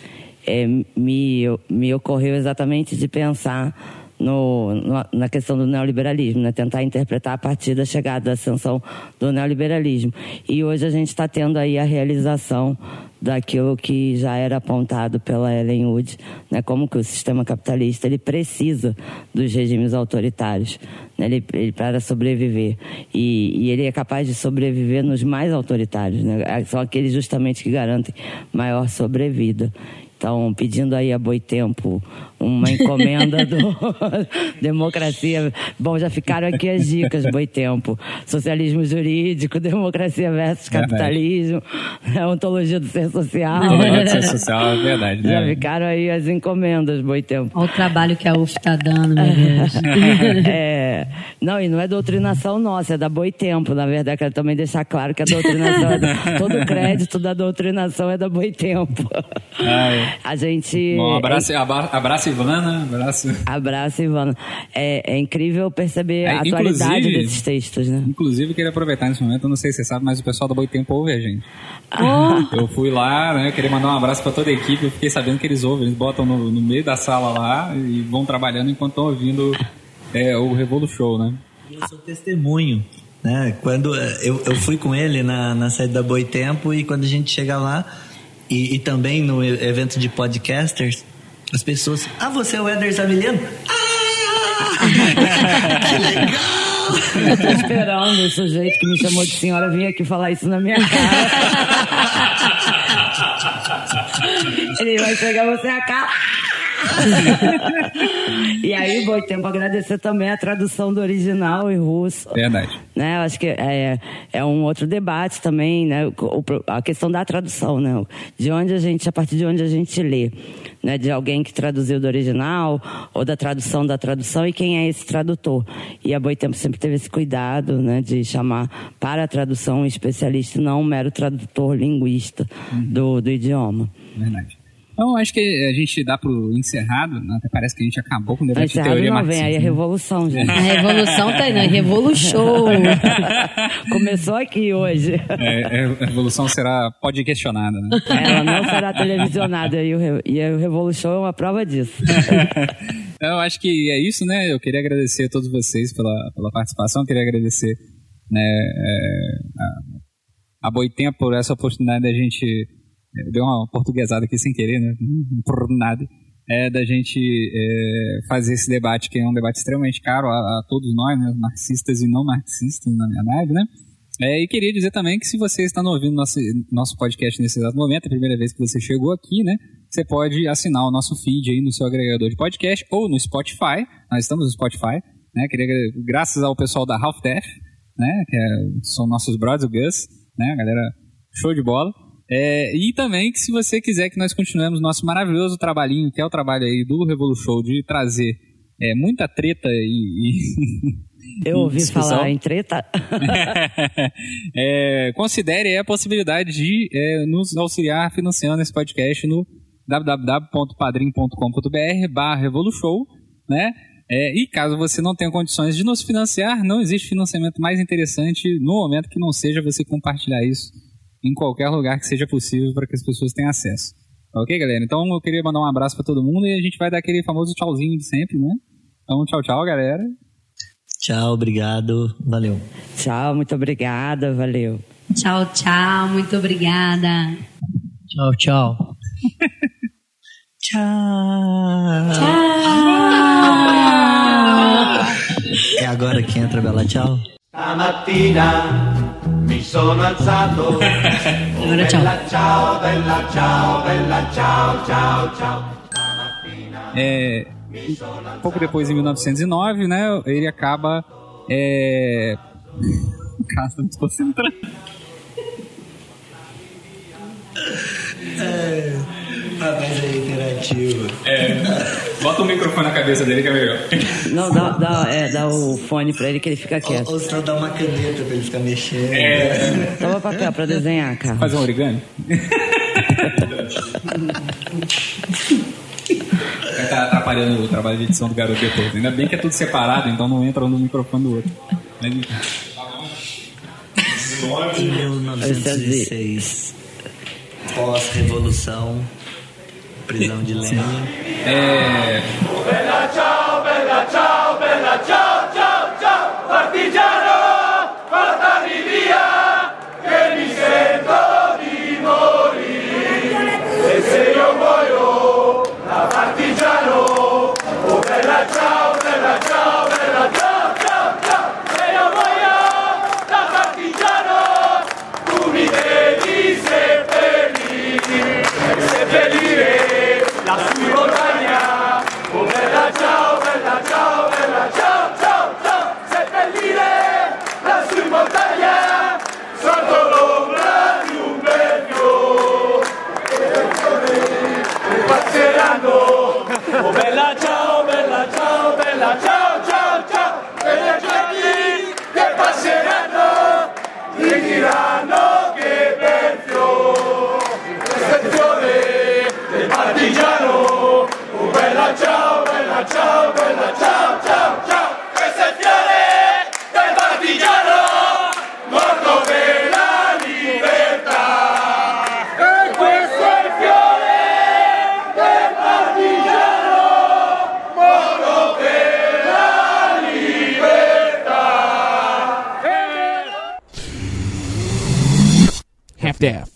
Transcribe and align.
é, 0.48 0.66
me, 0.96 1.44
me 1.70 1.94
ocorreu 1.94 2.34
exatamente 2.36 2.96
de 2.96 3.08
pensar 3.10 3.99
no, 4.20 4.74
na 5.14 5.30
questão 5.30 5.58
do 5.58 5.66
neoliberalismo, 5.66 6.42
né? 6.42 6.52
tentar 6.52 6.84
interpretar 6.84 7.34
a 7.34 7.38
partir 7.38 7.74
da 7.74 7.86
chegada 7.86 8.26
da 8.26 8.32
ascensão 8.34 8.82
do 9.20 9.32
neoliberalismo. 9.32 10.14
E 10.48 10.64
hoje 10.64 10.86
a 10.86 10.90
gente 10.90 11.08
está 11.08 11.28
tendo 11.28 11.58
aí 11.58 11.80
a 11.80 11.84
realização 11.84 12.78
daquilo 13.22 13.76
que 13.76 14.16
já 14.18 14.36
era 14.36 14.58
apontado 14.58 15.20
pela 15.20 15.54
Ellen 15.54 15.86
Wood, 15.86 16.18
né? 16.52 16.62
como 16.62 16.88
que 16.88 16.98
o 16.98 17.04
sistema 17.04 17.46
capitalista 17.46 18.08
ele 18.08 18.18
precisa 18.18 18.96
dos 19.34 19.54
regimes 19.54 19.94
autoritários 19.94 20.80
né? 21.18 21.26
ele, 21.26 21.44
ele, 21.54 21.72
para 21.72 22.00
sobreviver. 22.00 22.78
E, 23.14 23.66
e, 23.66 23.70
ele 23.72 23.86
é 23.86 23.92
capaz 23.92 24.28
de 24.28 24.34
sobreviver 24.34 25.04
nos 25.04 25.22
mais 25.22 25.52
autoritários. 25.52 26.24
Né? 26.24 26.64
São 26.66 26.80
aqueles 26.80 27.14
justamente 27.14 27.64
que 27.64 27.72
garantem 27.72 28.16
maior 28.54 28.88
sobrevida. 28.88 29.72
Então, 30.18 30.54
pedindo 30.54 30.96
aí 30.96 31.14
a 31.14 31.18
Boitempo 31.18 32.04
uma 32.40 32.72
encomenda 32.72 33.46
do 33.46 33.58
Democracia. 34.62 35.52
Bom, 35.78 36.00
já 36.00 36.10
ficaram 36.10 36.48
aqui 36.48 36.70
as 36.70 36.88
dicas, 36.88 37.26
Boitempo. 37.26 38.00
Socialismo 38.26 38.84
jurídico, 38.86 39.60
democracia 39.62 40.32
versus 40.32 40.70
capitalismo, 40.70 41.62
é 42.16 42.26
ontologia 42.26 42.80
do 42.80 42.88
ser 42.88 43.10
social. 43.10 43.64
Ontologia 43.64 44.04
do 44.04 44.10
ser 44.10 44.24
social, 44.24 44.74
é 44.74 44.78
verdade. 44.78 45.24
Já 45.24 45.42
né? 45.42 45.48
ficaram 45.50 45.86
aí 45.86 46.10
as 46.10 46.28
encomendas, 46.28 47.02
Boitempo. 47.02 47.52
Olha 47.54 47.66
o 47.66 47.74
trabalho 47.74 48.16
que 48.16 48.28
a 48.28 48.34
UF 48.34 48.54
está 48.58 48.76
dando, 48.76 49.16
meu 49.16 49.36
Deus. 49.36 49.76
é, 50.48 51.08
não, 51.42 51.60
e 51.60 51.68
não 51.68 51.80
é 51.80 51.88
doutrinação 51.88 52.60
nossa, 52.60 52.94
é 52.94 52.98
da 52.98 53.10
Boitempo. 53.10 53.74
Na 53.74 53.86
verdade, 53.86 54.18
quero 54.18 54.34
também 54.34 54.56
deixar 54.56 54.86
claro 54.86 55.14
que 55.14 55.22
a 55.22 55.26
doutrinação 55.26 55.92
é 55.92 56.00
do, 56.00 56.38
todo 56.38 56.58
o 56.58 56.66
crédito 56.66 57.20
da 57.20 57.34
doutrinação 57.34 58.10
é 58.10 58.18
da 58.18 58.30
Boitempo. 58.30 59.10
Ah, 59.60 59.94
é. 59.94 60.14
A 60.24 60.36
gente. 60.36 60.96
Bom, 60.96 61.16
abraço, 61.16 62.29
abraço 62.30 62.42
Ivana. 62.42 62.84
Abraço. 62.84 63.28
Abraço, 63.46 64.02
Ivana. 64.02 64.38
É, 64.74 65.14
é 65.14 65.18
incrível 65.18 65.70
perceber 65.70 66.24
é, 66.24 66.30
a 66.30 66.42
atualidade 66.42 67.12
desses 67.12 67.42
textos, 67.42 67.88
né? 67.88 68.04
Inclusive, 68.08 68.54
queria 68.54 68.70
aproveitar 68.70 69.10
nesse 69.10 69.24
momento, 69.24 69.44
eu 69.44 69.50
não 69.50 69.56
sei 69.56 69.72
se 69.72 69.78
você 69.78 69.86
sabe, 69.86 70.06
mas 70.06 70.20
o 70.20 70.24
pessoal 70.24 70.48
da 70.48 70.56
Boitempo 70.56 70.94
ouve 70.94 71.12
a 71.12 71.20
gente. 71.20 71.44
Oh. 71.92 72.56
Eu 72.56 72.68
fui 72.68 72.90
lá, 72.90 73.34
né? 73.34 73.52
Queria 73.52 73.70
mandar 73.70 73.88
um 73.90 73.98
abraço 73.98 74.22
para 74.22 74.32
toda 74.32 74.50
a 74.50 74.54
equipe. 74.54 74.86
Eu 74.86 74.92
fiquei 74.92 75.10
sabendo 75.10 75.40
que 75.40 75.48
eles 75.48 75.64
ouvem, 75.64 75.88
eles 75.88 75.98
botam 75.98 76.26
no, 76.26 76.52
no 76.52 76.62
meio 76.62 76.84
da 76.84 76.96
sala 76.96 77.38
lá 77.38 77.76
e 77.76 78.02
vão 78.02 78.26
trabalhando 78.26 78.70
enquanto 78.70 78.92
estão 78.92 79.06
ouvindo 79.06 79.56
é, 80.14 80.38
o 80.38 80.54
Revolu 80.54 80.88
Show, 80.88 81.18
né? 81.18 81.34
Eu 81.72 81.88
sou 81.88 81.98
testemunho. 82.00 82.84
Né? 83.24 83.56
Quando 83.62 83.96
eu, 83.96 84.42
eu 84.46 84.56
fui 84.56 84.78
com 84.78 84.96
ele 84.96 85.22
na, 85.22 85.54
na 85.54 85.70
saída 85.70 85.96
da 85.96 86.04
Boitempo 86.04 86.74
e 86.74 86.84
quando 86.84 87.04
a 87.04 87.08
gente 87.08 87.30
chega 87.32 87.58
lá, 87.58 87.86
e, 88.50 88.76
e, 88.76 88.80
também 88.80 89.22
no 89.22 89.44
evento 89.44 90.00
de 90.00 90.10
podcasters, 90.10 91.06
as 91.54 91.64
pessoas. 91.64 92.08
Ah, 92.20 92.30
você 92.30 92.58
é 92.58 92.62
o 92.62 92.70
Eder 92.70 92.94
Zamiliano? 92.94 93.40
Ah! 93.68 93.80
que 95.90 95.98
legal! 95.98 96.70
Eu 97.30 97.38
tô 97.38 97.48
esperando 97.48 98.20
o 98.20 98.30
sujeito 98.32 98.80
que 98.80 98.88
me 98.88 98.98
chamou 98.98 99.24
de 99.26 99.32
senhora 99.32 99.70
vir 99.70 99.88
aqui 99.88 100.04
falar 100.04 100.32
isso 100.32 100.48
na 100.48 100.60
minha 100.60 100.78
cara. 100.78 101.30
Ele 104.80 104.98
vai 104.98 105.16
chegar 105.16 105.46
você 105.46 105.68
a 105.68 105.82
cara. 105.86 106.10
e 108.64 108.74
aí, 108.74 109.06
bom 109.06 109.22
tempo 109.22 109.46
agradecer 109.48 109.98
também 109.98 110.30
a 110.30 110.38
tradução 110.38 110.94
do 110.94 111.02
original 111.02 111.72
em 111.72 111.78
russo. 111.78 112.30
Verdade. 112.34 112.80
Né, 112.96 113.18
eu 113.18 113.22
acho 113.22 113.40
que 113.40 113.48
é, 113.48 114.00
é 114.34 114.44
um 114.44 114.64
outro 114.64 114.86
debate 114.86 115.42
também, 115.42 115.86
né? 115.86 116.12
A 116.68 116.82
questão 116.82 117.10
da 117.10 117.24
tradução, 117.24 117.80
né? 117.80 118.06
De 118.38 118.52
onde 118.52 118.74
a 118.74 118.78
gente, 118.78 119.08
a 119.08 119.12
partir 119.12 119.38
de 119.38 119.46
onde 119.46 119.64
a 119.64 119.68
gente 119.68 120.02
lê, 120.04 120.32
né? 120.84 120.98
De 120.98 121.10
alguém 121.10 121.42
que 121.42 121.54
traduziu 121.54 122.00
do 122.00 122.08
original 122.08 122.82
ou 123.14 123.24
da 123.24 123.38
tradução 123.38 123.86
da 123.86 123.98
tradução 123.98 124.46
e 124.46 124.52
quem 124.52 124.80
é 124.80 124.88
esse 124.90 125.06
tradutor. 125.06 125.66
E 126.04 126.14
a 126.14 126.20
Boitempo 126.20 126.56
sempre 126.56 126.80
teve 126.80 126.96
esse 126.96 127.10
cuidado, 127.10 127.82
né? 127.82 128.02
De 128.02 128.24
chamar 128.26 128.94
para 129.00 129.24
a 129.24 129.28
tradução 129.28 129.82
um 129.82 129.86
especialista, 129.86 130.60
não 130.60 130.82
um 130.82 130.84
mero 130.84 131.10
tradutor 131.10 131.76
linguista 131.76 132.46
uhum. 132.72 132.84
do, 132.84 133.22
do 133.22 133.30
idioma. 133.30 133.90
Verdade. 134.18 134.59
Então, 135.00 135.16
acho 135.16 135.34
que 135.34 135.40
a 135.40 135.74
gente 135.74 136.04
dá 136.04 136.18
pro 136.18 136.52
encerrado, 136.58 137.22
né? 137.22 137.38
até 137.38 137.48
parece 137.48 137.74
que 137.74 137.84
a 137.84 137.86
gente 137.86 137.98
acabou 138.02 138.36
com 138.36 138.44
o 138.44 138.48
debate 138.48 138.74
de 138.74 138.84
teoria 138.84 139.10
não, 139.10 139.24
vem 139.24 139.42
aí 139.42 139.56
a 139.56 139.60
revolução, 139.60 140.30
gente. 140.30 140.52
A 140.52 140.60
revolução 140.60 141.32
tá 141.32 141.46
aí, 141.46 141.54
né? 141.54 141.68
Revolution. 141.68 142.66
Começou 143.90 144.36
aqui 144.36 144.74
hoje. 144.74 145.14
É, 145.14 145.86
a 146.04 146.06
revolução 146.06 146.50
será 146.50 146.92
pode 147.02 147.24
questionada, 147.24 147.80
né? 147.80 147.98
Ela 148.10 148.44
não 148.44 148.64
será 148.66 148.92
televisionada 148.92 149.82
e 149.82 149.96
o, 149.96 150.00
e 150.26 150.52
o 150.52 150.58
Revolution 150.58 151.12
é 151.12 151.20
uma 151.20 151.32
prova 151.32 151.66
disso. 151.66 152.04
Eu 153.22 153.40
acho 153.40 153.58
que 153.58 153.90
é 153.90 154.06
isso, 154.06 154.26
né? 154.26 154.52
Eu 154.52 154.60
queria 154.60 154.82
agradecer 154.82 155.28
a 155.28 155.30
todos 155.30 155.50
vocês 155.50 155.94
pela, 155.94 156.14
pela 156.36 156.52
participação, 156.52 157.06
queria 157.06 157.22
agradecer 157.22 157.74
né, 158.30 158.42
é, 158.42 159.64
a, 160.64 160.68
a 160.68 160.72
Boitempo 160.72 161.20
por 161.20 161.34
essa 161.34 161.54
oportunidade 161.54 162.04
da 162.04 162.12
gente 162.12 162.68
deu 163.32 163.44
uma 163.44 163.68
portuguesada 163.72 164.26
aqui 164.26 164.38
sem 164.38 164.54
querer, 164.54 164.80
né? 164.80 164.94
Por 165.46 165.68
nada. 165.70 166.06
É 166.52 166.70
da 166.70 166.84
gente 166.84 167.20
é, 167.20 168.28
fazer 168.28 168.54
esse 168.54 168.68
debate, 168.68 169.10
que 169.10 169.20
é 169.20 169.28
um 169.28 169.34
debate 169.34 169.58
extremamente 169.58 170.02
caro 170.02 170.28
a, 170.28 170.32
a 170.32 170.64
todos 170.68 170.94
nós, 170.96 171.20
né? 171.20 171.32
marxistas 171.38 172.02
e 172.02 172.08
não 172.10 172.26
marxistas, 172.26 172.92
na 172.96 173.08
verdade, 173.08 173.54
né? 173.54 173.66
É, 174.22 174.44
e 174.44 174.48
queria 174.48 174.74
dizer 174.74 174.92
também 174.92 175.18
que 175.18 175.26
se 175.26 175.38
você 175.38 175.64
está 175.64 175.82
ouvindo 175.82 176.14
nosso, 176.14 176.40
nosso 176.72 176.98
podcast 176.98 177.42
nesse 177.42 177.60
exato 177.60 177.78
momento, 177.78 178.06
é 178.06 178.08
a 178.08 178.10
primeira 178.10 178.38
vez 178.38 178.52
que 178.52 178.60
você 178.60 178.80
chegou 178.80 179.14
aqui, 179.14 179.44
né? 179.44 179.56
Você 179.90 180.04
pode 180.04 180.48
assinar 180.48 180.86
o 180.86 180.92
nosso 180.92 181.16
feed 181.24 181.50
aí 181.52 181.62
no 181.62 181.72
seu 181.72 181.88
agregador 181.88 182.30
de 182.30 182.36
podcast 182.36 182.86
ou 182.92 183.08
no 183.08 183.18
Spotify. 183.20 183.86
Nós 184.12 184.26
estamos 184.26 184.46
no 184.46 184.52
Spotify, 184.52 185.02
né? 185.34 185.48
Queria, 185.50 185.68
graças 186.06 186.44
ao 186.44 186.56
pessoal 186.56 186.86
da 186.86 186.96
Half 186.96 187.22
Death, 187.22 187.46
né? 187.98 188.24
Que 188.28 188.36
é, 188.36 188.50
são 188.84 189.08
nossos 189.08 189.38
brothers, 189.38 189.64
o 189.64 189.70
Gus, 189.70 190.08
né? 190.38 190.52
A 190.52 190.56
galera 190.56 190.82
show 191.36 191.54
de 191.54 191.64
bola. 191.64 191.92
É, 192.32 192.76
e 192.76 192.94
também 192.94 193.32
que 193.32 193.40
se 193.40 193.52
você 193.52 193.82
quiser 193.82 194.08
que 194.10 194.20
nós 194.20 194.34
continuemos 194.34 194.80
nosso 194.80 195.04
maravilhoso 195.04 195.58
trabalhinho, 195.58 196.12
que 196.12 196.22
é 196.22 196.26
o 196.26 196.30
trabalho 196.30 196.64
aí 196.64 196.86
do 196.88 197.04
Revolution, 197.04 197.64
de 197.64 197.84
trazer 197.84 198.38
é, 198.80 198.94
muita 198.96 199.28
treta 199.28 199.68
e. 199.68 200.30
e 200.30 201.10
Eu 201.46 201.60
ouvi 201.60 201.86
falar 201.86 202.30
em 202.30 202.38
treta. 202.38 202.86
é, 204.56 205.12
considere 205.16 205.76
a 205.78 205.84
possibilidade 205.84 206.52
de 206.52 206.88
é, 206.92 207.26
nos 207.26 207.58
auxiliar 207.58 208.12
financiando 208.12 208.62
esse 208.62 208.74
podcast 208.74 209.26
no 209.28 209.46
www.padrim.com.br 209.88 212.08
barra 212.12 212.52
né? 213.50 213.74
É, 214.10 214.34
e 214.36 214.48
caso 214.48 214.78
você 214.78 215.02
não 215.02 215.16
tenha 215.16 215.32
condições 215.32 215.78
de 215.78 215.84
nos 215.84 216.02
financiar, 216.02 216.64
não 216.64 216.82
existe 216.82 217.10
financiamento 217.10 217.62
mais 217.62 217.80
interessante 217.80 218.58
no 218.60 218.74
momento 218.74 219.10
que 219.10 219.20
não 219.20 219.32
seja 219.32 219.62
você 219.62 219.86
compartilhar 219.86 220.44
isso 220.44 220.72
em 221.24 221.34
qualquer 221.34 221.70
lugar 221.70 222.00
que 222.00 222.06
seja 222.06 222.28
possível 222.28 222.74
para 222.74 222.88
que 222.88 222.96
as 222.96 223.04
pessoas 223.04 223.34
tenham 223.34 223.50
acesso. 223.50 223.94
Ok, 224.36 224.58
galera? 224.60 224.84
Então 224.84 225.06
eu 225.08 225.22
queria 225.22 225.42
mandar 225.44 225.60
um 225.60 225.70
abraço 225.70 225.96
para 225.96 226.06
todo 226.06 226.24
mundo 226.24 226.46
e 226.46 226.54
a 226.54 226.62
gente 226.62 226.78
vai 226.78 226.92
dar 226.92 227.00
aquele 227.00 227.24
famoso 227.24 227.54
tchauzinho 227.54 227.98
de 227.98 228.06
sempre, 228.06 228.38
né? 228.38 228.54
Então, 229.04 229.26
tchau, 229.26 229.42
tchau, 229.42 229.66
galera. 229.66 230.04
Tchau, 231.02 231.34
obrigado, 231.34 232.16
valeu. 232.20 232.60
Tchau, 232.96 233.34
muito 233.34 233.56
obrigada, 233.56 234.34
valeu. 234.34 234.80
Tchau, 235.16 235.46
tchau, 235.54 236.10
muito 236.10 236.36
obrigada. 236.38 237.36
Tchau, 238.08 238.32
tchau. 238.38 238.96
Tchau. 240.62 240.80
É 245.80 245.86
agora 245.86 246.22
que 246.22 246.38
entra 246.38 246.62
Bela 246.62 246.86
Tchau? 246.86 247.18
Stamattina 247.60 248.94
mi 249.42 249.62
sono 249.62 250.02
alzato. 250.02 250.80
Agora 250.80 251.86
tchau. 251.86 252.00
Bella 252.00 252.26
ciao, 252.30 252.80
bella 252.80 253.28
ciao, 253.30 253.84
bella 253.84 254.32
ciao, 254.32 254.86
ciao, 254.86 255.36
ciao. 255.36 255.64
É, 256.96 257.48
um 258.38 258.40
pouco 258.40 258.60
depois, 258.60 258.90
em 258.90 258.94
1909, 258.94 259.88
né, 259.88 260.22
ele 260.26 260.48
acaba. 260.48 261.04
É... 261.50 262.38
Cara, 263.54 263.74
não 263.78 263.90
tô 263.90 264.00
concentrando. 264.00 264.56
Ah, 269.62 269.78
mas 269.78 270.04
é 270.04 270.18
interativo. 270.18 271.08
Bota 272.22 272.42
o 272.44 272.46
microfone 272.46 272.88
na 272.88 272.94
cabeça 272.94 273.26
dele 273.26 273.42
que 273.42 273.48
é 273.50 273.52
melhor. 273.52 273.78
Não, 274.32 274.50
dá, 274.52 274.70
dá, 274.70 275.06
é, 275.10 275.28
dá 275.30 275.48
o 275.48 275.78
fone 275.78 276.14
pra 276.14 276.30
ele 276.30 276.40
que 276.40 276.48
ele 276.48 276.56
fica 276.56 276.80
quieto. 276.80 277.08
Ou, 277.08 277.14
ou 277.16 277.20
senão 277.20 277.42
dá 277.42 277.56
uma 277.56 277.70
caneta 277.70 278.24
pra 278.24 278.36
ele 278.36 278.44
ficar 278.44 278.60
mexendo. 278.60 279.98
Toma 280.00 280.22
papel 280.22 280.52
pra 280.54 280.66
desenhar, 280.66 281.18
cara. 281.18 281.36
Fazer 281.36 281.58
um 281.58 281.62
origami? 281.62 282.02
Vai 286.76 286.84
estar 286.84 287.04
atrapalhando 287.06 287.64
o 287.64 287.68
trabalho 287.68 287.98
de 287.98 288.06
edição 288.06 288.30
do 288.30 288.36
garoto 288.36 288.60
depois. 288.62 288.96
Ainda 288.96 289.12
bem 289.12 289.28
que 289.28 289.36
é 289.36 289.38
tudo 289.38 289.52
separado, 289.52 290.08
então 290.10 290.28
não 290.28 290.46
entra 290.46 290.64
um 290.64 290.70
no 290.70 290.80
microfone 290.80 291.24
do 291.24 291.36
outro. 291.36 291.52
Mas, 292.02 292.14
enfim. 292.14 292.34
Em 294.78 294.92
1906, 294.92 296.76
pós-revolução, 297.76 299.04
prisão 300.08 300.44
de 300.44 300.54
Lenin. 300.54 301.08
é, 301.46 302.22
Bella 302.66 303.10
ciao, 303.14 303.64
bella 303.64 304.06
ciao, 304.12 304.58
bella 304.60 305.00
ciao, 305.06 305.50
ciao, 305.54 305.90
ciao. 306.00 306.48
Partigiano, 306.48 307.96
portami 308.10 308.82
via, 308.84 309.74
che 310.04 310.20
mi 310.36 310.48
sento 310.54 311.20
di 311.60 311.98
morire. 312.02 313.48
E 313.96 314.02
se 314.02 314.22
io 314.36 314.50
muoio 314.56 315.72
da 315.88 316.08
partigiano, 316.12 317.54
oh 317.88 318.00
bella 318.00 318.40
ciao, 318.54 318.79
staff. 386.20 386.49